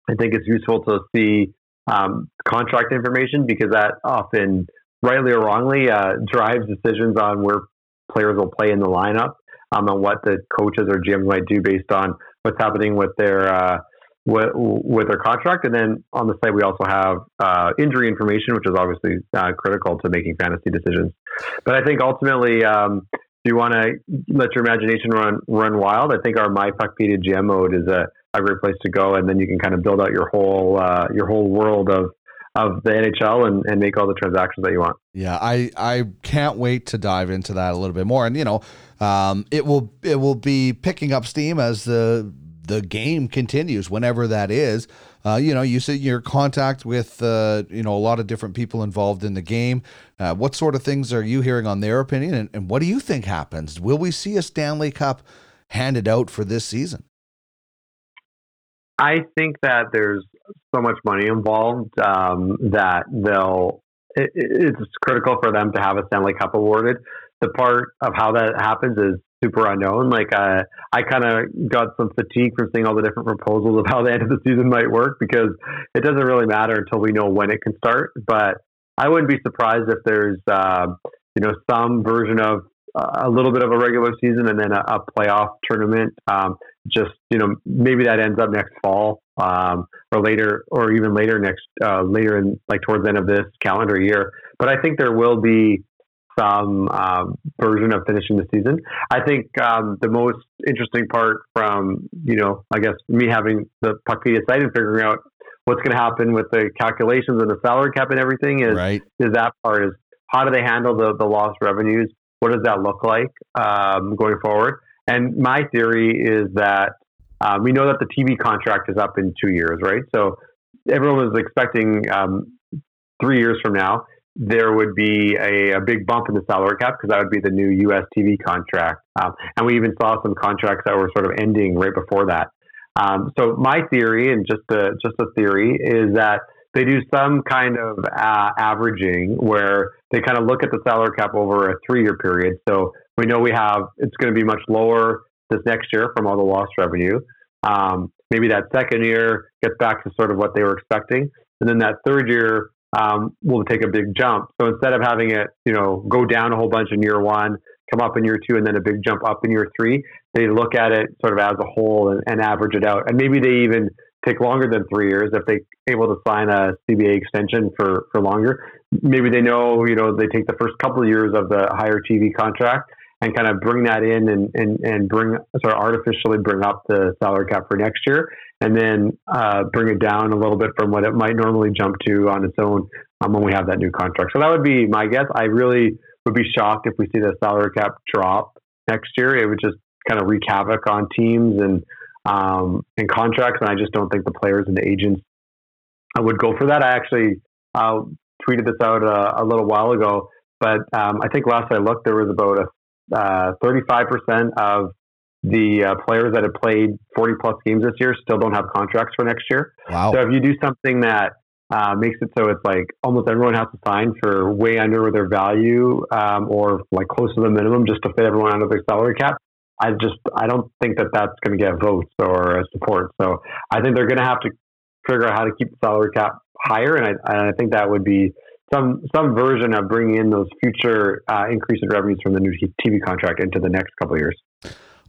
I 0.09 0.15
think 0.15 0.33
it's 0.33 0.47
useful 0.47 0.83
to 0.83 0.99
see 1.15 1.53
um, 1.87 2.29
contract 2.47 2.93
information 2.93 3.45
because 3.45 3.69
that 3.71 3.95
often, 4.03 4.67
rightly 5.01 5.31
or 5.31 5.41
wrongly, 5.41 5.89
uh, 5.89 6.13
drives 6.31 6.65
decisions 6.67 7.17
on 7.17 7.43
where 7.43 7.61
players 8.11 8.35
will 8.37 8.51
play 8.51 8.71
in 8.71 8.79
the 8.79 8.87
lineup 8.87 9.33
um, 9.71 9.87
and 9.87 10.01
what 10.01 10.23
the 10.23 10.37
coaches 10.57 10.85
or 10.87 11.01
GMs 11.01 11.25
might 11.25 11.45
do 11.47 11.61
based 11.61 11.91
on 11.91 12.15
what's 12.43 12.57
happening 12.59 12.95
with 12.95 13.11
their 13.17 13.53
uh, 13.53 13.77
with, 14.25 15.07
their 15.07 15.17
contract. 15.17 15.65
And 15.65 15.73
then 15.73 16.03
on 16.13 16.27
the 16.27 16.35
site, 16.43 16.53
we 16.53 16.61
also 16.61 16.83
have 16.87 17.17
uh, 17.39 17.71
injury 17.79 18.07
information, 18.07 18.53
which 18.53 18.65
is 18.65 18.75
obviously 18.77 19.17
uh, 19.35 19.51
critical 19.57 19.97
to 19.99 20.09
making 20.09 20.35
fantasy 20.39 20.69
decisions. 20.69 21.13
But 21.65 21.75
I 21.75 21.83
think 21.83 22.01
ultimately, 22.01 22.63
um, 22.63 23.07
if 23.13 23.21
you 23.45 23.55
want 23.55 23.73
to 23.73 23.93
let 24.27 24.49
your 24.55 24.65
imagination 24.65 25.11
run 25.11 25.39
run 25.47 25.77
wild, 25.77 26.13
I 26.13 26.17
think 26.23 26.37
our 26.39 26.49
My 26.49 26.71
Puckpedia 26.71 27.17
GM 27.23 27.45
mode 27.45 27.73
is 27.73 27.87
a, 27.87 28.07
a 28.33 28.41
great 28.41 28.59
place 28.59 28.75
to 28.81 28.89
go, 28.89 29.15
and 29.15 29.27
then 29.27 29.39
you 29.39 29.47
can 29.47 29.59
kind 29.59 29.73
of 29.73 29.81
build 29.81 30.01
out 30.01 30.11
your 30.11 30.29
whole 30.29 30.79
uh, 30.79 31.07
your 31.13 31.27
whole 31.27 31.49
world 31.49 31.89
of 31.89 32.11
of 32.55 32.83
the 32.83 32.89
NHL 32.89 33.47
and, 33.47 33.63
and 33.67 33.79
make 33.79 33.95
all 33.97 34.07
the 34.07 34.15
transactions 34.15 34.63
that 34.63 34.71
you 34.71 34.79
want. 34.79 34.97
Yeah, 35.13 35.37
I 35.39 35.71
I 35.77 36.05
can't 36.23 36.57
wait 36.57 36.87
to 36.87 36.97
dive 36.97 37.29
into 37.29 37.53
that 37.53 37.73
a 37.73 37.77
little 37.77 37.93
bit 37.93 38.07
more, 38.07 38.25
and 38.25 38.35
you 38.35 38.43
know, 38.43 38.61
um, 38.99 39.45
it 39.51 39.65
will 39.65 39.93
it 40.03 40.15
will 40.15 40.35
be 40.35 40.73
picking 40.73 41.13
up 41.13 41.25
steam 41.25 41.59
as 41.59 41.85
the 41.85 42.31
the 42.67 42.81
game 42.81 43.27
continues, 43.27 43.89
whenever 43.89 44.27
that 44.27 44.51
is. 44.51 44.87
Uh, 45.25 45.35
you 45.35 45.53
know, 45.53 45.61
you 45.61 45.79
said 45.79 45.99
your 45.99 46.21
contact 46.21 46.85
with 46.85 47.21
uh, 47.21 47.63
you 47.69 47.83
know 47.83 47.95
a 47.95 47.99
lot 47.99 48.19
of 48.19 48.27
different 48.27 48.55
people 48.55 48.83
involved 48.83 49.23
in 49.23 49.33
the 49.33 49.41
game. 49.41 49.81
Uh, 50.17 50.33
what 50.33 50.55
sort 50.55 50.75
of 50.75 50.83
things 50.83 51.11
are 51.11 51.23
you 51.23 51.41
hearing 51.41 51.67
on 51.67 51.81
their 51.81 51.99
opinion, 51.99 52.33
and, 52.33 52.49
and 52.53 52.69
what 52.69 52.79
do 52.79 52.85
you 52.85 52.99
think 52.99 53.25
happens? 53.25 53.79
Will 53.79 53.97
we 53.97 54.11
see 54.11 54.37
a 54.37 54.41
Stanley 54.41 54.91
Cup 54.91 55.21
handed 55.71 56.07
out 56.07 56.29
for 56.29 56.45
this 56.45 56.65
season? 56.65 57.03
I 58.97 59.19
think 59.37 59.57
that 59.61 59.87
there's 59.93 60.25
so 60.75 60.81
much 60.81 60.97
money 61.05 61.27
involved 61.27 61.97
um, 61.99 62.57
that 62.71 63.03
they'll. 63.11 63.83
It, 64.15 64.31
it's 64.35 64.79
critical 65.01 65.37
for 65.41 65.51
them 65.51 65.71
to 65.73 65.81
have 65.81 65.97
a 65.97 66.05
Stanley 66.07 66.33
Cup 66.33 66.55
awarded. 66.55 66.97
The 67.41 67.49
part 67.49 67.93
of 68.01 68.13
how 68.15 68.33
that 68.33 68.53
happens 68.57 68.97
is 68.97 69.19
super 69.43 69.67
unknown. 69.71 70.09
Like 70.09 70.33
uh, 70.33 70.63
I 70.91 71.01
kind 71.03 71.23
of 71.23 71.69
got 71.69 71.89
some 71.97 72.09
fatigue 72.15 72.53
from 72.57 72.69
seeing 72.73 72.87
all 72.87 72.95
the 72.95 73.01
different 73.01 73.27
proposals 73.27 73.79
of 73.79 73.85
how 73.87 74.03
the 74.03 74.11
end 74.11 74.23
of 74.23 74.29
the 74.29 74.39
season 74.45 74.69
might 74.69 74.89
work 74.89 75.17
because 75.19 75.49
it 75.95 76.01
doesn't 76.03 76.23
really 76.23 76.45
matter 76.45 76.75
until 76.75 76.99
we 76.99 77.11
know 77.11 77.29
when 77.29 77.51
it 77.51 77.61
can 77.61 77.75
start. 77.77 78.11
But 78.25 78.57
I 78.97 79.07
wouldn't 79.07 79.29
be 79.29 79.39
surprised 79.43 79.89
if 79.89 79.99
there's 80.05 80.39
uh, 80.51 80.87
you 81.35 81.41
know 81.41 81.53
some 81.69 82.03
version 82.03 82.39
of 82.39 82.61
a 82.95 83.29
little 83.29 83.51
bit 83.51 83.63
of 83.63 83.71
a 83.71 83.77
regular 83.77 84.11
season 84.19 84.47
and 84.49 84.59
then 84.59 84.71
a, 84.71 84.79
a 84.79 84.99
playoff 85.17 85.49
tournament. 85.69 86.13
Um, 86.27 86.57
just 86.87 87.11
you 87.29 87.37
know 87.37 87.55
maybe 87.65 88.05
that 88.05 88.19
ends 88.19 88.39
up 88.39 88.49
next 88.49 88.71
fall 88.83 89.21
um, 89.37 89.85
or 90.11 90.21
later 90.21 90.63
or 90.71 90.91
even 90.91 91.13
later 91.13 91.39
next 91.39 91.63
uh, 91.83 92.01
later 92.01 92.37
in 92.37 92.59
like 92.67 92.81
towards 92.81 93.03
the 93.03 93.09
end 93.09 93.17
of 93.17 93.27
this 93.27 93.45
calendar 93.61 93.99
year. 93.99 94.31
But 94.57 94.69
I 94.69 94.81
think 94.81 94.97
there 94.97 95.15
will 95.15 95.39
be 95.39 95.83
some 96.39 96.87
um, 96.89 97.35
version 97.59 97.93
of 97.93 98.03
finishing 98.07 98.37
the 98.37 98.45
season. 98.53 98.79
I 99.11 99.21
think 99.25 99.47
um, 99.61 99.97
the 100.01 100.09
most 100.09 100.39
interesting 100.67 101.07
part 101.07 101.41
from, 101.53 102.07
you 102.23 102.35
know, 102.35 102.63
I 102.73 102.79
guess 102.79 102.93
me 103.07 103.27
having 103.29 103.65
the 103.81 103.95
Puckpedia 104.07 104.39
site 104.49 104.63
and 104.63 104.71
figuring 104.73 105.03
out 105.03 105.19
what's 105.65 105.81
going 105.81 105.95
to 105.95 106.01
happen 106.01 106.33
with 106.33 106.45
the 106.51 106.69
calculations 106.79 107.41
and 107.41 107.49
the 107.49 107.57
salary 107.63 107.91
cap 107.91 108.09
and 108.11 108.19
everything 108.19 108.63
is, 108.63 108.75
right. 108.75 109.01
is 109.19 109.33
that 109.33 109.53
part 109.63 109.85
is 109.85 109.91
how 110.27 110.45
do 110.45 110.51
they 110.51 110.61
handle 110.61 110.95
the, 110.95 111.15
the 111.17 111.25
lost 111.25 111.57
revenues? 111.61 112.11
What 112.39 112.51
does 112.53 112.63
that 112.63 112.81
look 112.81 113.03
like 113.03 113.31
um, 113.59 114.15
going 114.15 114.37
forward? 114.41 114.79
And 115.07 115.37
my 115.37 115.63
theory 115.71 116.11
is 116.11 116.53
that 116.53 116.93
um, 117.41 117.63
we 117.63 117.71
know 117.71 117.87
that 117.87 117.97
the 117.99 118.05
TV 118.05 118.37
contract 118.37 118.89
is 118.89 118.97
up 118.97 119.17
in 119.17 119.33
two 119.43 119.51
years, 119.51 119.79
right? 119.81 120.03
So 120.13 120.37
everyone 120.89 121.29
was 121.29 121.39
expecting 121.39 122.09
um, 122.11 122.57
three 123.21 123.39
years 123.39 123.57
from 123.61 123.73
now 123.73 124.05
there 124.35 124.73
would 124.73 124.95
be 124.95 125.35
a, 125.35 125.77
a, 125.77 125.81
big 125.81 126.05
bump 126.05 126.29
in 126.29 126.35
the 126.35 126.43
salary 126.49 126.77
cap 126.79 126.95
because 126.99 127.09
that 127.09 127.19
would 127.19 127.31
be 127.31 127.41
the 127.41 127.49
new 127.49 127.89
US 127.89 128.03
TV 128.17 128.37
contract. 128.45 129.01
Um, 129.21 129.33
and 129.57 129.65
we 129.65 129.75
even 129.75 129.93
saw 130.01 130.21
some 130.21 130.33
contracts 130.35 130.83
that 130.85 130.95
were 130.95 131.09
sort 131.17 131.25
of 131.25 131.37
ending 131.39 131.75
right 131.75 131.93
before 131.93 132.27
that. 132.27 132.47
Um, 132.95 133.31
so 133.37 133.55
my 133.57 133.81
theory, 133.91 134.31
and 134.31 134.45
just 134.47 134.63
a, 134.71 134.91
just 135.03 135.15
a 135.19 135.25
theory, 135.35 135.77
is 135.81 136.15
that 136.15 136.41
they 136.73 136.83
do 136.83 136.99
some 137.13 137.41
kind 137.41 137.77
of 137.77 137.97
uh, 138.05 138.49
averaging 138.57 139.35
where 139.37 139.91
they 140.11 140.21
kind 140.21 140.37
of 140.37 140.45
look 140.45 140.63
at 140.63 140.69
the 140.71 140.79
salary 140.87 141.11
cap 141.17 141.33
over 141.33 141.71
a 141.71 141.75
three 141.87 142.03
year 142.03 142.17
period. 142.17 142.57
So 142.67 142.91
we 143.17 143.25
know 143.25 143.39
we 143.39 143.51
have 143.51 143.83
it's 143.97 144.15
going 144.17 144.33
to 144.33 144.39
be 144.39 144.45
much 144.45 144.61
lower 144.67 145.23
this 145.49 145.59
next 145.65 145.87
year 145.91 146.11
from 146.15 146.27
all 146.27 146.37
the 146.37 146.43
lost 146.43 146.71
revenue. 146.77 147.19
Um, 147.63 148.11
maybe 148.31 148.47
that 148.49 148.65
second 148.73 149.03
year 149.03 149.51
gets 149.63 149.75
back 149.79 150.03
to 150.03 150.11
sort 150.19 150.31
of 150.31 150.37
what 150.37 150.55
they 150.55 150.61
were 150.61 150.77
expecting, 150.77 151.29
and 151.59 151.69
then 151.69 151.79
that 151.79 151.95
third 152.05 152.29
year 152.29 152.69
um, 152.97 153.35
will 153.43 153.63
take 153.63 153.83
a 153.83 153.87
big 153.87 154.15
jump. 154.15 154.49
So 154.59 154.67
instead 154.67 154.93
of 154.93 155.01
having 155.01 155.31
it, 155.31 155.47
you 155.65 155.73
know, 155.73 156.05
go 156.09 156.25
down 156.25 156.53
a 156.53 156.55
whole 156.55 156.69
bunch 156.69 156.89
in 156.91 157.01
year 157.01 157.21
one, 157.21 157.57
come 157.91 158.01
up 158.01 158.17
in 158.17 158.23
year 158.23 158.39
two, 158.49 158.57
and 158.57 158.65
then 158.65 158.75
a 158.75 158.81
big 158.81 159.03
jump 159.03 159.27
up 159.27 159.43
in 159.43 159.51
year 159.51 159.71
three, 159.79 160.03
they 160.33 160.47
look 160.47 160.75
at 160.75 160.91
it 160.91 161.09
sort 161.21 161.33
of 161.33 161.39
as 161.39 161.53
a 161.59 161.65
whole 161.65 162.11
and, 162.11 162.23
and 162.27 162.41
average 162.41 162.75
it 162.75 162.85
out. 162.85 163.09
And 163.09 163.17
maybe 163.17 163.39
they 163.39 163.63
even 163.63 163.89
take 164.25 164.39
longer 164.41 164.69
than 164.69 164.85
three 164.93 165.09
years 165.09 165.31
if 165.33 165.45
they're 165.45 165.59
able 165.87 166.07
to 166.07 166.17
sign 166.27 166.49
a 166.49 166.73
CBA 166.89 167.15
extension 167.15 167.71
for 167.77 168.07
for 168.11 168.21
longer. 168.21 168.71
Maybe 169.01 169.29
they 169.29 169.41
know, 169.41 169.85
you 169.85 169.95
know, 169.95 170.15
they 170.15 170.27
take 170.27 170.47
the 170.47 170.55
first 170.59 170.77
couple 170.79 171.03
of 171.03 171.07
years 171.07 171.33
of 171.35 171.49
the 171.49 171.67
higher 171.71 172.01
TV 172.09 172.33
contract 172.33 172.91
and 173.21 173.35
kind 173.35 173.49
of 173.49 173.59
bring 173.59 173.83
that 173.83 174.03
in 174.03 174.29
and, 174.29 174.49
and, 174.53 174.79
and 174.79 175.09
bring 175.09 175.35
sort 175.61 175.73
of 175.73 175.81
artificially 175.81 176.37
bring 176.41 176.63
up 176.63 176.83
the 176.87 177.13
salary 177.21 177.45
cap 177.47 177.63
for 177.69 177.77
next 177.77 177.99
year 178.07 178.29
and 178.61 178.75
then 178.75 179.17
uh, 179.27 179.63
bring 179.73 179.89
it 179.89 179.99
down 179.99 180.31
a 180.31 180.35
little 180.35 180.57
bit 180.57 180.71
from 180.77 180.91
what 180.91 181.03
it 181.03 181.13
might 181.13 181.35
normally 181.35 181.69
jump 181.77 181.95
to 182.05 182.29
on 182.29 182.45
its 182.45 182.55
own 182.59 182.87
um, 183.21 183.33
when 183.33 183.43
we 183.43 183.51
have 183.53 183.67
that 183.67 183.77
new 183.77 183.91
contract. 183.91 184.31
So 184.33 184.39
that 184.39 184.49
would 184.49 184.63
be 184.63 184.87
my 184.87 185.07
guess. 185.07 185.25
I 185.33 185.43
really 185.43 185.97
would 186.25 186.35
be 186.35 186.49
shocked 186.57 186.87
if 186.87 186.93
we 186.97 187.05
see 187.07 187.19
the 187.19 187.33
salary 187.43 187.71
cap 187.75 187.95
drop 188.13 188.57
next 188.89 189.11
year. 189.17 189.35
It 189.35 189.47
would 189.47 189.59
just 189.61 189.77
kind 190.07 190.21
of 190.21 190.27
wreak 190.27 190.43
havoc 190.47 190.89
on 190.89 191.07
teams 191.15 191.61
and 191.61 191.83
um, 192.25 192.85
and 192.97 193.09
contracts, 193.09 193.59
and 193.61 193.69
I 193.69 193.75
just 193.75 193.91
don't 193.93 194.09
think 194.09 194.25
the 194.25 194.31
players 194.31 194.65
and 194.67 194.75
the 194.77 194.85
agents 194.87 195.21
would 196.17 196.37
go 196.37 196.55
for 196.57 196.67
that. 196.67 196.83
I 196.83 196.89
actually 196.89 197.41
uh, 197.73 198.01
tweeted 198.47 198.65
this 198.65 198.75
out 198.83 199.03
a, 199.03 199.41
a, 199.41 199.43
little 199.45 199.65
while 199.65 199.91
ago, 199.91 200.29
but 200.59 200.79
um, 200.93 201.21
I 201.23 201.29
think 201.31 201.47
last 201.47 201.71
I 201.71 201.77
looked, 201.77 202.03
there 202.05 202.15
was 202.15 202.29
about 202.29 202.59
a 202.59 202.65
uh, 203.13 203.53
35% 203.63 204.51
of 204.57 204.91
the 205.43 205.85
uh, 205.85 205.95
players 206.05 206.33
that 206.33 206.43
have 206.43 206.53
played 206.61 206.89
40 207.15 207.33
plus 207.41 207.55
games 207.65 207.83
this 207.83 207.93
year 207.99 208.15
still 208.21 208.37
don't 208.37 208.53
have 208.53 208.65
contracts 208.75 209.13
for 209.15 209.25
next 209.25 209.45
year. 209.49 209.73
Wow. 209.89 210.11
So 210.11 210.19
if 210.21 210.27
you 210.31 210.41
do 210.41 210.53
something 210.61 211.01
that 211.01 211.33
uh, 211.71 211.95
makes 211.95 212.17
it 212.21 212.29
so 212.37 212.49
it's 212.49 212.61
like 212.65 212.85
almost 213.03 213.29
everyone 213.29 213.53
has 213.53 213.67
to 213.71 213.79
sign 213.85 214.13
for 214.21 214.51
way 214.53 214.79
under 214.79 215.11
their 215.11 215.27
value 215.27 216.03
um, 216.11 216.47
or 216.49 216.81
like 216.91 217.07
close 217.07 217.33
to 217.35 217.41
the 217.41 217.49
minimum 217.49 217.85
just 217.85 217.99
to 218.03 218.09
fit 218.17 218.25
everyone 218.25 218.53
under 218.53 218.67
their 218.67 218.83
salary 218.89 219.13
cap. 219.13 219.37
I 219.79 219.91
just 219.91 220.17
I 220.35 220.47
don't 220.47 220.71
think 220.81 220.97
that 220.97 221.07
that's 221.13 221.33
going 221.45 221.57
to 221.57 221.63
get 221.63 221.79
votes 221.79 222.11
or 222.19 222.63
support. 222.73 223.11
So 223.21 223.37
I 223.71 223.81
think 223.81 223.95
they're 223.95 224.07
going 224.07 224.17
to 224.17 224.25
have 224.25 224.41
to 224.41 224.49
figure 225.07 225.27
out 225.27 225.37
how 225.37 225.45
to 225.45 225.51
keep 225.57 225.69
the 225.69 225.77
salary 225.81 226.11
cap 226.11 226.33
higher, 226.59 226.95
and 226.95 227.05
I, 227.05 227.33
and 227.33 227.47
I 227.47 227.51
think 227.57 227.71
that 227.71 227.89
would 227.89 228.03
be 228.03 228.33
some 228.73 229.01
some 229.15 229.35
version 229.35 229.73
of 229.73 229.87
bringing 229.87 230.17
in 230.17 230.29
those 230.29 230.47
future 230.61 231.23
uh, 231.27 231.45
increase 231.49 231.79
in 231.81 231.89
revenues 231.89 232.19
from 232.23 232.33
the 232.33 232.39
new 232.39 232.53
TV 232.85 232.99
contract 233.03 233.41
into 233.41 233.59
the 233.59 233.69
next 233.69 233.91
couple 233.99 234.17
years. 234.17 234.35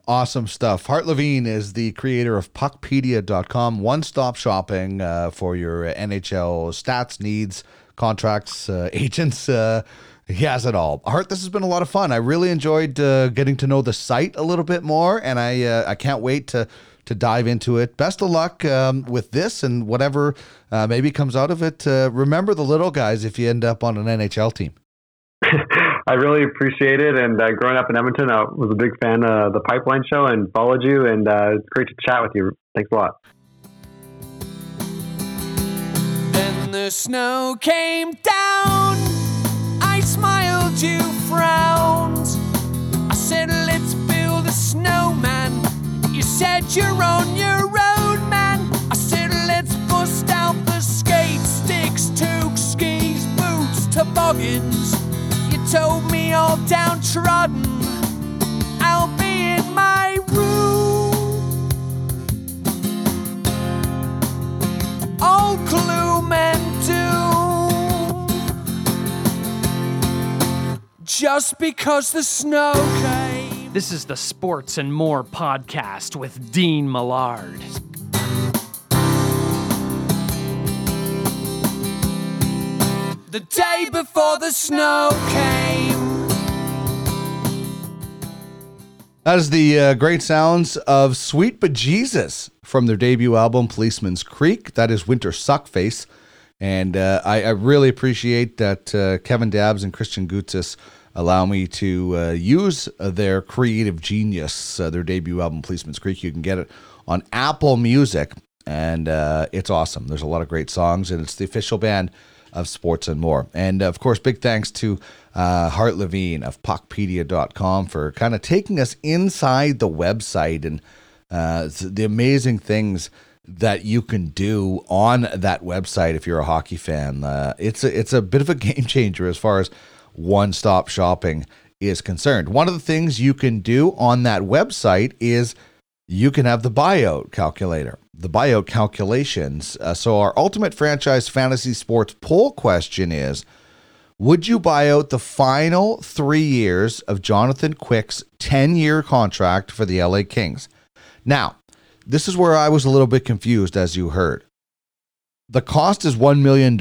Awesome 0.08 0.46
stuff. 0.46 0.86
Hart 0.86 1.06
Levine 1.06 1.46
is 1.46 1.74
the 1.74 1.92
creator 1.92 2.36
of 2.36 2.52
Puckpedia.com, 2.52 3.80
one 3.80 4.02
stop 4.02 4.34
shopping 4.34 5.00
uh, 5.00 5.30
for 5.30 5.54
your 5.54 5.84
NHL 5.84 6.70
stats, 6.70 7.20
needs, 7.20 7.62
contracts, 7.96 8.68
uh, 8.68 8.88
agents. 8.92 9.48
Uh, 9.48 9.82
he 10.26 10.44
has 10.44 10.64
it 10.64 10.74
all. 10.74 11.02
Hart, 11.06 11.28
this 11.28 11.40
has 11.40 11.48
been 11.48 11.62
a 11.62 11.68
lot 11.68 11.82
of 11.82 11.90
fun. 11.90 12.12
I 12.12 12.16
really 12.16 12.50
enjoyed 12.50 12.98
uh, 12.98 13.28
getting 13.28 13.56
to 13.58 13.66
know 13.66 13.82
the 13.82 13.92
site 13.92 14.36
a 14.36 14.42
little 14.42 14.64
bit 14.64 14.82
more, 14.82 15.18
and 15.22 15.38
I 15.38 15.62
uh, 15.62 15.84
I 15.86 15.94
can't 15.94 16.22
wait 16.22 16.46
to 16.48 16.66
to 17.06 17.14
dive 17.14 17.46
into 17.46 17.78
it. 17.78 17.96
Best 17.96 18.22
of 18.22 18.30
luck 18.30 18.64
um, 18.64 19.02
with 19.04 19.30
this 19.30 19.62
and 19.62 19.86
whatever 19.86 20.34
uh, 20.70 20.86
maybe 20.86 21.10
comes 21.10 21.36
out 21.36 21.50
of 21.50 21.62
it. 21.62 21.86
Uh, 21.86 22.10
remember 22.12 22.54
the 22.54 22.64
little 22.64 22.90
guys 22.90 23.24
if 23.24 23.38
you 23.38 23.48
end 23.48 23.64
up 23.64 23.82
on 23.84 23.96
an 23.96 24.06
NHL 24.06 24.52
team. 24.52 24.74
I 26.06 26.14
really 26.14 26.42
appreciate 26.42 27.00
it. 27.00 27.18
And 27.18 27.40
uh, 27.40 27.52
growing 27.52 27.76
up 27.76 27.88
in 27.88 27.96
Edmonton, 27.96 28.30
I 28.30 28.42
was 28.42 28.70
a 28.70 28.74
big 28.74 28.92
fan 29.00 29.24
of 29.24 29.52
the 29.52 29.60
Pipeline 29.60 30.02
Show 30.10 30.26
and 30.26 30.52
followed 30.52 30.82
you. 30.82 31.06
And 31.06 31.28
uh, 31.28 31.56
it's 31.56 31.68
great 31.70 31.88
to 31.88 31.94
chat 32.04 32.22
with 32.22 32.32
you. 32.34 32.52
Thanks 32.74 32.90
a 32.92 32.94
lot. 32.94 33.12
Then 36.32 36.70
the 36.72 36.90
snow 36.90 37.56
came 37.60 38.10
down. 38.10 38.96
I 39.82 40.00
smiled, 40.04 40.80
you 40.80 41.00
frowned. 41.28 42.26
I 43.10 43.14
said, 43.14 43.48
let's 43.48 43.94
build 43.94 44.46
a 44.46 44.52
snowman. 44.52 45.59
Said 46.40 46.74
you're 46.74 47.02
on 47.02 47.36
your 47.36 47.68
own, 47.68 48.30
man. 48.30 48.66
I 48.90 48.94
said, 48.94 49.30
let's 49.46 49.76
bust 49.90 50.30
out 50.30 50.56
the 50.64 50.80
skate 50.80 51.38
sticks, 51.40 52.04
toque, 52.18 52.56
skis, 52.56 53.26
boots, 53.36 53.86
toboggans. 53.94 54.94
You 55.52 55.58
told 55.70 56.10
me 56.10 56.32
all 56.32 56.56
downtrodden. 56.66 57.62
I'll 58.80 59.14
be 59.18 59.50
in 59.58 59.74
my 59.74 60.16
room. 60.28 61.60
all 65.20 65.58
gloom 65.66 66.32
and 66.32 66.64
doom. 66.86 68.26
Just 71.04 71.58
because 71.58 72.12
the 72.12 72.22
snow 72.22 72.72
came. 73.02 73.29
This 73.72 73.92
is 73.92 74.04
the 74.04 74.16
Sports 74.16 74.78
and 74.78 74.92
More 74.92 75.22
podcast 75.22 76.16
with 76.16 76.50
Dean 76.50 76.90
Millard. 76.90 77.60
The 83.30 83.38
day 83.38 83.88
before 83.92 84.40
the 84.40 84.50
snow 84.50 85.10
came. 85.28 86.26
That 89.22 89.38
is 89.38 89.50
the 89.50 89.78
uh, 89.78 89.94
great 89.94 90.22
sounds 90.22 90.76
of 90.78 91.16
Sweet 91.16 91.60
Bejesus 91.60 92.50
from 92.64 92.86
their 92.86 92.96
debut 92.96 93.36
album, 93.36 93.68
Policeman's 93.68 94.24
Creek. 94.24 94.74
That 94.74 94.90
is 94.90 95.06
Winter 95.06 95.30
Suckface. 95.30 96.06
And 96.58 96.96
uh, 96.96 97.22
I, 97.24 97.44
I 97.44 97.50
really 97.50 97.88
appreciate 97.88 98.56
that 98.56 98.92
uh, 98.92 99.18
Kevin 99.18 99.48
Dabbs 99.48 99.84
and 99.84 99.92
Christian 99.92 100.26
Gutzis 100.26 100.76
allow 101.14 101.46
me 101.46 101.66
to 101.66 102.16
uh, 102.16 102.30
use 102.30 102.88
their 102.98 103.42
creative 103.42 104.00
genius, 104.00 104.78
uh, 104.78 104.90
their 104.90 105.02
debut 105.02 105.40
album, 105.40 105.62
Policeman's 105.62 105.98
Creek. 105.98 106.22
You 106.22 106.32
can 106.32 106.42
get 106.42 106.58
it 106.58 106.70
on 107.06 107.22
Apple 107.32 107.76
Music, 107.76 108.32
and 108.66 109.08
uh, 109.08 109.46
it's 109.52 109.70
awesome. 109.70 110.08
There's 110.08 110.22
a 110.22 110.26
lot 110.26 110.42
of 110.42 110.48
great 110.48 110.70
songs, 110.70 111.10
and 111.10 111.20
it's 111.20 111.34
the 111.34 111.44
official 111.44 111.78
band 111.78 112.10
of 112.52 112.68
sports 112.68 113.08
and 113.08 113.20
more. 113.20 113.48
And 113.54 113.82
of 113.82 114.00
course, 114.00 114.18
big 114.18 114.40
thanks 114.40 114.70
to 114.72 114.98
uh, 115.34 115.70
Hart 115.70 115.96
Levine 115.96 116.42
of 116.42 116.62
Puckpedia.com 116.62 117.86
for 117.86 118.12
kind 118.12 118.34
of 118.34 118.42
taking 118.42 118.80
us 118.80 118.96
inside 119.02 119.78
the 119.78 119.88
website 119.88 120.64
and 120.64 120.82
uh, 121.30 121.68
the 121.80 122.04
amazing 122.04 122.58
things 122.58 123.10
that 123.46 123.84
you 123.84 124.02
can 124.02 124.26
do 124.26 124.84
on 124.88 125.22
that 125.34 125.62
website 125.62 126.14
if 126.14 126.26
you're 126.26 126.40
a 126.40 126.44
hockey 126.44 126.76
fan. 126.76 127.24
Uh, 127.24 127.54
it's 127.58 127.82
a, 127.82 127.98
it's 127.98 128.12
a 128.12 128.22
bit 128.22 128.40
of 128.40 128.48
a 128.48 128.54
game 128.56 128.84
changer 128.84 129.26
as 129.26 129.36
far 129.38 129.60
as 129.60 129.70
one 130.12 130.52
stop 130.52 130.88
shopping 130.88 131.46
is 131.80 132.00
concerned. 132.00 132.48
One 132.48 132.68
of 132.68 132.74
the 132.74 132.80
things 132.80 133.20
you 133.20 133.34
can 133.34 133.60
do 133.60 133.94
on 133.96 134.22
that 134.24 134.42
website 134.42 135.14
is 135.18 135.54
you 136.06 136.30
can 136.30 136.44
have 136.44 136.62
the 136.62 136.70
buyout 136.70 137.32
calculator, 137.32 137.98
the 138.12 138.28
buyout 138.28 138.66
calculations. 138.66 139.76
Uh, 139.80 139.94
so, 139.94 140.20
our 140.20 140.34
ultimate 140.36 140.74
franchise 140.74 141.28
fantasy 141.28 141.72
sports 141.72 142.14
poll 142.20 142.52
question 142.52 143.12
is 143.12 143.44
Would 144.18 144.46
you 144.46 144.58
buy 144.58 144.90
out 144.90 145.10
the 145.10 145.18
final 145.18 146.02
three 146.02 146.42
years 146.42 147.00
of 147.02 147.22
Jonathan 147.22 147.74
Quick's 147.74 148.24
10 148.38 148.76
year 148.76 149.02
contract 149.02 149.70
for 149.70 149.86
the 149.86 150.02
LA 150.02 150.22
Kings? 150.28 150.68
Now, 151.24 151.56
this 152.06 152.26
is 152.26 152.36
where 152.36 152.56
I 152.56 152.68
was 152.68 152.84
a 152.84 152.90
little 152.90 153.06
bit 153.06 153.24
confused, 153.24 153.76
as 153.76 153.96
you 153.96 154.10
heard. 154.10 154.44
The 155.48 155.62
cost 155.62 156.04
is 156.04 156.16
$1 156.16 156.40
million 156.40 156.76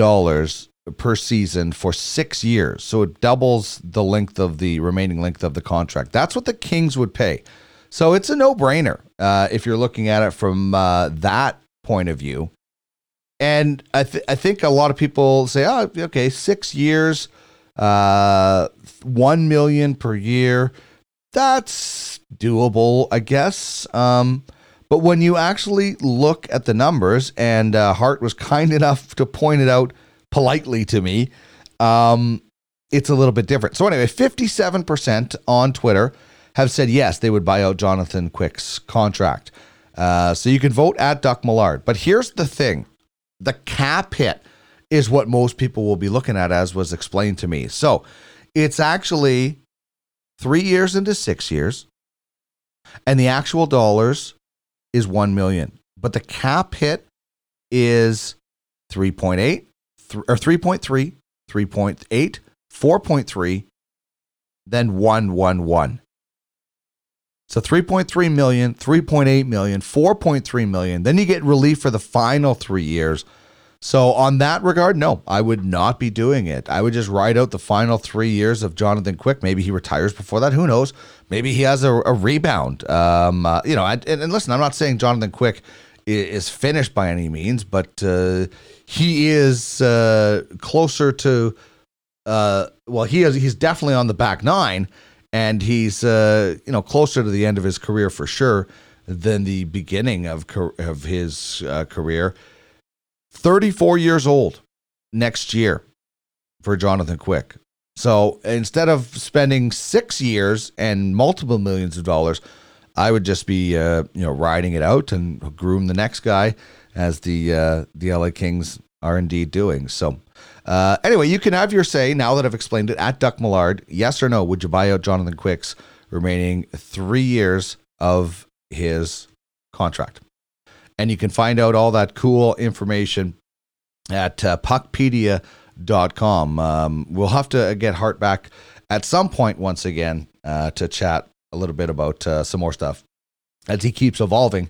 per 0.98 1.16
season 1.16 1.72
for 1.72 1.94
six 1.94 2.44
years. 2.44 2.84
So 2.84 3.04
it 3.04 3.22
doubles 3.22 3.82
the 3.84 4.04
length 4.04 4.40
of 4.40 4.58
the 4.58 4.80
remaining 4.80 5.22
length 5.22 5.44
of 5.44 5.54
the 5.54 5.62
contract. 5.62 6.12
That's 6.12 6.36
what 6.36 6.46
the 6.46 6.54
Kings 6.54 6.98
would 6.98 7.14
pay. 7.14 7.44
So 7.90 8.14
it's 8.14 8.30
a 8.30 8.36
no 8.36 8.54
brainer 8.54 9.02
uh, 9.18 9.48
if 9.52 9.66
you're 9.66 9.78
looking 9.78 10.08
at 10.08 10.24
it 10.24 10.32
from 10.32 10.76
uh, 10.76 11.10
that 11.10 11.62
point 11.84 12.10
of 12.10 12.18
view. 12.18 12.52
And 13.40 13.82
I, 13.94 14.04
th- 14.04 14.24
I 14.28 14.36
think 14.36 14.64
a 14.64 14.70
lot 14.70 14.92
of 14.92 14.98
people 14.98 15.48
say, 15.48 15.66
oh, 15.66 15.90
okay, 15.98 16.30
six 16.30 16.76
years, 16.76 17.30
uh, 17.78 18.68
one 19.04 19.48
million 19.48 19.96
per 19.96 20.14
year. 20.14 20.72
That's 21.32 22.20
doable, 22.36 23.08
I 23.12 23.20
guess. 23.20 23.88
Um, 23.94 24.44
but 24.90 25.00
when 25.00 25.22
you 25.22 25.38
actually 25.38 25.96
look 26.02 26.48
at 26.52 26.66
the 26.66 26.74
numbers, 26.74 27.32
and 27.38 27.76
uh, 27.76 27.94
Hart 27.94 28.22
was 28.22 28.34
kind 28.34 28.74
enough 28.80 29.16
to 29.16 29.26
point 29.26 29.62
it 29.62 29.70
out 29.70 29.94
politely 30.32 30.86
to 30.86 31.02
me, 31.02 31.30
um, 31.80 32.42
it's 32.92 33.10
a 33.10 33.16
little 33.16 33.32
bit 33.32 33.48
different. 33.48 33.78
So, 33.78 33.88
anyway, 33.88 34.08
57% 34.08 35.36
on 35.48 35.74
Twitter 35.74 36.14
have 36.56 36.72
said 36.72 36.90
yes, 36.90 37.20
they 37.20 37.30
would 37.30 37.46
buy 37.46 37.64
out 37.64 37.78
Jonathan 37.78 38.30
Quick's 38.30 38.80
contract. 38.80 39.52
Uh, 39.96 40.34
so 40.34 40.50
you 40.50 40.60
can 40.60 40.72
vote 40.72 40.98
at 40.98 41.22
Duck 41.22 41.44
Millard. 41.44 41.86
But 41.86 41.98
here's 41.98 42.32
the 42.32 42.48
thing 42.48 42.86
the 43.40 43.54
cap 43.54 44.16
hit 44.16 44.42
is 44.90 45.10
what 45.10 45.28
most 45.28 45.58
people 45.58 45.86
will 45.86 45.96
be 45.96 46.10
looking 46.10 46.38
at, 46.38 46.52
as 46.52 46.74
was 46.74 46.94
explained 46.94 47.38
to 47.40 47.48
me. 47.48 47.68
So 47.68 48.04
it's 48.56 48.80
actually 48.80 49.60
three 50.40 50.62
years 50.62 50.96
into 50.96 51.14
six 51.14 51.52
years, 51.52 51.86
and 53.06 53.20
the 53.20 53.28
actual 53.28 53.68
dollars 53.68 54.34
is 54.94 55.08
1 55.08 55.36
million. 55.36 55.78
But 55.98 56.14
the 56.14 56.20
cap 56.20 56.76
hit 56.76 57.06
is 57.72 58.36
3.8 58.92 59.66
th- 60.10 60.24
or 60.28 60.36
3.3, 60.36 61.14
3.8, 61.50 62.40
4.3, 62.72 63.66
then 64.66 64.96
111. 64.96 66.02
So 67.48 67.60
3.3 67.60 68.32
million, 68.32 68.76
3.8 68.76 69.48
million, 69.48 69.82
4.3 69.82 70.70
million. 70.70 71.04
Then 71.04 71.18
you 71.18 71.26
get 71.26 71.44
relief 71.44 71.82
for 71.82 71.90
the 71.90 72.00
final 72.00 72.54
three 72.54 72.84
years. 72.84 73.26
So 73.82 74.12
on 74.14 74.40
that 74.40 74.62
regard, 74.62 74.98
no, 74.98 75.24
I 75.26 75.42
would 75.42 75.64
not 75.64 76.00
be 76.00 76.10
doing 76.10 76.48
it. 76.48 76.70
I 76.70 76.82
would 76.82 76.94
just 76.94 77.10
ride 77.10 77.38
out 77.38 77.52
the 77.52 77.60
final 77.60 77.98
three 77.98 78.30
years 78.30 78.62
of 78.62 78.76
Jonathan 78.76 79.16
Quick. 79.16 79.42
Maybe 79.42 79.64
he 79.64 79.72
retires 79.72 80.14
before 80.14 80.42
that. 80.42 80.54
Who 80.54 80.68
knows? 80.68 80.94
Maybe 81.30 81.54
he 81.54 81.62
has 81.62 81.84
a, 81.84 81.94
a 82.06 82.14
rebound. 82.14 82.88
Um, 82.90 83.46
uh, 83.46 83.62
you 83.64 83.76
know, 83.76 83.86
and, 83.86 84.06
and, 84.08 84.34
listen, 84.34 84.52
I'm 84.52 84.60
not 84.60 84.76
saying 84.76 84.98
Jonathan 84.98 85.32
Quick 85.32 85.62
is, 86.06 86.50
finished 86.50 86.94
by 86.94 87.10
any 87.10 87.30
means, 87.30 87.64
but 87.64 88.04
uh, 88.04 88.48
he 88.90 89.28
is 89.28 89.82
uh, 89.82 90.44
closer 90.60 91.12
to. 91.12 91.56
Uh, 92.26 92.68
well, 92.88 93.06
he 93.06 93.24
is. 93.24 93.36
He's 93.36 93.56
definitely 93.56 93.96
on 93.96 94.08
the 94.08 94.14
back 94.14 94.44
nine 94.44 94.88
and 95.32 95.62
he's 95.62 96.04
uh, 96.04 96.58
you 96.66 96.72
know 96.72 96.82
closer 96.82 97.24
to 97.24 97.30
the 97.30 97.46
end 97.46 97.58
of 97.58 97.64
his 97.64 97.78
career 97.78 98.10
for 98.10 98.26
sure 98.26 98.68
than 99.08 99.44
the 99.44 99.66
beginning 99.66 100.26
of 100.26 100.46
of 100.78 101.04
his 101.04 101.64
uh, 101.64 101.86
career. 101.86 102.34
Thirty 103.32 103.72
four 103.72 103.98
years 103.98 104.26
old 104.26 104.62
next 105.14 105.54
year 105.54 105.84
for 106.62 106.76
Jonathan 106.76 107.18
Quick. 107.18 107.56
So 107.96 108.40
instead 108.44 108.90
of 108.90 109.08
spending 109.08 109.72
six 109.72 110.22
years 110.22 110.72
and 110.78 111.16
multiple 111.16 111.60
millions 111.60 111.98
of 111.98 112.06
dollars, 112.06 112.40
I 112.96 113.12
would 113.12 113.26
just 113.26 113.46
be 113.46 113.78
uh, 113.78 114.04
you 114.14 114.22
know 114.22 114.32
riding 114.32 114.74
it 114.74 114.82
out 114.82 115.12
and 115.12 115.56
groom 115.56 115.88
the 115.88 115.94
next 115.94 116.22
guy, 116.22 116.56
as 117.00 117.22
the 117.22 117.54
uh, 117.54 117.86
the 117.96 118.14
LA 118.14 118.30
Kings 118.30 118.80
are 119.02 119.18
indeed 119.18 119.50
doing. 119.50 119.88
So 119.88 120.20
uh, 120.66 120.98
anyway, 121.04 121.30
you 121.30 121.40
can 121.40 121.54
have 121.54 121.72
your 121.72 121.86
say 121.86 122.14
now 122.14 122.36
that 122.36 122.46
I've 122.46 122.54
explained 122.54 122.90
it 122.90 122.98
at 122.98 123.20
Duck 123.20 123.40
Millard. 123.40 123.86
Yes 123.88 124.22
or 124.22 124.28
no? 124.28 124.44
Would 124.44 124.64
you 124.64 124.70
buy 124.70 124.92
out 124.92 125.02
Jonathan 125.02 125.36
Quick's 125.36 125.76
remaining 126.12 126.66
three 126.76 127.22
years 127.22 127.78
of 128.00 128.46
his 128.70 129.28
contract? 129.72 130.20
And 130.98 131.10
you 131.10 131.16
can 131.16 131.30
find 131.30 131.58
out 131.58 131.74
all 131.74 131.92
that 131.92 132.14
cool 132.14 132.56
information 132.56 133.36
at 134.12 134.44
uh, 134.44 134.58
puckpedia.com. 134.58 136.60
Um, 136.60 137.08
we'll 137.10 137.30
have 137.30 137.48
to 137.50 137.76
get 137.80 137.96
Hart 137.96 138.20
back 138.20 138.50
at 138.90 139.06
some 139.06 139.30
point 139.30 139.58
once 139.58 139.86
again 139.86 140.28
uh, 140.44 140.72
to 140.72 140.90
chat 140.90 141.30
a 141.54 141.58
little 141.58 141.76
bit 141.76 141.90
about 141.90 142.28
uh, 142.28 142.44
some 142.44 142.60
more 142.60 142.74
stuff 142.74 143.06
as 143.70 143.84
he 143.84 143.94
keeps 143.94 144.20
evolving 144.20 144.70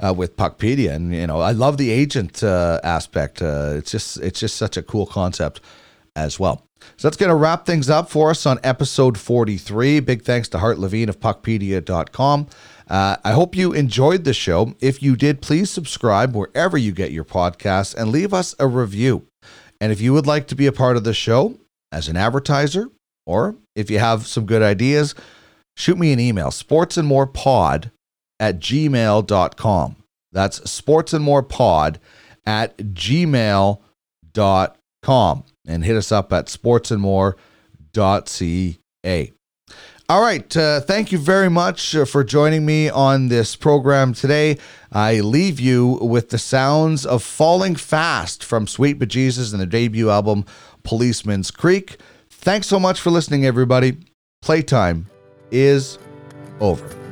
uh, 0.00 0.14
with 0.16 0.36
Puckpedia, 0.36 0.92
and 0.92 1.14
you 1.14 1.26
know 1.26 1.40
I 1.40 1.52
love 1.52 1.76
the 1.76 1.90
agent 1.90 2.42
uh, 2.42 2.80
aspect. 2.82 3.42
Uh, 3.42 3.74
it's 3.76 3.90
just 3.90 4.18
it's 4.18 4.40
just 4.40 4.56
such 4.56 4.76
a 4.76 4.82
cool 4.82 5.06
concept 5.06 5.60
as 6.14 6.38
well. 6.40 6.62
So 6.96 7.08
that's 7.08 7.16
going 7.16 7.30
to 7.30 7.36
wrap 7.36 7.66
things 7.66 7.90
up 7.90 8.08
for 8.10 8.30
us 8.30 8.46
on 8.46 8.58
episode 8.62 9.18
43. 9.18 10.00
Big 10.00 10.22
thanks 10.22 10.48
to 10.48 10.58
Hart 10.58 10.78
Levine 10.78 11.08
of 11.08 11.18
Puckpedia.com. 11.18 12.46
Uh, 12.88 13.16
I 13.24 13.32
hope 13.32 13.56
you 13.56 13.72
enjoyed 13.72 14.24
the 14.24 14.32
show. 14.32 14.74
If 14.80 15.02
you 15.02 15.16
did, 15.16 15.42
please 15.42 15.68
subscribe 15.68 16.36
wherever 16.36 16.78
you 16.78 16.92
get 16.92 17.10
your 17.10 17.24
podcasts 17.24 17.94
and 17.94 18.10
leave 18.12 18.32
us 18.32 18.54
a 18.58 18.68
review. 18.68 19.26
And 19.80 19.90
if 19.90 20.00
you 20.00 20.12
would 20.12 20.26
like 20.26 20.46
to 20.48 20.54
be 20.54 20.66
a 20.66 20.72
part 20.72 20.96
of 20.96 21.04
the 21.04 21.14
show 21.14 21.58
as 21.90 22.08
an 22.08 22.16
advertiser, 22.16 22.90
Or 23.26 23.56
if 23.74 23.90
you 23.90 23.98
have 23.98 24.26
some 24.26 24.46
good 24.46 24.62
ideas, 24.62 25.14
shoot 25.76 25.98
me 25.98 26.12
an 26.12 26.20
email 26.20 26.48
sportsandmorepod 26.50 27.90
at 28.38 28.58
gmail.com. 28.58 29.96
That's 30.32 30.70
sports 30.70 31.12
and 31.12 31.24
more 31.24 31.42
pod 31.42 31.98
at 32.44 32.76
gmail.com 32.78 33.80
and 35.66 35.84
hit 35.84 35.96
us 35.96 36.12
up 36.12 36.32
at 36.32 36.46
sportsandmore.ca. 36.46 39.32
All 40.08 40.20
right. 40.20 40.56
Uh, 40.56 40.80
thank 40.80 41.10
you 41.10 41.18
very 41.18 41.50
much 41.50 41.96
uh, 41.96 42.04
for 42.04 42.22
joining 42.22 42.64
me 42.64 42.88
on 42.88 43.26
this 43.26 43.56
program 43.56 44.14
today. 44.14 44.56
I 44.92 45.18
leave 45.18 45.58
you 45.58 45.98
with 46.00 46.30
the 46.30 46.38
sounds 46.38 47.04
of 47.04 47.24
Falling 47.24 47.74
Fast 47.74 48.44
from 48.44 48.68
Sweet 48.68 49.00
Bejesus 49.00 49.50
and 49.50 49.58
their 49.58 49.66
debut 49.66 50.08
album, 50.08 50.44
Policeman's 50.84 51.50
Creek. 51.50 51.96
Thanks 52.30 52.68
so 52.68 52.78
much 52.78 53.00
for 53.00 53.10
listening, 53.10 53.44
everybody. 53.44 53.96
Playtime 54.42 55.08
is 55.50 55.98
over. 56.60 57.05